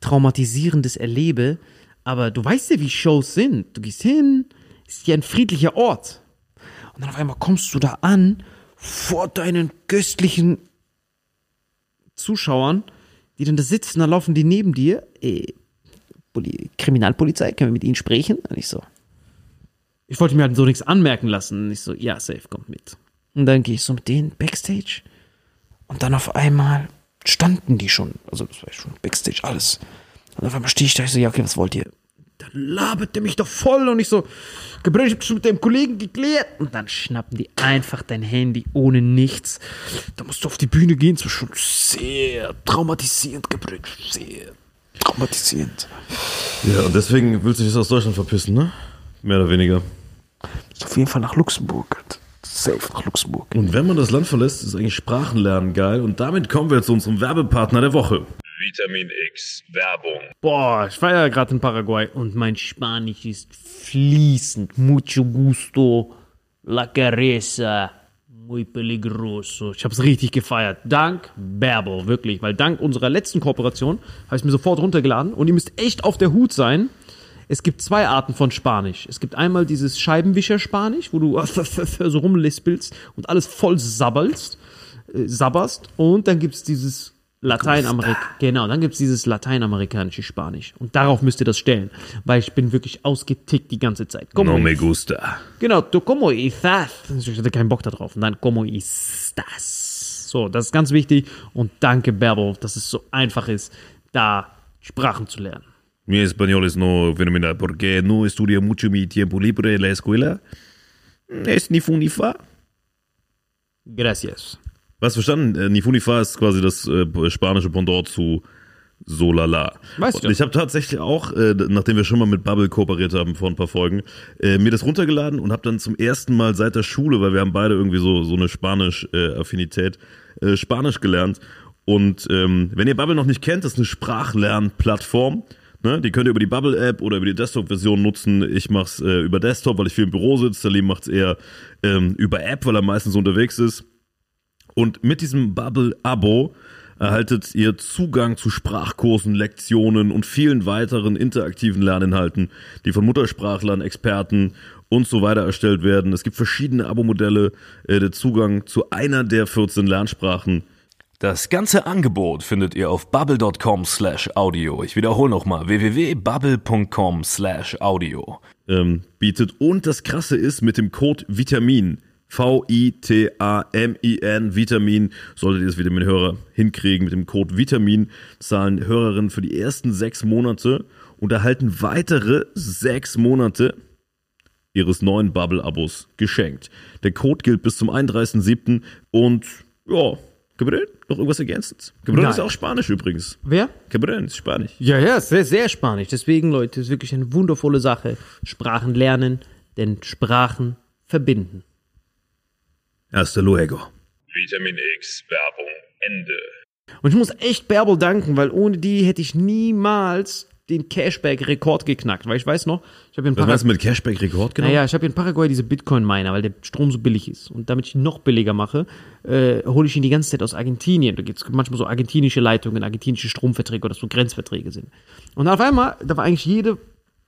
Traumatisierendes 0.00 0.96
erlebe. 0.96 1.58
Aber 2.02 2.32
du 2.32 2.44
weißt 2.44 2.70
ja, 2.72 2.80
wie 2.80 2.90
Shows 2.90 3.34
sind. 3.34 3.76
Du 3.76 3.80
gehst 3.80 4.02
hin, 4.02 4.46
ist 4.88 5.06
ja 5.06 5.14
ein 5.14 5.22
friedlicher 5.22 5.76
Ort. 5.76 6.22
Und 6.94 7.02
dann 7.02 7.10
auf 7.10 7.16
einmal 7.16 7.36
kommst 7.38 7.72
du 7.72 7.78
da 7.78 7.98
an, 8.00 8.42
vor 8.74 9.28
deinen 9.28 9.70
göstlichen 9.86 10.58
Zuschauern, 12.14 12.82
die 13.38 13.44
dann 13.44 13.56
da 13.56 13.62
sitzen, 13.62 14.00
da 14.00 14.06
laufen 14.06 14.34
die 14.34 14.44
neben 14.44 14.74
dir. 14.74 15.06
Äh, 15.20 15.52
Poli 16.32 16.70
Kriminalpolizei, 16.78 17.52
können 17.52 17.70
wir 17.70 17.72
mit 17.72 17.84
ihnen 17.84 17.94
sprechen? 17.94 18.38
Und 18.38 18.56
ich 18.58 18.68
so, 18.68 18.82
ich 20.06 20.20
wollte 20.20 20.34
mir 20.34 20.42
halt 20.42 20.56
so 20.56 20.64
nichts 20.64 20.82
anmerken 20.82 21.28
lassen. 21.28 21.66
Und 21.66 21.70
ich 21.72 21.80
so, 21.80 21.94
ja, 21.94 22.20
safe, 22.20 22.48
kommt 22.48 22.68
mit. 22.68 22.96
Und 23.34 23.46
dann 23.46 23.62
gehe 23.62 23.74
ich 23.74 23.82
so 23.82 23.94
mit 23.94 24.08
denen 24.08 24.30
Backstage. 24.30 25.02
Und 25.88 26.02
dann 26.02 26.14
auf 26.14 26.34
einmal 26.34 26.88
standen 27.24 27.78
die 27.78 27.88
schon. 27.88 28.12
Also 28.30 28.44
das 28.44 28.62
war 28.62 28.72
schon 28.72 28.92
Backstage, 29.02 29.40
alles. 29.42 29.80
Und 30.36 30.46
auf 30.46 30.54
einmal 30.54 30.70
stehe 30.70 30.86
ich 30.86 30.94
da, 30.94 31.04
ich 31.04 31.12
so, 31.12 31.18
ja, 31.18 31.28
okay, 31.28 31.42
was 31.42 31.56
wollt 31.56 31.74
ihr? 31.74 31.90
Dann 32.52 32.62
labert 32.62 33.14
der 33.14 33.22
mich 33.22 33.36
doch 33.36 33.46
voll 33.46 33.88
und 33.88 33.98
ich 33.98 34.08
so, 34.08 34.26
Gebrüder, 34.82 35.06
ich 35.06 35.14
hab 35.14 35.24
schon 35.24 35.36
mit 35.36 35.44
dem 35.44 35.60
Kollegen 35.60 35.98
geklärt. 35.98 36.46
Und 36.58 36.74
dann 36.74 36.88
schnappen 36.88 37.38
die 37.38 37.50
einfach 37.56 38.02
dein 38.02 38.22
Handy 38.22 38.64
ohne 38.72 39.02
nichts. 39.02 39.58
Da 40.16 40.24
musst 40.24 40.44
du 40.44 40.48
auf 40.48 40.58
die 40.58 40.66
Bühne 40.66 40.96
gehen. 40.96 41.16
Das 41.16 41.24
war 41.24 41.30
schon 41.30 41.50
sehr 41.54 42.54
traumatisierend, 42.64 43.50
Gebrüder. 43.50 43.88
Sehr 44.10 44.52
traumatisierend. 45.00 45.88
Ja, 46.62 46.82
und 46.82 46.94
deswegen 46.94 47.42
willst 47.44 47.60
du 47.60 47.64
dich 47.64 47.74
aus 47.74 47.88
Deutschland 47.88 48.14
verpissen, 48.14 48.54
ne? 48.54 48.72
Mehr 49.22 49.38
oder 49.38 49.50
weniger. 49.50 49.82
Auf 50.84 50.96
jeden 50.96 51.08
Fall 51.08 51.22
nach 51.22 51.34
Luxemburg. 51.36 52.04
Safe 52.42 52.78
nach 52.94 53.04
Luxemburg. 53.04 53.48
Und 53.54 53.72
wenn 53.72 53.86
man 53.86 53.96
das 53.96 54.10
Land 54.10 54.26
verlässt, 54.26 54.62
ist 54.62 54.74
eigentlich 54.74 54.94
Sprachenlernen 54.94 55.72
geil. 55.74 56.00
Und 56.00 56.20
damit 56.20 56.48
kommen 56.48 56.70
wir 56.70 56.82
zu 56.82 56.92
unserem 56.92 57.20
Werbepartner 57.20 57.80
der 57.80 57.92
Woche. 57.92 58.24
Vitamin 58.58 59.10
X 59.32 59.62
Werbung. 59.72 60.20
Boah, 60.40 60.86
ich 60.88 61.00
war 61.02 61.12
ja 61.12 61.28
gerade 61.28 61.52
in 61.52 61.60
Paraguay 61.60 62.08
und 62.12 62.34
mein 62.34 62.56
Spanisch 62.56 63.24
ist 63.24 63.54
fließend. 63.54 64.78
Mucho 64.78 65.24
gusto, 65.24 66.14
la 66.62 66.86
careza, 66.86 67.90
muy 68.28 68.64
peligroso. 68.64 69.72
Ich 69.72 69.84
habe 69.84 69.92
es 69.92 70.02
richtig 70.02 70.32
gefeiert. 70.32 70.78
Dank 70.84 71.30
Berbo, 71.36 72.06
wirklich. 72.06 72.40
Weil 72.40 72.54
dank 72.54 72.80
unserer 72.80 73.10
letzten 73.10 73.40
Kooperation 73.40 73.98
habe 74.26 74.36
ich 74.36 74.44
mir 74.44 74.50
sofort 74.50 74.78
runtergeladen 74.80 75.34
und 75.34 75.48
ihr 75.48 75.54
müsst 75.54 75.78
echt 75.80 76.04
auf 76.04 76.16
der 76.16 76.32
Hut 76.32 76.52
sein. 76.52 76.88
Es 77.48 77.62
gibt 77.62 77.80
zwei 77.80 78.08
Arten 78.08 78.34
von 78.34 78.50
Spanisch. 78.50 79.06
Es 79.08 79.20
gibt 79.20 79.36
einmal 79.36 79.66
dieses 79.66 80.00
Scheibenwischer-Spanisch, 80.00 81.12
wo 81.12 81.18
du 81.18 81.40
so 81.44 82.18
rumlispelst 82.18 82.94
und 83.16 83.28
alles 83.28 83.46
voll 83.46 83.78
sabbelst, 83.78 84.58
äh, 85.12 85.26
sabberst. 85.26 85.88
Und 85.96 86.26
dann 86.26 86.38
gibt 86.38 86.54
es 86.54 86.62
dieses 86.62 87.15
Lateinamerik 87.42 88.16
genau, 88.38 88.66
dann 88.66 88.80
gibt 88.80 88.94
es 88.94 88.98
dieses 88.98 89.26
lateinamerikanische 89.26 90.22
Spanisch. 90.22 90.74
Und 90.78 90.96
darauf 90.96 91.22
müsst 91.22 91.40
ihr 91.40 91.44
das 91.44 91.58
stellen, 91.58 91.90
weil 92.24 92.40
ich 92.40 92.52
bin 92.54 92.72
wirklich 92.72 93.04
ausgetickt 93.04 93.70
die 93.70 93.78
ganze 93.78 94.08
Zeit. 94.08 94.34
Como 94.34 94.52
No 94.52 94.58
me 94.58 94.74
gusta. 94.74 95.38
Genau, 95.58 95.82
du 95.82 96.00
como 96.00 96.30
estás. 96.30 96.90
Ich 97.18 97.38
hatte 97.38 97.50
keinen 97.50 97.68
Bock 97.68 97.82
darauf. 97.82 98.16
Und 98.16 98.22
dann 98.22 98.40
como 98.40 98.64
estás. 98.64 100.28
So, 100.28 100.48
das 100.48 100.66
ist 100.66 100.72
ganz 100.72 100.90
wichtig. 100.90 101.26
Und 101.52 101.70
danke, 101.80 102.12
Berbo, 102.12 102.56
dass 102.58 102.76
es 102.76 102.90
so 102.90 103.04
einfach 103.10 103.48
ist, 103.48 103.72
da 104.12 104.50
Sprachen 104.80 105.26
zu 105.26 105.40
lernen. 105.42 105.64
Mi 106.06 106.20
español 106.20 106.64
es 106.64 106.76
no 106.76 107.12
fenomenal 107.16 107.56
porque 107.56 108.00
no 108.00 108.24
estudio 108.24 108.62
mucho 108.62 108.88
mi 108.88 109.08
tiempo 109.08 109.40
libre 109.40 109.74
en 109.74 109.82
la 109.82 109.88
escuela. 109.88 110.40
Es 111.44 111.70
ni 111.70 111.80
fu 111.80 111.96
ni 111.96 112.08
fa. 112.08 112.38
Gracias. 113.84 114.58
Was 115.00 115.14
verstanden? 115.14 115.54
Äh, 115.60 115.68
Nifunifa 115.68 116.20
ist 116.20 116.38
quasi 116.38 116.60
das 116.60 116.86
äh, 116.88 117.30
spanische 117.30 117.70
Pendant 117.70 118.08
zu 118.08 118.42
Solala. 119.04 119.78
Weißt 119.98 120.22
du. 120.22 120.26
Und 120.26 120.32
ich 120.32 120.40
habe 120.40 120.50
tatsächlich 120.50 120.98
auch, 120.98 121.32
äh, 121.32 121.54
nachdem 121.68 121.96
wir 121.96 122.04
schon 122.04 122.18
mal 122.18 122.26
mit 122.26 122.44
Bubble 122.44 122.68
kooperiert 122.68 123.12
haben 123.12 123.34
vor 123.34 123.48
ein 123.48 123.56
paar 123.56 123.68
Folgen, 123.68 124.02
äh, 124.40 124.58
mir 124.58 124.70
das 124.70 124.84
runtergeladen 124.84 125.38
und 125.38 125.52
habe 125.52 125.62
dann 125.62 125.78
zum 125.78 125.96
ersten 125.96 126.34
Mal 126.34 126.54
seit 126.54 126.76
der 126.76 126.82
Schule, 126.82 127.20
weil 127.20 127.32
wir 127.32 127.40
haben 127.40 127.52
beide 127.52 127.74
irgendwie 127.74 127.98
so 127.98 128.22
so 128.22 128.34
eine 128.34 128.48
Spanisch-Affinität, 128.48 129.98
äh, 130.40 130.56
Spanisch 130.56 131.00
gelernt. 131.00 131.40
Und 131.84 132.26
ähm, 132.30 132.70
wenn 132.74 132.88
ihr 132.88 132.96
Bubble 132.96 133.14
noch 133.14 133.26
nicht 133.26 133.42
kennt, 133.42 133.64
das 133.64 133.72
ist 133.72 133.78
eine 133.78 133.84
Sprachlernplattform. 133.84 135.44
Ne? 135.82 136.00
Die 136.00 136.10
könnt 136.10 136.26
ihr 136.26 136.30
über 136.30 136.40
die 136.40 136.46
Bubble-App 136.46 137.02
oder 137.02 137.18
über 137.18 137.26
die 137.26 137.34
Desktop-Version 137.34 138.00
nutzen. 138.00 138.42
Ich 138.42 138.70
mach's 138.70 139.00
äh, 139.00 139.20
über 139.20 139.38
Desktop, 139.40 139.78
weil 139.78 139.86
ich 139.86 139.92
viel 139.92 140.04
im 140.04 140.10
Büro 140.10 140.36
sitze. 140.38 140.62
Salim 140.62 140.86
macht's 140.86 141.06
eher 141.06 141.36
ähm, 141.82 142.14
über 142.16 142.42
App, 142.42 142.64
weil 142.64 142.74
er 142.74 142.82
meistens 142.82 143.14
unterwegs 143.14 143.58
ist. 143.58 143.84
Und 144.78 145.02
mit 145.02 145.22
diesem 145.22 145.54
Bubble-Abo 145.54 146.54
erhaltet 146.98 147.54
ihr 147.54 147.78
Zugang 147.78 148.36
zu 148.36 148.50
Sprachkursen, 148.50 149.34
Lektionen 149.34 150.10
und 150.10 150.26
vielen 150.26 150.66
weiteren 150.66 151.16
interaktiven 151.16 151.82
Lerninhalten, 151.82 152.50
die 152.84 152.92
von 152.92 153.04
Muttersprachlern, 153.04 153.80
Experten 153.80 154.52
und 154.88 155.08
so 155.08 155.22
weiter 155.22 155.44
erstellt 155.44 155.82
werden. 155.82 156.12
Es 156.12 156.22
gibt 156.22 156.36
verschiedene 156.36 156.86
Abo-Modelle, 156.86 157.52
äh, 157.88 157.98
der 157.98 158.12
Zugang 158.12 158.66
zu 158.66 158.90
einer 158.90 159.24
der 159.24 159.46
14 159.46 159.86
Lernsprachen. 159.86 160.64
Das 161.18 161.48
ganze 161.48 161.86
Angebot 161.86 162.42
findet 162.42 162.74
ihr 162.74 162.90
auf 162.90 163.10
bubble.com 163.10 163.86
slash 163.86 164.28
audio. 164.36 164.82
Ich 164.82 164.94
wiederhole 164.94 165.30
nochmal 165.30 165.66
www.bubble.com 165.66 167.24
slash 167.24 167.80
audio. 167.80 168.38
ähm, 168.68 169.02
bietet. 169.18 169.54
Und 169.58 169.86
das 169.86 170.02
Krasse 170.02 170.36
ist, 170.36 170.62
mit 170.62 170.76
dem 170.76 170.90
Code 170.90 171.24
Vitamin, 171.28 171.98
V-I-T-A-M-I-N, 172.28 173.34
Vitamin, 174.54 175.12
solltet 175.34 175.62
ihr 175.62 175.66
das 175.68 175.78
Vitamin-Hörer 175.78 176.36
hinkriegen. 176.52 177.04
Mit 177.04 177.12
dem 177.12 177.26
Code 177.26 177.56
Vitamin 177.56 178.10
zahlen 178.38 178.86
Hörerinnen 178.86 179.30
für 179.30 179.42
die 179.42 179.58
ersten 179.58 179.92
sechs 179.92 180.24
Monate 180.24 180.84
und 181.18 181.32
erhalten 181.32 181.80
weitere 181.80 182.44
sechs 182.54 183.16
Monate 183.16 183.74
ihres 184.74 185.02
neuen 185.02 185.32
Bubble-Abos 185.32 186.08
geschenkt. 186.16 186.70
Der 187.02 187.12
Code 187.12 187.42
gilt 187.42 187.62
bis 187.62 187.78
zum 187.78 187.88
31.07. 187.90 188.82
und 189.10 189.46
ja, 189.88 190.18
Gabriel, 190.58 190.88
noch 191.08 191.18
irgendwas 191.18 191.38
ergänzend? 191.38 191.92
Nein. 192.06 192.30
ist 192.30 192.40
auch 192.40 192.50
Spanisch 192.50 192.88
übrigens. 192.88 193.38
Wer? 193.42 193.68
Gabriel 193.90 194.24
ist 194.24 194.36
Spanisch. 194.36 194.72
Ja, 194.78 194.98
ja, 194.98 195.20
sehr, 195.20 195.44
sehr 195.44 195.68
spanisch. 195.68 196.08
Deswegen, 196.08 196.50
Leute, 196.50 196.80
ist 196.80 196.88
wirklich 196.88 197.14
eine 197.14 197.32
wundervolle 197.32 197.78
Sache. 197.80 198.16
Sprachen 198.42 198.94
lernen, 198.94 199.40
denn 199.76 199.98
Sprachen 200.02 200.76
verbinden. 201.06 201.62
Hasta 203.12 203.40
luego. 203.40 203.80
Vitamin 204.34 204.76
X 204.96 205.24
Werbung 205.28 205.72
Ende. 206.00 206.34
Und 207.02 207.10
ich 207.10 207.16
muss 207.16 207.30
echt 207.40 207.68
Bärbel 207.68 207.98
danken, 207.98 208.36
weil 208.36 208.50
ohne 208.50 208.78
die 208.78 209.04
hätte 209.04 209.20
ich 209.20 209.34
niemals 209.34 210.48
den 210.68 210.88
Cashback-Rekord 210.88 211.86
geknackt. 211.86 212.26
Weil 212.26 212.36
ich 212.36 212.46
weiß 212.46 212.66
noch, 212.66 212.82
ich 213.12 213.18
habe 213.18 213.28
in 213.28 213.34
Was 213.34 213.36
Paraguay. 213.36 213.52
meinst 213.52 213.64
du 213.64 213.68
mit 213.68 213.80
Cashback-Rekord 213.80 214.54
genau? 214.54 214.68
Naja, 214.68 214.84
ich 214.84 214.94
habe 214.94 215.06
in 215.06 215.12
Paraguay 215.12 215.48
diese 215.48 215.62
Bitcoin-Miner, 215.62 216.32
weil 216.32 216.42
der 216.42 216.52
Strom 216.62 216.90
so 216.90 216.98
billig 216.98 217.30
ist. 217.30 217.50
Und 217.50 217.70
damit 217.70 217.86
ich 217.86 217.94
ihn 217.94 218.02
noch 218.02 218.18
billiger 218.18 218.52
mache, 218.52 218.86
äh, 219.22 219.62
hole 219.64 219.86
ich 219.86 219.96
ihn 219.96 220.02
die 220.02 220.10
ganze 220.10 220.30
Zeit 220.30 220.42
aus 220.42 220.54
Argentinien. 220.54 221.14
Da 221.14 221.22
gibt 221.22 221.38
es 221.38 221.48
manchmal 221.48 221.78
so 221.78 221.86
argentinische 221.86 222.40
Leitungen, 222.40 222.82
argentinische 222.82 223.28
Stromverträge 223.28 223.84
oder 223.84 223.94
so 223.94 224.08
Grenzverträge 224.08 224.72
sind. 224.72 224.88
Und 225.34 225.46
auf 225.46 225.60
einmal, 225.60 225.96
da 226.04 226.16
war 226.16 226.24
eigentlich 226.24 226.46
jede, 226.46 226.78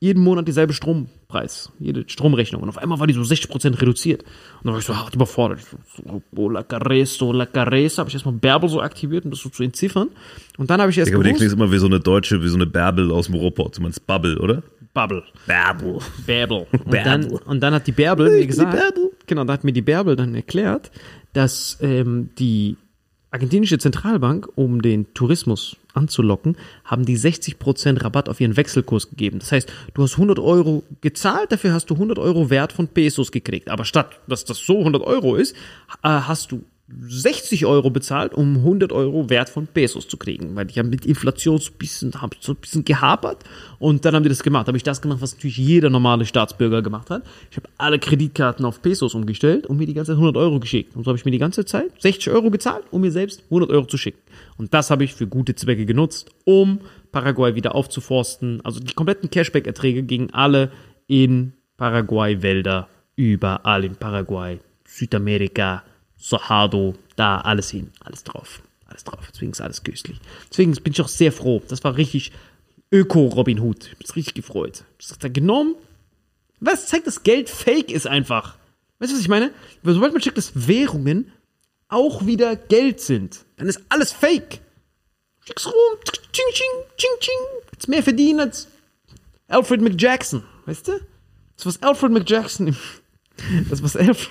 jeden 0.00 0.22
Monat 0.22 0.46
dieselbe 0.46 0.72
Strompreis, 0.72 1.72
jede 1.80 2.08
Stromrechnung. 2.08 2.62
Und 2.62 2.68
auf 2.68 2.78
einmal 2.78 3.00
war 3.00 3.08
die 3.08 3.14
so 3.14 3.22
60% 3.22 3.80
reduziert. 3.80 4.22
Und 4.22 4.64
dann 4.64 4.72
war 4.72 4.78
ich 4.78 4.86
so 4.86 4.96
hart 4.96 5.14
überfordert. 5.14 5.58
Ich 5.58 5.66
so, 5.66 6.22
oh, 6.36 6.48
la 6.48 6.62
carreso, 6.62 7.32
la 7.32 7.46
carresa. 7.46 8.00
Habe 8.00 8.08
ich 8.10 8.14
erstmal 8.14 8.34
Bärbel 8.34 8.68
so 8.70 8.80
aktiviert, 8.80 9.24
um 9.24 9.32
das 9.32 9.40
so 9.40 9.48
zu 9.48 9.64
entziffern. 9.64 10.08
Und 10.56 10.70
dann 10.70 10.80
habe 10.80 10.90
ich 10.90 10.98
erst 10.98 11.08
Ich 11.08 11.12
glaube, 11.12 11.24
gewusst, 11.24 11.40
klingt 11.40 11.52
immer 11.52 11.72
wie 11.72 11.78
so 11.78 11.86
eine 11.86 11.98
deutsche, 11.98 12.42
wie 12.42 12.48
so 12.48 12.54
eine 12.54 12.66
Bärbel 12.66 13.10
aus 13.10 13.26
dem 13.26 13.34
Ruhrpott. 13.34 13.76
Du 13.76 13.82
meinst 13.82 14.06
Bubble, 14.06 14.38
oder? 14.38 14.62
Bubble. 14.94 15.24
Bärbel. 15.46 15.98
Bärbel. 16.24 16.66
Und. 16.84 16.94
Dann, 16.94 17.24
und 17.26 17.60
dann 17.60 17.74
hat 17.74 17.86
die 17.86 17.92
Bärbel 17.92 18.30
mir 18.30 18.46
gesagt, 18.46 18.72
Bärbel. 18.72 19.10
genau, 19.26 19.44
da 19.44 19.52
hat 19.52 19.64
mir 19.64 19.72
die 19.72 19.82
Bärbel 19.82 20.16
dann 20.16 20.34
erklärt, 20.34 20.90
dass 21.32 21.78
ähm, 21.80 22.30
die 22.38 22.76
argentinische 23.30 23.78
Zentralbank, 23.78 24.48
um 24.54 24.80
den 24.80 25.12
Tourismus 25.14 25.76
anzulocken, 25.98 26.56
haben 26.84 27.04
die 27.04 27.18
60% 27.18 28.02
Rabatt 28.02 28.28
auf 28.28 28.40
ihren 28.40 28.56
Wechselkurs 28.56 29.10
gegeben. 29.10 29.40
Das 29.40 29.52
heißt, 29.52 29.72
du 29.94 30.02
hast 30.02 30.14
100 30.14 30.38
Euro 30.38 30.84
gezahlt, 31.00 31.52
dafür 31.52 31.72
hast 31.72 31.90
du 31.90 31.94
100 31.94 32.18
Euro 32.18 32.48
Wert 32.50 32.72
von 32.72 32.88
Pesos 32.88 33.32
gekriegt. 33.32 33.68
Aber 33.68 33.84
statt, 33.84 34.20
dass 34.26 34.44
das 34.44 34.58
so 34.58 34.78
100 34.78 35.02
Euro 35.02 35.34
ist, 35.34 35.54
äh, 36.02 36.08
hast 36.08 36.52
du 36.52 36.62
60 36.90 37.66
Euro 37.66 37.90
bezahlt, 37.90 38.32
um 38.32 38.56
100 38.56 38.92
Euro 38.92 39.28
Wert 39.28 39.50
von 39.50 39.66
Pesos 39.66 40.08
zu 40.08 40.16
kriegen, 40.16 40.56
weil 40.56 40.64
die 40.64 40.78
haben 40.78 40.88
mit 40.88 41.04
Inflation 41.04 41.58
so 41.58 41.70
ein 41.70 41.78
bisschen, 41.78 42.14
haben 42.14 42.30
so 42.40 42.52
ein 42.52 42.56
bisschen 42.56 42.84
gehapert 42.84 43.44
und 43.78 44.04
dann 44.04 44.14
haben 44.14 44.22
die 44.22 44.30
das 44.30 44.42
gemacht. 44.42 44.68
Habe 44.68 44.78
ich 44.78 44.84
das 44.84 45.02
gemacht, 45.02 45.20
was 45.20 45.34
natürlich 45.34 45.58
jeder 45.58 45.90
normale 45.90 46.24
Staatsbürger 46.24 46.80
gemacht 46.80 47.10
hat. 47.10 47.24
Ich 47.50 47.58
habe 47.58 47.68
alle 47.76 47.98
Kreditkarten 47.98 48.64
auf 48.64 48.80
Pesos 48.80 49.14
umgestellt 49.14 49.66
und 49.66 49.76
mir 49.76 49.86
die 49.86 49.92
ganze 49.92 50.12
Zeit 50.12 50.16
100 50.16 50.36
Euro 50.38 50.60
geschickt. 50.60 50.96
Und 50.96 51.04
so 51.04 51.08
habe 51.10 51.18
ich 51.18 51.26
mir 51.26 51.30
die 51.30 51.38
ganze 51.38 51.66
Zeit 51.66 51.90
60 52.00 52.30
Euro 52.30 52.50
gezahlt, 52.50 52.84
um 52.90 53.02
mir 53.02 53.12
selbst 53.12 53.42
100 53.44 53.70
Euro 53.70 53.84
zu 53.84 53.98
schicken. 53.98 54.20
Und 54.56 54.72
das 54.72 54.90
habe 54.90 55.04
ich 55.04 55.12
für 55.12 55.26
gute 55.26 55.54
Zwecke 55.54 55.84
genutzt, 55.84 56.30
um 56.44 56.80
Paraguay 57.12 57.54
wieder 57.54 57.74
aufzuforsten. 57.74 58.62
Also 58.64 58.80
die 58.80 58.94
kompletten 58.94 59.30
Cashback-Erträge 59.30 60.04
gingen 60.04 60.32
alle 60.32 60.72
in 61.06 61.52
Paraguay-Wälder, 61.76 62.88
überall 63.14 63.84
in 63.84 63.94
Paraguay, 63.94 64.58
Südamerika, 64.86 65.82
Cerrado, 66.20 66.94
da 67.16 67.40
alles 67.40 67.70
hin, 67.70 67.92
alles 68.00 68.24
drauf, 68.24 68.62
alles 68.86 69.04
drauf. 69.04 69.28
Deswegen 69.32 69.52
ist 69.52 69.60
alles 69.60 69.82
köstlich. 69.82 70.18
Deswegen 70.50 70.72
bin 70.72 70.92
ich 70.92 71.00
auch 71.00 71.08
sehr 71.08 71.32
froh. 71.32 71.62
Das 71.68 71.84
war 71.84 71.96
richtig 71.96 72.32
Öko-Robin 72.90 73.60
Hood. 73.60 73.86
Ich 73.92 73.96
bin 73.98 74.10
richtig 74.14 74.34
gefreut. 74.34 74.84
Ich 74.98 75.10
hab 75.10 75.20
das 75.20 75.32
genommen. 75.32 75.74
Was 76.60 76.86
zeigt, 76.88 77.06
dass 77.06 77.22
Geld 77.22 77.48
fake 77.48 77.90
ist 77.90 78.06
einfach? 78.06 78.56
Weißt 78.98 79.12
du, 79.12 79.16
was 79.16 79.22
ich 79.22 79.28
meine? 79.28 79.52
Sobald 79.84 80.12
man 80.12 80.20
checkt, 80.20 80.38
dass 80.38 80.66
Währungen 80.66 81.30
auch 81.88 82.26
wieder 82.26 82.56
Geld 82.56 83.00
sind, 83.00 83.44
dann 83.56 83.68
ist 83.68 83.80
alles 83.88 84.12
fake. 84.12 84.60
Schick's 85.46 85.66
rum, 85.66 85.74
ching, 86.04 86.44
ching, 86.52 86.66
ching, 86.96 87.10
ching. 87.20 87.62
Jetzt 87.72 87.88
mehr 87.88 88.02
verdienen 88.02 88.40
als 88.40 88.68
Alfred 89.46 89.80
McJackson, 89.80 90.42
weißt 90.66 90.88
du? 90.88 91.00
Das, 91.56 91.64
was 91.66 91.82
Alfred 91.82 92.12
McJackson, 92.12 92.66
im- 92.68 92.76
das, 93.70 93.82
was 93.82 93.96
Alfred, 93.96 94.28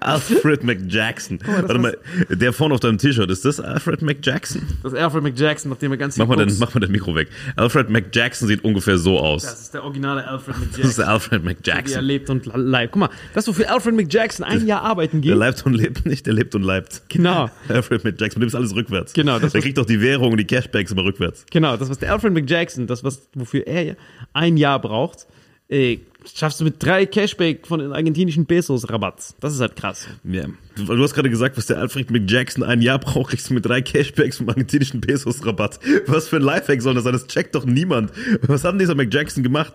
Alfred 0.00 0.64
McJackson. 0.64 1.38
Warte 1.44 1.78
mal, 1.78 1.98
der 2.30 2.52
vorne 2.52 2.74
auf 2.74 2.80
deinem 2.80 2.98
T-Shirt, 2.98 3.30
ist 3.30 3.44
das 3.44 3.60
Alfred 3.60 4.02
McJackson? 4.02 4.62
das 4.82 4.94
Alfred 4.94 5.22
McJackson, 5.22 5.70
nachdem 5.70 5.92
er 5.92 5.98
ganz 5.98 6.16
Mach 6.16 6.26
mal, 6.26 6.36
Koks- 6.36 6.58
mach 6.58 6.74
mal 6.74 6.80
dein 6.80 6.90
Mikro 6.92 7.14
weg. 7.14 7.28
Alfred 7.56 7.90
McJackson 7.90 8.48
sieht 8.48 8.64
ungefähr 8.64 8.98
so 8.98 9.18
aus. 9.18 9.42
Das 9.42 9.60
ist 9.62 9.74
der 9.74 9.84
originale 9.84 10.26
Alfred 10.26 10.56
Das 10.60 10.64
ist 10.64 10.76
McJackson. 10.76 10.96
der 11.04 11.08
Alfred 11.08 11.44
McJackson. 11.44 12.04
lebt 12.04 12.30
und 12.30 12.46
lebt. 12.46 12.92
Guck 12.92 13.00
mal, 13.00 13.10
das, 13.34 13.46
wofür 13.48 13.70
Alfred 13.70 13.94
McJackson 13.94 14.44
ein 14.46 14.66
Jahr 14.66 14.82
arbeiten 14.82 15.20
Der 15.22 15.32
geht. 15.32 15.38
leibt 15.38 15.66
und 15.66 15.74
lebt 15.74 16.06
nicht, 16.06 16.26
der 16.26 16.34
lebt 16.34 16.54
und 16.54 16.62
leibt. 16.62 17.02
Genau, 17.08 17.50
Alfred 17.68 18.04
McJackson, 18.04 18.40
dem 18.40 18.48
ist 18.48 18.54
alles 18.54 18.74
rückwärts. 18.74 19.12
Genau, 19.12 19.38
das 19.38 19.52
der 19.52 19.60
kriegt 19.62 19.78
doch 19.78 19.86
die 19.86 20.00
Währung 20.00 20.32
und 20.32 20.38
die 20.38 20.44
Cashbacks 20.46 20.92
immer 20.92 21.04
rückwärts. 21.04 21.44
genau. 21.50 21.76
Das, 21.76 21.88
was 21.90 21.98
der 21.98 22.12
Alfred 22.12 22.32
McJackson, 22.32 22.86
das, 22.86 23.04
was, 23.04 23.28
wofür 23.34 23.66
er 23.66 23.96
ein 24.32 24.56
Jahr 24.56 24.80
braucht, 24.80 25.26
äh, 25.68 25.98
schaffst 26.34 26.60
du 26.60 26.64
mit 26.64 26.82
drei 26.82 27.06
Cashback 27.06 27.66
von 27.66 27.80
den 27.80 27.92
argentinischen 27.92 28.46
Pesos 28.46 28.90
Rabatt. 28.90 29.34
Das 29.40 29.54
ist 29.54 29.60
halt 29.60 29.76
krass. 29.76 30.06
Ja. 30.24 30.46
Du, 30.76 31.02
hast 31.02 31.14
gerade 31.14 31.30
gesagt, 31.30 31.56
was 31.56 31.66
der 31.66 31.78
Alfred 31.78 32.10
McJackson 32.10 32.62
ein 32.62 32.82
Jahr 32.82 32.98
braucht, 32.98 33.30
kriegst 33.30 33.50
du 33.50 33.54
mit 33.54 33.66
drei 33.66 33.82
Cashbacks 33.82 34.38
vom 34.38 34.48
argentinischen 34.48 35.00
Pesos 35.00 35.44
Rabatt. 35.44 35.80
Was 36.06 36.28
für 36.28 36.36
ein 36.36 36.42
Lifehack 36.42 36.82
soll 36.82 36.94
das 36.94 37.04
sein? 37.04 37.12
Das 37.12 37.26
checkt 37.26 37.54
doch 37.54 37.64
niemand. 37.64 38.12
Was 38.42 38.64
hat 38.64 38.72
denn 38.72 38.78
dieser 38.78 38.94
McJackson 38.94 39.42
gemacht? 39.42 39.74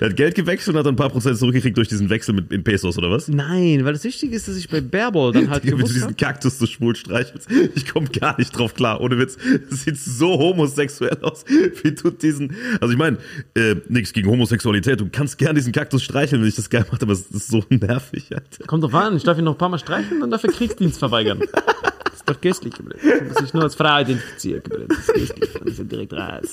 Der 0.00 0.10
hat 0.10 0.16
Geld 0.16 0.34
gewechselt 0.34 0.74
und 0.74 0.80
hat 0.80 0.86
ein 0.86 0.96
paar 0.96 1.08
Prozent 1.08 1.38
zurückgekriegt 1.38 1.76
durch 1.76 1.88
diesen 1.88 2.10
Wechsel 2.10 2.34
mit, 2.34 2.52
in 2.52 2.64
Pesos, 2.64 2.98
oder 2.98 3.10
was? 3.10 3.28
Nein, 3.28 3.84
weil 3.84 3.94
das 3.94 4.04
Wichtige 4.04 4.36
ist, 4.36 4.48
dass 4.48 4.56
ich 4.56 4.68
bei 4.68 4.80
Bareball 4.80 5.32
dann 5.32 5.50
halt 5.50 5.64
Wie 5.64 5.70
du 5.70 5.76
gewusst 5.76 5.94
diesen. 5.94 6.16
Kaktus 6.16 6.58
so 6.58 6.66
schwul 6.66 6.96
streichelst. 6.96 7.48
Ich 7.74 7.86
komme 7.88 8.08
gar 8.08 8.38
nicht 8.38 8.56
drauf 8.56 8.74
klar, 8.74 9.00
ohne 9.00 9.18
Witz. 9.18 9.38
Das 9.70 9.84
sieht 9.84 9.96
so 9.98 10.38
homosexuell 10.38 11.18
aus, 11.22 11.44
wie 11.82 11.92
du 11.92 12.10
diesen. 12.10 12.54
Also 12.80 12.92
ich 12.92 12.98
meine, 12.98 13.18
äh, 13.54 13.76
nichts 13.88 14.12
gegen 14.12 14.28
Homosexualität. 14.28 15.00
Du 15.00 15.08
kannst 15.10 15.38
gern 15.38 15.54
diesen 15.54 15.72
Kaktus 15.72 15.81
streicheln, 15.98 16.42
wenn 16.42 16.48
ich 16.48 16.56
das 16.56 16.70
geil 16.70 16.84
mache, 16.90 17.02
aber 17.02 17.12
es 17.12 17.26
ist 17.30 17.48
so 17.48 17.64
nervig, 17.68 18.32
Alter. 18.32 18.64
Kommt 18.66 18.84
drauf 18.84 18.94
an, 18.94 19.16
ich 19.16 19.24
darf 19.24 19.38
ihn 19.38 19.44
noch 19.44 19.52
ein 19.54 19.58
paar 19.58 19.68
Mal 19.68 19.78
streichen 19.78 20.22
und 20.22 20.30
dafür 20.30 20.50
Kriegsdienst 20.52 20.98
verweigern. 20.98 21.40
Das 21.40 22.14
ist 22.14 22.28
doch 22.28 22.40
köstlich, 22.40 22.74
Gebrüder. 22.74 22.96
Ich 23.02 23.28
muss 23.28 23.42
mich 23.42 23.54
nur 23.54 23.62
als 23.64 23.74
Frau 23.74 24.00
identifizieren, 24.00 24.62
Gebrüder. 24.62 24.86
Das 24.88 24.98
ist 24.98 25.14
köstlich. 25.14 25.52
Dann 25.54 25.66
ist 25.68 25.78
er 25.78 25.84
direkt 25.84 26.12
raus. 26.12 26.52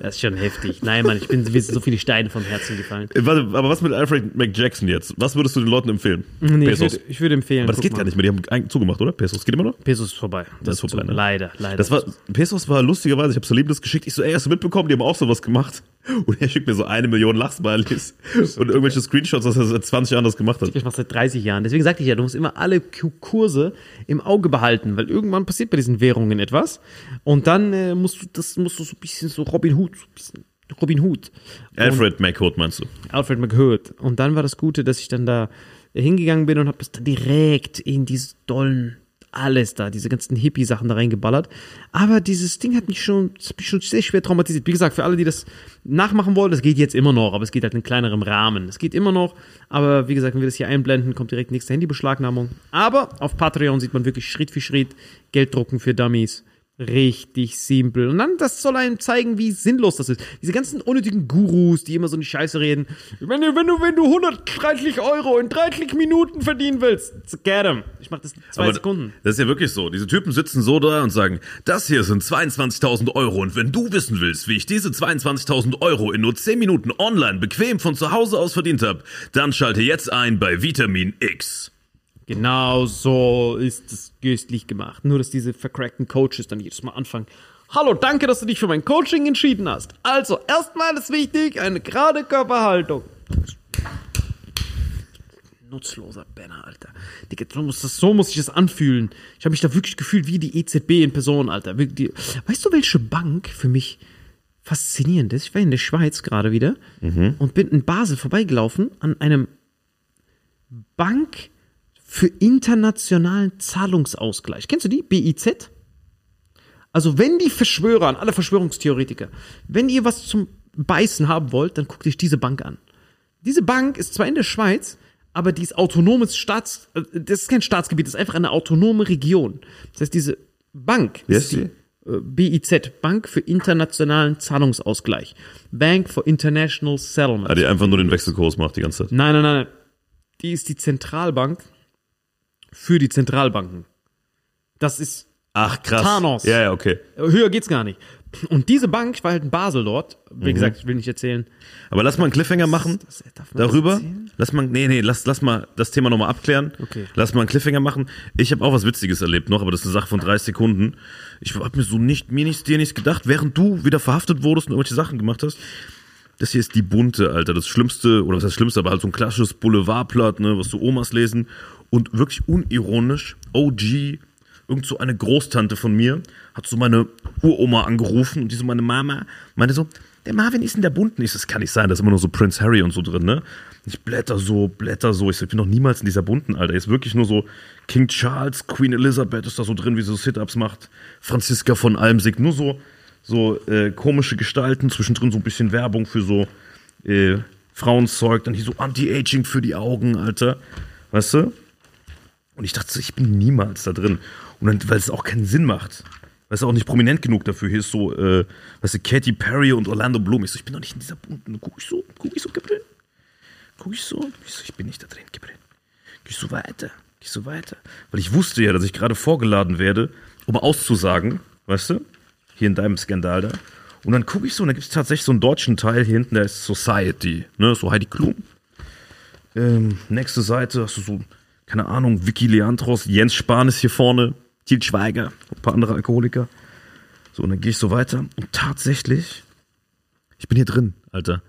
Das 0.00 0.14
ist 0.16 0.20
schon 0.20 0.34
heftig. 0.34 0.82
Nein, 0.82 1.04
Mann, 1.06 1.16
ich 1.16 1.28
bin 1.28 1.42
mir 1.42 1.60
sind 1.62 1.74
so 1.74 1.80
viele 1.80 1.98
Steine 1.98 2.30
vom 2.30 2.42
Herzen 2.42 2.76
gefallen. 2.76 3.08
Äh, 3.14 3.24
Warte, 3.26 3.40
aber 3.52 3.68
was 3.68 3.80
mit 3.82 3.92
Alfred 3.92 4.34
McJackson 4.36 4.88
jetzt? 4.88 5.14
Was 5.16 5.36
würdest 5.36 5.56
du 5.56 5.60
den 5.60 5.68
Leuten 5.68 5.88
empfehlen? 5.88 6.24
Nee, 6.40 6.64
ich 6.64 6.78
Pesos. 6.78 6.92
würde, 6.92 7.04
ich 7.08 7.20
würde 7.20 7.34
empfehlen. 7.34 7.64
aber 7.64 7.72
das 7.72 7.80
geht 7.80 7.92
mal. 7.92 7.98
gar 7.98 8.04
nicht 8.04 8.16
mehr. 8.16 8.22
Die 8.24 8.28
haben 8.28 8.42
eigentlich 8.50 8.70
zugemacht, 8.70 9.00
oder? 9.00 9.12
Pesos 9.12 9.44
geht 9.44 9.54
immer 9.54 9.64
noch? 9.64 9.78
Pesos 9.80 10.12
ist 10.12 10.18
vorbei. 10.18 10.44
Das, 10.62 10.74
ist 10.82 10.90
vorbei, 10.90 11.04
ne? 11.06 11.12
Leider, 11.12 11.50
leider. 11.58 11.76
Das 11.76 11.90
war, 11.90 12.02
Pesos 12.32 12.68
war 12.68 12.82
lustigerweise, 12.82 13.30
ich 13.30 13.36
habe 13.36 13.46
Salim 13.46 13.66
das 13.68 13.80
geschickt. 13.82 14.06
Ich 14.06 14.14
so, 14.14 14.22
ey, 14.22 14.32
hast 14.32 14.46
du 14.46 14.50
mitbekommen? 14.50 14.88
Die 14.88 14.94
haben 14.94 15.02
auch 15.02 15.16
sowas 15.16 15.42
gemacht. 15.42 15.82
Und 16.26 16.40
er 16.40 16.48
schickt 16.48 16.68
mir 16.68 16.74
so 16.74 16.84
eine 16.84 17.08
Million 17.08 17.34
Lachsmilies 17.34 18.14
und 18.58 18.68
irgendwelche 18.68 19.00
Screenshots, 19.00 19.44
was 19.44 19.56
er 19.56 19.64
seit 19.64 19.84
20 19.84 20.12
Jahren 20.12 20.22
das 20.22 20.36
gemacht 20.36 20.60
hat. 20.60 20.70
Ich 20.72 20.84
mache 20.84 20.94
seit 20.94 21.12
30 21.12 21.42
Jahren. 21.42 21.64
Deswegen 21.64 21.82
sagte 21.82 22.04
ich 22.04 22.08
ja, 22.08 22.14
du 22.14 22.22
musst 22.22 22.36
immer 22.36 22.56
alle 22.56 22.80
Ku- 22.80 23.10
Kurse 23.18 23.72
im 24.06 24.20
Auge 24.20 24.48
behalten, 24.48 24.96
weil 24.96 25.10
irgendwann 25.10 25.46
passiert 25.46 25.70
bei 25.70 25.76
diesen 25.76 26.00
Währungen 26.00 26.38
etwas. 26.38 26.78
Und 27.24 27.48
dann 27.48 27.72
äh, 27.72 27.96
musst 27.96 28.22
du, 28.22 28.26
das 28.32 28.56
musst 28.56 28.78
du 28.78 28.84
so 28.84 28.92
ein 28.94 29.00
bisschen 29.00 29.28
so 29.30 29.42
Robin 29.42 29.74
Hood, 29.74 29.85
bisschen 30.14 30.44
Robin 30.80 31.00
Hood. 31.00 31.30
Alfred 31.76 32.20
McHood 32.20 32.58
meinst 32.58 32.80
du? 32.80 32.86
Alfred 33.10 33.38
McHood. 33.38 33.92
Und 34.00 34.18
dann 34.18 34.34
war 34.34 34.42
das 34.42 34.56
Gute, 34.56 34.84
dass 34.84 34.98
ich 34.98 35.08
dann 35.08 35.26
da 35.26 35.48
hingegangen 35.94 36.46
bin 36.46 36.58
und 36.58 36.68
habe 36.68 36.78
das 36.78 36.90
dann 36.90 37.04
direkt 37.04 37.78
in 37.80 38.04
diese 38.04 38.34
dollen, 38.46 38.96
alles 39.32 39.74
da, 39.74 39.90
diese 39.90 40.08
ganzen 40.08 40.34
Hippie-Sachen 40.34 40.88
da 40.88 40.94
reingeballert. 40.94 41.48
Aber 41.92 42.20
dieses 42.20 42.58
Ding 42.58 42.74
hat 42.74 42.88
mich 42.88 43.02
schon, 43.02 43.32
hat 43.48 43.56
mich 43.58 43.68
schon 43.68 43.80
sehr 43.80 44.02
schwer 44.02 44.22
traumatisiert. 44.22 44.66
Wie 44.66 44.72
gesagt, 44.72 44.94
für 44.94 45.04
alle, 45.04 45.16
die 45.16 45.24
das 45.24 45.44
nachmachen 45.84 46.36
wollen, 46.36 46.50
das 46.50 46.62
geht 46.62 46.78
jetzt 46.78 46.94
immer 46.94 47.12
noch, 47.12 47.34
aber 47.34 47.44
es 47.44 47.50
geht 47.50 47.62
halt 47.62 47.74
in 47.74 47.82
kleinerem 47.82 48.22
Rahmen. 48.22 48.68
Es 48.68 48.78
geht 48.78 48.94
immer 48.94 49.12
noch, 49.12 49.34
aber 49.68 50.08
wie 50.08 50.14
gesagt, 50.14 50.34
wenn 50.34 50.40
wir 50.40 50.48
das 50.48 50.54
hier 50.54 50.68
einblenden, 50.68 51.14
kommt 51.14 51.30
direkt 51.30 51.50
nächste 51.50 51.74
Handybeschlagnahmung. 51.74 52.50
Aber 52.70 53.10
auf 53.20 53.36
Patreon 53.36 53.78
sieht 53.78 53.94
man 53.94 54.04
wirklich 54.04 54.26
Schritt 54.26 54.50
für 54.50 54.60
Schritt 54.60 54.96
Geld 55.32 55.54
drucken 55.54 55.80
für 55.80 55.94
Dummies. 55.94 56.42
Richtig 56.78 57.58
simpel. 57.58 58.08
Und 58.08 58.18
dann, 58.18 58.36
das 58.36 58.60
soll 58.60 58.76
einem 58.76 59.00
zeigen, 59.00 59.38
wie 59.38 59.50
sinnlos 59.50 59.96
das 59.96 60.10
ist. 60.10 60.20
Diese 60.42 60.52
ganzen 60.52 60.82
unnötigen 60.82 61.26
Gurus, 61.26 61.84
die 61.84 61.94
immer 61.94 62.08
so 62.08 62.16
eine 62.16 62.24
Scheiße 62.24 62.60
reden. 62.60 62.86
Wenn 63.20 63.40
du, 63.40 63.56
wenn 63.56 63.66
du, 63.66 63.80
wenn 63.80 63.96
du 63.96 64.04
130 64.04 65.00
Euro 65.00 65.38
in 65.38 65.48
30 65.48 65.94
Minuten 65.94 66.42
verdienen 66.42 66.82
willst, 66.82 67.14
get 67.44 67.64
'em. 67.64 67.82
Ich 67.98 68.10
mach 68.10 68.18
das 68.18 68.34
in 68.34 68.42
zwei 68.50 68.64
Aber 68.64 68.74
Sekunden. 68.74 69.14
Das 69.22 69.34
ist 69.34 69.38
ja 69.38 69.46
wirklich 69.46 69.72
so. 69.72 69.88
Diese 69.88 70.06
Typen 70.06 70.32
sitzen 70.32 70.60
so 70.60 70.78
da 70.78 71.02
und 71.02 71.08
sagen, 71.08 71.40
das 71.64 71.86
hier 71.86 72.04
sind 72.04 72.22
22.000 72.22 73.14
Euro 73.14 73.40
und 73.40 73.56
wenn 73.56 73.72
du 73.72 73.90
wissen 73.90 74.20
willst, 74.20 74.46
wie 74.46 74.56
ich 74.56 74.66
diese 74.66 74.90
22.000 74.90 75.80
Euro 75.80 76.12
in 76.12 76.20
nur 76.20 76.34
10 76.34 76.58
Minuten 76.58 76.90
online 76.98 77.38
bequem 77.38 77.80
von 77.80 77.94
zu 77.94 78.12
Hause 78.12 78.38
aus 78.38 78.52
verdient 78.52 78.82
habe, 78.82 79.02
dann 79.32 79.54
schalte 79.54 79.80
jetzt 79.80 80.12
ein 80.12 80.38
bei 80.38 80.60
Vitamin 80.60 81.14
X. 81.20 81.72
Genau 82.26 82.86
so 82.86 83.56
ist 83.56 83.92
es 83.92 84.12
göstlich 84.20 84.66
gemacht. 84.66 85.04
Nur, 85.04 85.18
dass 85.18 85.30
diese 85.30 85.52
vercrackten 85.52 86.08
Coaches 86.08 86.48
dann 86.48 86.58
jedes 86.58 86.82
Mal 86.82 86.92
anfangen. 86.92 87.26
Hallo, 87.68 87.94
danke, 87.94 88.26
dass 88.26 88.40
du 88.40 88.46
dich 88.46 88.58
für 88.58 88.66
mein 88.66 88.84
Coaching 88.84 89.26
entschieden 89.26 89.68
hast. 89.68 89.94
Also, 90.02 90.40
erstmal 90.48 90.96
ist 90.96 91.10
wichtig, 91.10 91.60
eine 91.60 91.80
gerade 91.80 92.24
Körperhaltung. 92.24 93.04
Nutzloser 95.70 96.26
Banner, 96.34 96.64
Alter. 96.64 96.88
Digga, 97.30 97.44
so 97.52 97.62
muss, 97.62 97.80
das, 97.80 97.96
so 97.96 98.12
muss 98.12 98.30
ich 98.30 98.36
das 98.36 98.50
anfühlen. 98.50 99.10
Ich 99.38 99.44
habe 99.44 99.50
mich 99.52 99.60
da 99.60 99.72
wirklich 99.72 99.96
gefühlt 99.96 100.26
wie 100.26 100.38
die 100.38 100.58
EZB 100.58 101.02
in 101.02 101.12
Person, 101.12 101.48
Alter. 101.48 101.78
Weißt 101.78 102.64
du, 102.64 102.72
welche 102.72 102.98
Bank 102.98 103.48
für 103.48 103.68
mich 103.68 103.98
faszinierend 104.62 105.32
ist? 105.32 105.44
Ich 105.46 105.54
war 105.54 105.62
in 105.62 105.70
der 105.70 105.78
Schweiz 105.78 106.22
gerade 106.22 106.50
wieder 106.50 106.76
und 107.38 107.54
bin 107.54 107.68
in 107.68 107.84
Basel 107.84 108.16
vorbeigelaufen 108.16 108.90
an 109.00 109.20
einem 109.20 109.48
Bank 110.96 111.50
für 112.16 112.28
internationalen 112.28 113.60
Zahlungsausgleich. 113.60 114.68
Kennst 114.68 114.86
du 114.86 114.88
die? 114.88 115.02
BIZ? 115.02 115.70
Also, 116.90 117.18
wenn 117.18 117.38
die 117.38 117.50
Verschwörer, 117.50 118.06
an 118.08 118.16
alle 118.16 118.32
Verschwörungstheoretiker, 118.32 119.28
wenn 119.68 119.90
ihr 119.90 120.02
was 120.06 120.24
zum 120.24 120.48
Beißen 120.74 121.28
haben 121.28 121.52
wollt, 121.52 121.76
dann 121.76 121.86
guckt 121.86 122.06
euch 122.06 122.16
diese 122.16 122.38
Bank 122.38 122.64
an. 122.64 122.78
Diese 123.42 123.60
Bank 123.60 123.98
ist 123.98 124.14
zwar 124.14 124.26
in 124.26 124.34
der 124.34 124.44
Schweiz, 124.44 124.96
aber 125.34 125.52
die 125.52 125.62
ist 125.62 125.76
autonomes 125.76 126.38
Staats, 126.38 126.88
äh, 126.94 127.02
das 127.12 127.42
ist 127.42 127.48
kein 127.48 127.60
Staatsgebiet, 127.60 128.06
das 128.06 128.14
ist 128.14 128.20
einfach 128.20 128.34
eine 128.34 128.50
autonome 128.50 129.06
Region. 129.06 129.60
Das 129.92 130.00
heißt, 130.00 130.14
diese 130.14 130.38
Bank 130.72 131.22
Wie 131.26 131.34
ist 131.34 131.52
die 131.52 131.68
äh, 132.06 132.20
BIZ, 132.22 132.92
Bank 133.02 133.28
für 133.28 133.40
internationalen 133.40 134.40
Zahlungsausgleich. 134.40 135.34
Bank 135.70 136.08
for 136.08 136.26
International 136.26 136.96
Settlement. 136.96 137.50
Ja, 137.50 137.54
die 137.56 137.66
einfach 137.66 137.88
nur 137.88 137.98
den 137.98 138.10
Wechselkurs 138.10 138.56
macht 138.56 138.76
die 138.76 138.80
ganze 138.80 139.04
Zeit. 139.04 139.12
Nein, 139.12 139.34
nein, 139.34 139.42
nein. 139.42 139.66
Die 140.40 140.52
ist 140.52 140.70
die 140.70 140.76
Zentralbank 140.76 141.62
für 142.72 142.98
die 142.98 143.08
Zentralbanken. 143.08 143.84
Das 144.78 145.00
ist 145.00 145.28
Ach, 145.52 145.82
krass. 145.82 146.02
Thanos. 146.02 146.44
Ja, 146.44 146.60
ja, 146.60 146.72
okay. 146.72 146.98
höher 147.16 147.48
geht's 147.48 147.68
gar 147.68 147.82
nicht. 147.84 147.98
Und 148.50 148.68
diese 148.68 148.88
Bank, 148.88 149.14
ich 149.16 149.24
war 149.24 149.30
halt 149.32 149.44
in 149.44 149.50
Basel 149.50 149.84
dort. 149.84 150.18
Mhm. 150.30 150.44
Wie 150.44 150.52
gesagt, 150.52 150.76
ich 150.76 150.86
will 150.86 150.96
nicht 150.96 151.08
erzählen. 151.08 151.46
Aber 151.88 152.02
lass 152.02 152.18
mal 152.18 152.24
einen 152.24 152.32
Cliffhanger 152.32 152.66
machen 152.66 152.98
Das- 153.06 153.24
das 153.34 153.46
darüber. 153.54 153.92
erzählen? 153.94 154.30
Lass 154.36 154.52
mal, 154.52 154.66
nee, 154.66 154.86
nee, 154.88 155.00
lass, 155.00 155.24
lass 155.24 155.40
mal 155.40 155.66
das 155.76 155.90
Thema 155.92 156.10
nochmal 156.10 156.28
abklären. 156.28 156.72
Okay. 156.82 157.06
Lass 157.14 157.32
mal 157.32 157.40
einen 157.40 157.48
Cliffhanger 157.48 157.80
machen. 157.80 158.10
Ich 158.36 158.52
habe 158.52 158.62
auch 158.62 158.74
was 158.74 158.84
Witziges 158.84 159.22
erlebt 159.22 159.48
noch, 159.48 159.62
aber 159.62 159.70
das 159.70 159.80
ist 159.80 159.86
eine 159.86 159.94
Sache 159.94 160.08
von 160.08 160.20
30 160.20 160.44
Sekunden. 160.44 160.96
Ich 161.40 161.54
habe 161.54 161.74
mir 161.78 161.84
so 161.84 161.96
nicht, 161.96 162.30
mir 162.30 162.44
nichts, 162.44 162.64
dir 162.64 162.76
nichts 162.76 162.94
gedacht, 162.94 163.26
während 163.26 163.56
du 163.56 163.82
wieder 163.86 164.00
verhaftet 164.00 164.42
wurdest 164.42 164.66
und 164.66 164.72
irgendwelche 164.74 164.94
Sachen 164.94 165.16
gemacht 165.18 165.42
hast. 165.42 165.56
Das 166.38 166.50
hier 166.50 166.60
ist 166.60 166.74
die 166.74 166.82
bunte, 166.82 167.30
Alter. 167.32 167.54
Das 167.54 167.66
Schlimmste, 167.66 168.22
oder 168.26 168.36
was 168.36 168.44
heißt 168.44 168.54
Schlimmste, 168.54 168.80
aber 168.80 168.90
halt 168.90 169.00
so 169.00 169.08
ein 169.08 169.12
klassisches 169.12 169.54
Boulevardblatt, 169.54 170.38
ne, 170.40 170.58
was 170.58 170.68
so 170.68 170.78
Omas 170.78 171.14
lesen. 171.14 171.48
Und 171.90 172.12
wirklich 172.12 172.46
unironisch, 172.48 173.36
OG, 173.52 174.18
irgend 174.68 174.86
so 174.86 174.98
eine 174.98 175.16
Großtante 175.16 175.76
von 175.76 175.94
mir 175.94 176.22
hat 176.54 176.66
so 176.66 176.76
meine 176.76 177.06
Uroma 177.42 177.84
angerufen 177.84 178.42
und 178.42 178.52
die 178.52 178.56
so 178.56 178.64
meine 178.64 178.82
Mama 178.82 179.26
meinte 179.54 179.74
so, 179.74 179.88
der 180.26 180.34
Marvin 180.34 180.62
ist 180.62 180.74
in 180.74 180.82
der 180.82 180.90
bunten. 180.90 181.22
Ich 181.22 181.30
so, 181.30 181.38
das 181.38 181.46
kann 181.46 181.60
nicht 181.60 181.70
sein, 181.70 181.88
da 181.88 181.92
ist 181.92 182.00
immer 182.00 182.10
nur 182.10 182.18
so 182.18 182.28
Prince 182.28 182.60
Harry 182.60 182.82
und 182.82 182.92
so 182.92 183.00
drin, 183.00 183.24
ne? 183.24 183.42
Ich 183.86 184.00
blätter 184.00 184.38
so, 184.38 184.66
blätter 184.66 185.14
so. 185.14 185.30
Ich 185.30 185.36
so, 185.36 185.44
ich 185.44 185.50
bin 185.50 185.58
noch 185.58 185.66
niemals 185.66 186.00
in 186.00 186.06
dieser 186.06 186.22
bunten, 186.22 186.56
Alter. 186.56 186.74
Ist 186.74 186.88
wirklich 186.88 187.14
nur 187.14 187.24
so 187.24 187.44
King 187.86 188.08
Charles, 188.08 188.66
Queen 188.66 188.92
Elizabeth 188.92 189.46
ist 189.46 189.58
da 189.60 189.64
so 189.64 189.74
drin, 189.74 189.96
wie 189.96 190.02
sie 190.02 190.08
so 190.08 190.16
Sit-Ups 190.16 190.56
macht. 190.56 190.90
Franziska 191.20 191.76
von 191.76 191.94
Almsig, 191.96 192.40
nur 192.40 192.52
so, 192.52 192.80
so 193.22 193.64
äh, 193.68 193.92
komische 193.92 194.34
Gestalten, 194.34 194.90
zwischendrin 194.90 195.30
so 195.30 195.38
ein 195.38 195.42
bisschen 195.42 195.70
Werbung 195.70 196.06
für 196.06 196.22
so 196.22 196.48
äh, 197.04 197.38
Frauenzeug, 197.72 198.42
dann 198.42 198.54
hier 198.54 198.64
so 198.64 198.74
Anti-Aging 198.76 199.44
für 199.44 199.62
die 199.62 199.76
Augen, 199.76 200.16
Alter. 200.16 200.58
Weißt 201.12 201.34
du? 201.34 201.52
Und 202.56 202.64
ich 202.64 202.72
dachte 202.72 202.92
so, 202.92 203.00
ich 203.00 203.14
bin 203.14 203.38
niemals 203.38 203.84
da 203.84 203.92
drin. 203.92 204.18
Und 204.60 204.66
dann, 204.66 204.90
weil 204.90 204.98
es 204.98 205.10
auch 205.10 205.24
keinen 205.24 205.44
Sinn 205.44 205.64
macht. 205.64 206.02
Weil 206.48 206.56
es 206.56 206.62
auch 206.62 206.72
nicht 206.72 206.86
prominent 206.86 207.22
genug 207.22 207.44
dafür. 207.44 207.68
Hier 207.68 207.80
ist 207.80 207.90
so, 207.90 208.16
äh, 208.16 208.44
weißt 208.80 208.94
du, 208.94 208.98
Katy 208.98 209.32
Perry 209.32 209.72
und 209.72 209.88
Orlando 209.88 210.18
Bloom. 210.18 210.44
Ich 210.44 210.52
so, 210.52 210.56
ich 210.56 210.64
bin 210.64 210.72
doch 210.72 210.80
nicht 210.80 210.94
in 210.94 211.00
dieser 211.00 211.16
bunten. 211.16 211.52
Dann 211.52 211.60
guck 211.60 211.74
ich 211.78 211.86
so, 211.86 212.04
guck 212.18 212.34
ich 212.34 212.42
so, 212.42 212.48
Gabriel. 212.48 212.82
Guck 213.78 213.92
ich 213.92 214.02
so, 214.02 214.30
ich 214.46 214.54
so, 214.54 214.62
ich 214.64 214.74
bin 214.74 214.86
nicht 214.86 215.02
da 215.02 215.06
drin, 215.06 215.24
Gabriel. 215.32 215.58
Geh 216.24 216.30
ich 216.30 216.38
so 216.38 216.50
weiter, 216.50 216.88
geh 217.20 217.24
ich 217.26 217.30
so 217.30 217.44
weiter. 217.44 217.76
Weil 218.10 218.20
ich 218.20 218.32
wusste 218.32 218.62
ja, 218.62 218.72
dass 218.72 218.84
ich 218.84 218.92
gerade 218.92 219.14
vorgeladen 219.14 219.78
werde, 219.78 220.10
um 220.46 220.56
auszusagen, 220.56 221.40
weißt 221.66 221.90
du? 221.90 222.04
Hier 222.54 222.68
in 222.68 222.74
deinem 222.74 222.96
Skandal 222.96 223.42
da. 223.42 223.52
Und 224.04 224.12
dann 224.12 224.24
gucke 224.24 224.46
ich 224.46 224.54
so, 224.54 224.62
und 224.62 224.68
da 224.68 224.72
gibt 224.72 224.84
es 224.84 224.90
tatsächlich 224.90 225.24
so 225.24 225.32
einen 225.32 225.40
deutschen 225.40 225.76
Teil 225.76 226.04
hier 226.04 226.14
hinten, 226.14 226.36
der 226.36 226.44
ist 226.44 226.64
Society, 226.64 227.44
ne? 227.58 227.74
So 227.74 227.90
Heidi 227.90 228.06
Klum. 228.06 228.36
Ähm, 229.54 229.98
nächste 230.08 230.42
Seite 230.42 230.82
hast 230.82 230.96
du 230.96 231.00
so, 231.02 231.20
keine 231.66 231.86
Ahnung, 231.86 232.26
Vicky 232.26 232.46
Leandros, 232.46 233.04
Jens 233.06 233.34
Spahn 233.34 233.68
ist 233.68 233.78
hier 233.78 233.90
vorne, 233.90 234.34
Til 234.64 234.82
Schweiger, 234.82 235.32
ein 235.54 235.62
paar 235.62 235.74
andere 235.74 235.94
Alkoholiker. 235.94 236.48
So, 237.32 237.42
und 237.42 237.50
dann 237.50 237.60
gehe 237.60 237.70
ich 237.70 237.78
so 237.78 237.90
weiter. 237.90 238.20
Und 238.20 238.52
tatsächlich, 238.52 239.44
ich 240.38 240.48
bin 240.48 240.56
hier 240.56 240.64
drin, 240.64 240.94
Alter. 241.12 241.42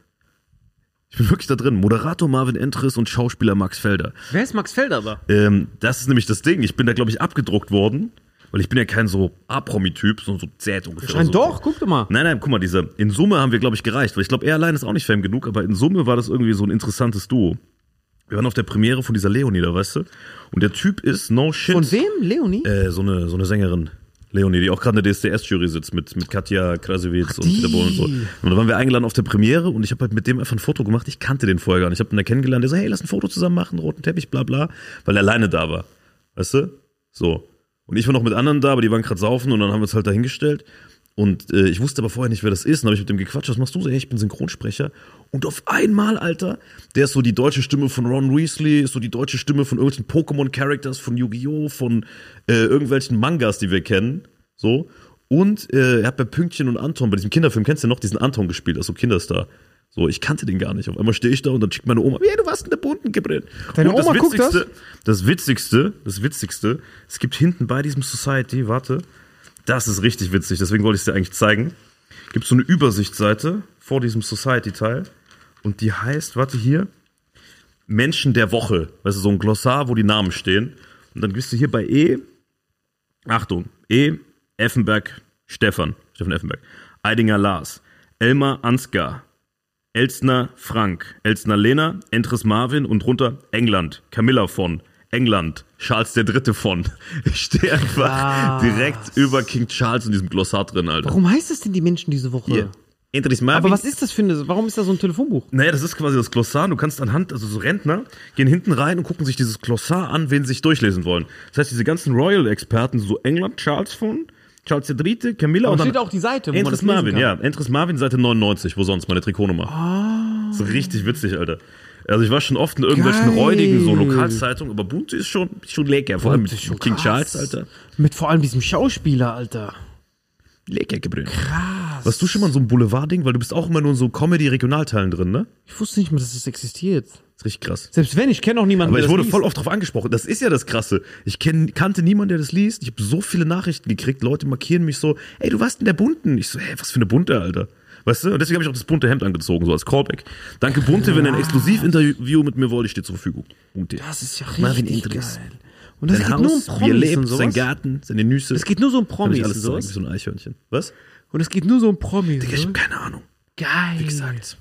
Ich 1.09 1.17
bin 1.17 1.29
wirklich 1.29 1.47
da 1.47 1.55
drin. 1.55 1.75
Moderator 1.75 2.27
Marvin 2.27 2.55
Entris 2.55 2.97
und 2.97 3.07
Schauspieler 3.07 3.55
Max 3.55 3.79
Felder. 3.79 4.13
Wer 4.31 4.43
ist 4.43 4.53
Max 4.53 4.73
Felder 4.73 4.97
aber? 4.97 5.21
Ähm, 5.29 5.69
das 5.79 6.01
ist 6.01 6.07
nämlich 6.07 6.25
das 6.25 6.41
Ding. 6.41 6.61
Ich 6.61 6.75
bin 6.75 6.85
da, 6.85 6.93
glaube 6.93 7.09
ich, 7.09 7.21
abgedruckt 7.21 7.71
worden, 7.71 8.11
weil 8.51 8.59
ich 8.59 8.69
bin 8.69 8.77
ja 8.77 8.85
kein 8.85 9.07
so 9.07 9.31
A-Promi-Typ, 9.47 10.21
sondern 10.21 10.41
so 10.41 10.53
Z 10.57 10.87
ungefähr. 10.87 11.09
Scheint 11.09 11.27
so. 11.27 11.31
doch, 11.31 11.61
guck 11.61 11.79
doch 11.79 11.87
mal. 11.87 12.07
Nein, 12.09 12.25
nein, 12.25 12.39
guck 12.41 12.49
mal, 12.49 12.59
diese, 12.59 12.89
in 12.97 13.09
Summe 13.09 13.39
haben 13.39 13.53
wir, 13.53 13.59
glaube 13.59 13.75
ich, 13.75 13.83
gereicht, 13.83 14.17
weil 14.17 14.23
ich 14.23 14.27
glaube, 14.27 14.45
er 14.45 14.55
allein 14.55 14.75
ist 14.75 14.83
auch 14.83 14.93
nicht 14.93 15.05
Fame 15.05 15.21
genug, 15.21 15.47
aber 15.47 15.63
in 15.63 15.73
Summe 15.73 16.05
war 16.05 16.17
das 16.17 16.27
irgendwie 16.27 16.53
so 16.53 16.65
ein 16.65 16.71
interessantes 16.71 17.29
Duo. 17.29 17.57
Wir 18.29 18.37
waren 18.37 18.45
auf 18.45 18.53
der 18.53 18.63
Premiere 18.63 19.03
von 19.03 19.13
dieser 19.13 19.29
Leonie 19.29 19.61
da, 19.61 19.73
weißt 19.73 19.97
du? 19.97 19.99
Und 20.51 20.61
der 20.63 20.71
Typ 20.71 21.01
ist 21.01 21.31
no 21.31 21.53
shit. 21.53 21.73
Von 21.73 21.91
wem? 21.91 22.11
Leonie? 22.21 22.63
Äh, 22.65 22.91
so 22.91 23.01
eine, 23.01 23.29
so 23.29 23.35
eine 23.35 23.45
Sängerin. 23.45 23.89
Leonie, 24.31 24.59
die 24.59 24.69
auch 24.69 24.81
gerade 24.81 24.99
in 24.99 25.03
der 25.03 25.13
DSDS-Jury 25.13 25.69
sitzt 25.69 25.93
mit, 25.93 26.13
mit 26.15 26.29
Katja 26.29 26.77
Krasowitz 26.77 27.37
und. 27.37 27.45
Peter 27.47 27.69
Bohlen 27.69 27.87
und 27.87 27.95
so. 27.95 28.03
Und 28.03 28.27
da 28.43 28.57
waren 28.57 28.67
wir 28.67 28.75
eingeladen 28.75 29.05
auf 29.05 29.13
der 29.13 29.21
Premiere 29.21 29.69
und 29.69 29.83
ich 29.83 29.91
habe 29.91 30.01
halt 30.01 30.13
mit 30.13 30.27
dem 30.27 30.39
einfach 30.39 30.53
ein 30.53 30.59
Foto 30.59 30.83
gemacht. 30.83 31.07
Ich 31.07 31.19
kannte 31.19 31.45
den 31.45 31.59
vorher 31.59 31.81
gar 31.81 31.89
nicht. 31.89 31.99
Ich 32.01 32.05
habe 32.05 32.13
ihn 32.13 32.17
da 32.17 32.23
kennengelernt. 32.23 32.63
Der 32.63 32.69
so, 32.69 32.75
hey, 32.75 32.87
lass 32.87 33.01
ein 33.01 33.07
Foto 33.07 33.29
zusammen 33.29 33.55
machen, 33.55 33.79
roten 33.79 34.01
Teppich, 34.01 34.29
bla 34.29 34.43
bla, 34.43 34.69
weil 35.05 35.15
er 35.15 35.21
alleine 35.21 35.47
da 35.47 35.69
war. 35.69 35.85
Weißt 36.35 36.53
du? 36.55 36.71
So. 37.11 37.47
Und 37.85 37.95
ich 37.95 38.05
war 38.05 38.13
noch 38.13 38.23
mit 38.23 38.33
anderen 38.33 38.59
da, 38.59 38.73
aber 38.73 38.81
die 38.81 38.91
waren 38.91 39.01
gerade 39.01 39.19
saufen 39.19 39.53
und 39.53 39.61
dann 39.61 39.69
haben 39.69 39.79
wir 39.79 39.83
uns 39.83 39.93
halt 39.93 40.05
dahingestellt. 40.05 40.65
Und 41.17 41.51
äh, 41.51 41.67
ich 41.67 41.79
wusste 41.79 42.03
aber 42.03 42.11
vorher 42.11 42.29
nicht, 42.29 42.43
wer 42.43 42.51
das 42.51 42.63
ist. 42.63 42.83
Und 42.83 42.85
dann 42.85 42.89
habe 42.89 42.93
ich 42.93 42.99
mit 42.99 43.09
dem 43.09 43.17
gequatscht, 43.17 43.49
was 43.49 43.57
machst 43.57 43.73
du 43.73 43.81
so? 43.81 43.89
Hey, 43.89 43.97
ich 43.97 44.07
bin 44.07 44.19
Synchronsprecher. 44.19 44.91
Und 45.31 45.47
auf 45.47 45.63
einmal, 45.65 46.15
Alter, 46.19 46.59
der 46.95 47.05
ist 47.05 47.13
so 47.13 47.23
die 47.23 47.33
deutsche 47.33 47.63
Stimme 47.63 47.89
von 47.89 48.05
Ron 48.05 48.37
Weasley, 48.37 48.81
ist 48.81 48.93
so 48.93 48.99
die 48.99 49.09
deutsche 49.09 49.39
Stimme 49.39 49.65
von 49.65 49.79
irgendwelchen 49.79 50.05
Pokémon-Characters, 50.05 50.99
von 50.99 51.17
Yu-Gi-Oh!, 51.17 51.69
von 51.69 52.05
äh, 52.47 52.53
irgendwelchen 52.53 53.19
Mangas, 53.19 53.57
die 53.57 53.71
wir 53.71 53.81
kennen. 53.81 54.27
So. 54.57 54.91
Und 55.27 55.73
äh, 55.73 56.01
er 56.01 56.07
hat 56.07 56.17
bei 56.17 56.23
Pünktchen 56.23 56.69
und 56.69 56.77
Anton, 56.77 57.09
bei 57.09 57.15
diesem 57.15 57.31
Kinderfilm, 57.31 57.65
kennst 57.65 57.83
du 57.83 57.87
noch 57.87 57.99
diesen 57.99 58.19
Anton 58.19 58.47
gespielt, 58.47 58.77
also 58.77 58.93
Kinderstar. 58.93 59.47
So, 59.89 60.07
ich 60.07 60.21
kannte 60.21 60.45
den 60.45 60.59
gar 60.59 60.75
nicht. 60.75 60.87
Auf 60.87 60.99
einmal 60.99 61.15
stehe 61.15 61.33
ich 61.33 61.41
da 61.41 61.49
und 61.49 61.61
dann 61.61 61.71
schickt 61.71 61.87
meine 61.87 62.01
Oma, 62.01 62.19
ja, 62.23 62.35
du 62.37 62.45
warst 62.45 62.65
in 62.65 62.69
der 62.69 62.77
bunten 62.77 63.11
Gabriel. 63.11 63.43
Deine 63.73 63.89
und 63.89 63.97
das 63.97 64.05
Oma 64.05 64.19
guckt 64.19 64.37
das? 64.37 64.67
Das 65.03 65.25
Witzigste, 65.25 65.93
das 66.03 66.21
Witzigste, 66.21 66.79
es 67.07 67.17
gibt 67.17 67.33
hinten 67.33 67.65
bei 67.65 67.81
diesem 67.81 68.03
Society, 68.03 68.67
warte, 68.67 68.99
das 69.67 69.87
ist 69.87 70.01
richtig 70.01 70.31
witzig, 70.31 70.59
deswegen 70.59 70.83
wollte 70.83 70.95
ich 70.95 71.01
es 71.01 71.05
dir 71.05 71.13
eigentlich 71.13 71.33
zeigen. 71.33 71.73
Gibt 72.33 72.45
so 72.45 72.55
eine 72.55 72.63
Übersichtsseite 72.63 73.63
vor 73.79 74.01
diesem 74.01 74.21
Society-Teil 74.21 75.03
und 75.63 75.81
die 75.81 75.91
heißt, 75.91 76.35
warte 76.35 76.57
hier, 76.57 76.87
Menschen 77.85 78.33
der 78.33 78.51
Woche. 78.51 78.89
Weißt 79.03 79.17
du, 79.17 79.21
so 79.21 79.29
ein 79.29 79.39
Glossar, 79.39 79.87
wo 79.87 79.95
die 79.95 80.03
Namen 80.03 80.31
stehen. 80.31 80.75
Und 81.15 81.21
dann 81.21 81.33
bist 81.33 81.51
du 81.51 81.57
hier 81.57 81.71
bei 81.71 81.85
E, 81.85 82.17
Achtung, 83.27 83.65
E, 83.89 84.13
Effenberg, 84.57 85.21
Stefan, 85.45 85.95
Stefan 86.13 86.33
Effenberg, 86.33 86.61
Eidinger 87.03 87.37
Lars, 87.37 87.81
Elmar 88.19 88.63
Ansgar, 88.63 89.23
Elstner 89.93 90.49
Frank, 90.55 91.19
Elstner 91.23 91.57
Lena, 91.57 91.99
Entris 92.11 92.43
Marvin 92.43 92.85
und 92.85 92.99
drunter 92.99 93.39
England, 93.51 94.03
Camilla 94.11 94.47
von, 94.47 94.81
England, 95.11 95.65
Charles 95.77 96.13
der 96.13 96.23
Dritte 96.23 96.53
von. 96.53 96.85
Ich 97.25 97.41
stehe 97.41 97.73
einfach 97.73 98.61
direkt 98.61 99.15
über 99.15 99.43
King 99.43 99.67
Charles 99.67 100.05
in 100.05 100.11
diesem 100.11 100.29
Glossar 100.29 100.65
drin, 100.65 100.89
Alter. 100.89 101.09
Warum 101.09 101.29
heißt 101.29 101.51
das 101.51 101.61
denn 101.61 101.73
die 101.73 101.81
Menschen 101.81 102.11
diese 102.11 102.31
Woche? 102.31 102.69
Marvin. 103.41 103.65
Aber 103.65 103.71
was 103.71 103.83
ist 103.83 104.01
das 104.01 104.11
für 104.11 104.21
eine, 104.21 104.47
warum 104.47 104.67
ist 104.67 104.77
da 104.77 104.83
so 104.83 104.91
ein 104.91 104.99
Telefonbuch? 104.99 105.45
Naja, 105.51 105.71
das 105.71 105.81
ist 105.81 105.95
quasi 105.95 106.17
das 106.17 106.29
Glossar. 106.29 106.67
Du 106.67 106.75
kannst 106.75 107.01
anhand, 107.01 107.33
also 107.33 107.47
so 107.47 107.59
Rentner, 107.59 108.03
gehen 108.35 108.47
hinten 108.47 108.73
rein 108.73 108.97
und 108.97 109.05
gucken 109.05 109.25
sich 109.25 109.35
dieses 109.35 109.59
Glossar 109.59 110.09
an, 110.09 110.29
wen 110.29 110.43
sie 110.43 110.49
sich 110.49 110.61
durchlesen 110.61 111.05
wollen. 111.05 111.25
Das 111.49 111.59
heißt, 111.59 111.71
diese 111.71 111.83
ganzen 111.83 112.13
Royal-Experten, 112.13 112.99
so 112.99 113.19
England, 113.23 113.57
Charles 113.57 113.93
von, 113.93 114.27
Charles 114.65 114.89
III, 114.89 115.33
Camilla 115.35 115.67
Aber 115.67 115.73
und 115.73 115.79
dann 115.79 115.87
steht 115.87 115.97
auch 115.97 116.09
die 116.09 116.19
Seite, 116.19 116.51
wo 116.51 116.55
man 116.55 116.59
Entris 116.59 116.79
das 116.79 116.81
lesen 116.81 116.95
Marvin, 116.95 117.13
kann. 117.13 117.21
ja. 117.21 117.33
Entris 117.33 117.69
Marvin, 117.69 117.97
Seite 117.97 118.17
99, 118.17 118.77
wo 118.77 118.83
sonst, 118.83 119.07
meine 119.07 119.21
Trikotnummer. 119.21 119.67
Ah. 119.69 120.53
So 120.53 120.65
richtig 120.65 121.05
witzig, 121.05 121.37
Alter. 121.37 121.57
Also 122.07 122.23
ich 122.23 122.29
war 122.29 122.39
schon 122.41 122.55
oft 122.57 122.77
in 122.77 122.85
irgendwelchen 122.85 123.27
Geil. 123.27 123.37
räudigen 123.37 123.83
so 123.83 123.93
Lokalzeitungen, 123.95 124.71
aber 124.71 124.83
Bunte 124.85 125.17
ist 125.17 125.27
schon, 125.27 125.49
schon 125.67 125.87
lecker. 125.87 126.19
Vor 126.19 126.31
allem 126.31 126.43
mit 126.43 126.51
King 126.51 126.93
krass. 126.93 127.03
Charles, 127.03 127.35
Alter. 127.35 127.67
Mit 127.97 128.15
vor 128.15 128.29
allem 128.29 128.41
diesem 128.41 128.61
Schauspieler, 128.61 129.33
Alter. 129.33 129.73
Lecker 130.69 130.99
gebrüllt. 130.99 131.29
Warst 132.03 132.21
du 132.21 132.27
schon 132.27 132.41
mal 132.41 132.47
in 132.47 132.53
so 132.53 132.59
einem 132.59 132.67
Boulevard-Ding? 132.67 133.23
Weil 133.23 133.33
du 133.33 133.39
bist 133.39 133.53
auch 133.53 133.69
immer 133.69 133.79
nur 133.81 133.91
in 133.91 133.97
so 133.97 134.09
Comedy-Regionalteilen 134.09 135.11
drin, 135.11 135.31
ne? 135.31 135.47
Ich 135.65 135.79
wusste 135.79 135.99
nicht 135.99 136.11
mal, 136.11 136.19
dass 136.19 136.33
das 136.33 136.45
existiert. 136.45 137.05
Das 137.07 137.15
ist 137.37 137.45
richtig 137.45 137.61
krass. 137.61 137.89
Selbst 137.91 138.15
wenn, 138.17 138.29
ich 138.29 138.41
kenne 138.41 138.59
auch 138.59 138.65
niemanden, 138.65 138.91
Aber 138.93 138.99
ich 138.99 139.05
das 139.05 139.11
wurde 139.11 139.23
liest. 139.23 139.31
voll 139.31 139.43
oft 139.43 139.55
drauf 139.57 139.67
angesprochen. 139.69 140.11
Das 140.11 140.25
ist 140.25 140.41
ja 140.41 140.49
das 140.49 140.65
Krasse. 140.65 141.01
Ich 141.23 141.39
kenn, 141.39 141.73
kannte 141.73 142.03
niemanden, 142.03 142.29
der 142.29 142.37
das 142.37 142.51
liest. 142.51 142.83
Ich 142.83 142.89
habe 142.89 143.01
so 143.01 143.21
viele 143.21 143.45
Nachrichten 143.45 143.87
gekriegt. 143.89 144.23
Leute 144.23 144.45
markieren 144.47 144.83
mich 144.83 144.97
so, 144.97 145.15
ey, 145.39 145.49
du 145.49 145.59
warst 145.59 145.79
in 145.79 145.85
der 145.85 145.93
Bunten. 145.93 146.37
Ich 146.37 146.49
so, 146.49 146.59
hä, 146.59 146.73
was 146.77 146.91
für 146.91 146.97
eine 146.97 147.05
Bunte, 147.05 147.39
Alter. 147.39 147.67
Weißt 148.07 148.23
du? 148.23 148.31
Und 148.31 148.39
deswegen 148.39 148.55
habe 148.55 148.63
ich 148.63 148.69
auch 148.69 148.73
das 148.73 148.85
bunte 148.85 149.09
Hemd 149.09 149.21
angezogen, 149.21 149.65
so 149.65 149.73
als 149.73 149.85
Callback. 149.85 150.23
Danke, 150.61 150.79
Bunte, 150.79 151.13
wenn 151.13 151.25
ihr 151.25 151.33
ein 151.33 151.39
Exklusivinterview 151.39 152.41
mit 152.41 152.55
mir 152.55 152.71
wollt, 152.71 152.85
ich 152.85 152.91
stehe 152.91 153.03
zur 153.03 153.15
Verfügung. 153.15 153.43
Bunte. 153.73 153.97
Das 153.97 154.21
ist 154.21 154.39
ja 154.39 154.47
richtig 154.47 155.03
geil. 155.09 155.21
Und 155.99 156.11
das 156.11 156.19
Sein 156.19 156.27
geht 156.27 156.39
nur 156.39 156.53
um 156.53 156.57
Haus, 156.57 156.67
wie 156.67 156.71
er 156.71 156.77
Promis 156.77 156.93
und 156.93 156.99
lebt, 157.01 157.27
sowas. 157.27 157.37
sein 157.37 157.51
Garten, 157.51 158.01
seine 158.05 158.23
Nüsse. 158.23 158.55
Es 158.55 158.63
geht 158.63 158.79
nur 158.79 158.91
so 158.91 158.99
um 158.99 159.07
Promis 159.07 159.39
ich 159.39 159.43
alles 159.43 159.57
und 159.57 159.63
sagen, 159.63 159.77
wie 159.77 159.81
so 159.81 159.99
ein 159.99 160.07
Eichhörnchen. 160.07 160.55
Was? 160.69 160.93
Und 161.33 161.41
es 161.41 161.49
geht 161.49 161.65
nur 161.65 161.81
so 161.81 161.89
um 161.89 161.99
Promis. 161.99 162.45
Ich 162.45 162.49
oder? 162.53 162.61
habe 162.61 162.71
keine 162.71 162.97
Ahnung. 162.97 163.23
Geil. 163.57 163.95
Wie 163.97 164.05
gesagt. 164.05 164.57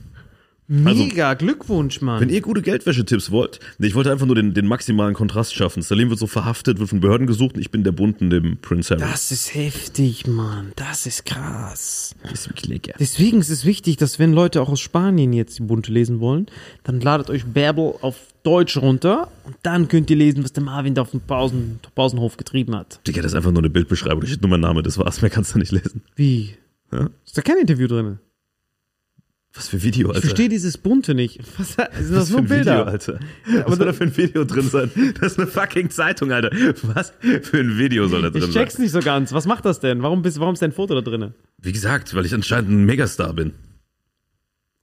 Mega, 0.68 1.34
Glückwunsch, 1.34 2.00
Mann. 2.00 2.20
Wenn 2.20 2.28
ihr 2.28 2.40
gute 2.40 2.60
Geldwäschetipps 2.60 3.30
wollt, 3.30 3.60
ich 3.78 3.94
wollte 3.94 4.10
einfach 4.10 4.26
nur 4.26 4.34
den, 4.34 4.52
den 4.52 4.66
maximalen 4.66 5.14
Kontrast 5.14 5.54
schaffen. 5.54 5.82
Salim 5.82 6.10
wird 6.10 6.18
so 6.18 6.26
verhaftet, 6.26 6.80
wird 6.80 6.88
von 6.88 7.00
Behörden 7.00 7.26
gesucht 7.26 7.54
und 7.54 7.60
ich 7.60 7.70
bin 7.70 7.84
der 7.84 7.92
Bunten, 7.92 8.30
dem 8.30 8.58
Prince 8.58 8.94
Harry. 8.94 9.00
das 9.00 9.30
ist 9.30 9.54
heftig, 9.54 10.26
Mann. 10.26 10.72
Das 10.74 11.06
ist 11.06 11.24
krass. 11.24 12.16
Das 12.22 12.32
ist 12.32 12.48
wirklich 12.48 12.66
lecker. 12.66 12.94
Deswegen 12.98 13.38
ist 13.40 13.50
es 13.50 13.64
wichtig, 13.64 13.96
dass 13.96 14.18
wenn 14.18 14.32
Leute 14.32 14.60
auch 14.60 14.68
aus 14.68 14.80
Spanien 14.80 15.32
jetzt 15.32 15.58
die 15.58 15.62
Bunte 15.62 15.92
lesen 15.92 16.18
wollen, 16.18 16.46
dann 16.82 17.00
ladet 17.00 17.30
euch 17.30 17.44
Bärbel 17.44 17.94
auf 18.00 18.16
Deutsch 18.42 18.76
runter 18.76 19.28
und 19.44 19.56
dann 19.62 19.88
könnt 19.88 20.10
ihr 20.10 20.16
lesen, 20.16 20.42
was 20.44 20.52
der 20.52 20.62
Marvin 20.62 20.94
da 20.94 21.02
auf 21.02 21.10
dem 21.10 21.20
Pausen, 21.20 21.80
Pausenhof 21.94 22.36
getrieben 22.36 22.74
hat. 22.74 23.00
Digga, 23.06 23.22
das 23.22 23.32
ist 23.32 23.36
einfach 23.36 23.52
nur 23.52 23.60
eine 23.60 23.70
Bildbeschreibung. 23.70 24.20
Da 24.20 24.26
steht 24.26 24.42
nur 24.42 24.50
mein 24.50 24.60
Name, 24.60 24.82
das 24.82 24.98
war's. 24.98 25.22
Mehr 25.22 25.30
kannst 25.30 25.54
du 25.54 25.58
nicht 25.58 25.72
lesen. 25.72 26.02
Wie? 26.14 26.54
Ja? 26.92 27.10
Ist 27.24 27.36
da 27.36 27.42
kein 27.42 27.58
Interview 27.58 27.86
drin? 27.88 28.18
Was 29.56 29.68
für 29.68 29.82
Video, 29.82 30.08
Alter. 30.08 30.18
Ich 30.18 30.24
verstehe 30.26 30.48
dieses 30.48 30.76
Bunte 30.78 31.14
nicht. 31.14 31.40
Was 31.58 31.68
sind 31.74 31.88
Was 31.98 32.08
das 32.10 32.30
für 32.30 32.38
ein 32.38 32.46
Bilder? 32.46 32.78
Video, 32.80 32.84
Alter. 32.92 33.20
Was 33.66 33.76
soll 33.76 33.86
da 33.86 33.92
für 33.92 34.04
ein 34.04 34.16
Video 34.16 34.44
drin 34.44 34.68
sein? 34.68 34.90
Das 35.20 35.32
ist 35.32 35.38
eine 35.38 35.46
fucking 35.48 35.90
Zeitung, 35.90 36.30
Alter. 36.32 36.50
Was 36.94 37.12
für 37.42 37.58
ein 37.58 37.78
Video 37.78 38.06
soll 38.08 38.22
da 38.22 38.30
drin 38.30 38.42
Ich 38.44 38.50
check's 38.52 38.74
sein? 38.74 38.82
nicht 38.82 38.92
so 38.92 39.00
ganz. 39.00 39.32
Was 39.32 39.46
macht 39.46 39.64
das 39.64 39.80
denn? 39.80 40.02
Warum, 40.02 40.22
bist, 40.22 40.38
warum 40.40 40.52
ist 40.54 40.60
dein 40.62 40.72
Foto 40.72 40.94
da 40.94 41.00
drin? 41.00 41.32
Wie 41.58 41.72
gesagt, 41.72 42.14
weil 42.14 42.26
ich 42.26 42.34
anscheinend 42.34 42.70
ein 42.70 42.84
Megastar 42.84 43.32
bin. 43.32 43.52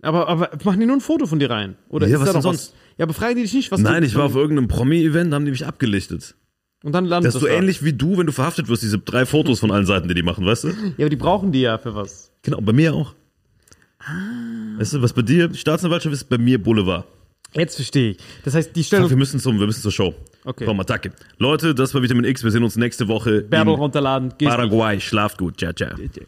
Aber, 0.01 0.27
aber 0.27 0.49
machen 0.63 0.79
die 0.79 0.85
nur 0.85 0.97
ein 0.97 1.01
Foto 1.01 1.27
von 1.27 1.39
dir 1.39 1.49
rein? 1.49 1.75
Oder 1.89 2.07
Ja, 2.07 2.15
ist 2.15 2.21
was 2.21 2.27
da 2.29 2.33
denn 2.33 2.41
sonst? 2.41 2.73
Ja, 2.97 3.03
aber 3.05 3.13
fragen 3.13 3.35
die 3.37 3.43
dich 3.43 3.53
nicht, 3.53 3.71
was 3.71 3.79
Nein, 3.79 4.01
du, 4.01 4.07
ich 4.07 4.15
war 4.15 4.25
auf 4.25 4.35
irgendeinem 4.35 4.67
Promi-Event, 4.67 5.33
haben 5.33 5.45
die 5.45 5.51
mich 5.51 5.65
abgelichtet. 5.65 6.35
Und 6.83 6.91
dann 6.93 7.05
landet 7.05 7.29
Das 7.29 7.35
ist 7.35 7.41
so 7.41 7.47
da. 7.47 7.53
ähnlich 7.53 7.83
wie 7.83 7.93
du, 7.93 8.17
wenn 8.17 8.25
du 8.25 8.33
verhaftet 8.33 8.67
wirst, 8.67 8.83
diese 8.83 8.99
drei 8.99 9.25
Fotos 9.25 9.61
von 9.61 9.71
allen 9.71 9.85
Seiten, 9.85 10.09
die 10.09 10.13
die 10.13 10.21
machen, 10.23 10.45
weißt 10.45 10.65
du? 10.65 10.67
Ja, 10.69 10.73
aber 11.05 11.09
die 11.09 11.15
brauchen 11.15 11.51
die 11.53 11.61
ja 11.61 11.77
für 11.77 11.95
was. 11.95 12.31
Genau, 12.41 12.59
bei 12.59 12.73
mir 12.73 12.93
auch. 12.93 13.13
Weißt 14.77 14.93
du, 14.93 15.01
was 15.01 15.13
bei 15.13 15.21
dir 15.21 15.53
Staatsanwaltschaft 15.53 16.13
ist, 16.13 16.29
bei 16.29 16.37
mir 16.37 16.61
Boulevard. 16.61 17.05
Jetzt 17.53 17.75
verstehe 17.75 18.11
ich. 18.11 18.17
Das 18.43 18.55
heißt, 18.55 18.75
die 18.75 18.83
stellen 18.83 19.03
Fuck, 19.03 19.11
wir 19.11 19.17
müssen 19.17 19.39
zum, 19.39 19.59
wir 19.59 19.67
müssen 19.67 19.81
zur 19.81 19.91
Show. 19.91 20.15
Okay. 20.43 20.65
Komm, 20.65 20.79
Attacke. 20.79 21.11
Leute, 21.37 21.75
das 21.75 21.93
war 21.93 22.01
Vitamin 22.01 22.25
X. 22.25 22.43
Wir 22.43 22.51
sehen 22.51 22.63
uns 22.63 22.75
nächste 22.75 23.07
Woche 23.07 23.41
Bärbel 23.41 23.75
runterladen. 23.75 24.33
Paraguay. 24.37 24.99
Schlaft 24.99 25.37
gut. 25.37 25.59
Ciao, 25.59 25.71
ciao. 25.73 25.95
nicht. 25.95 26.19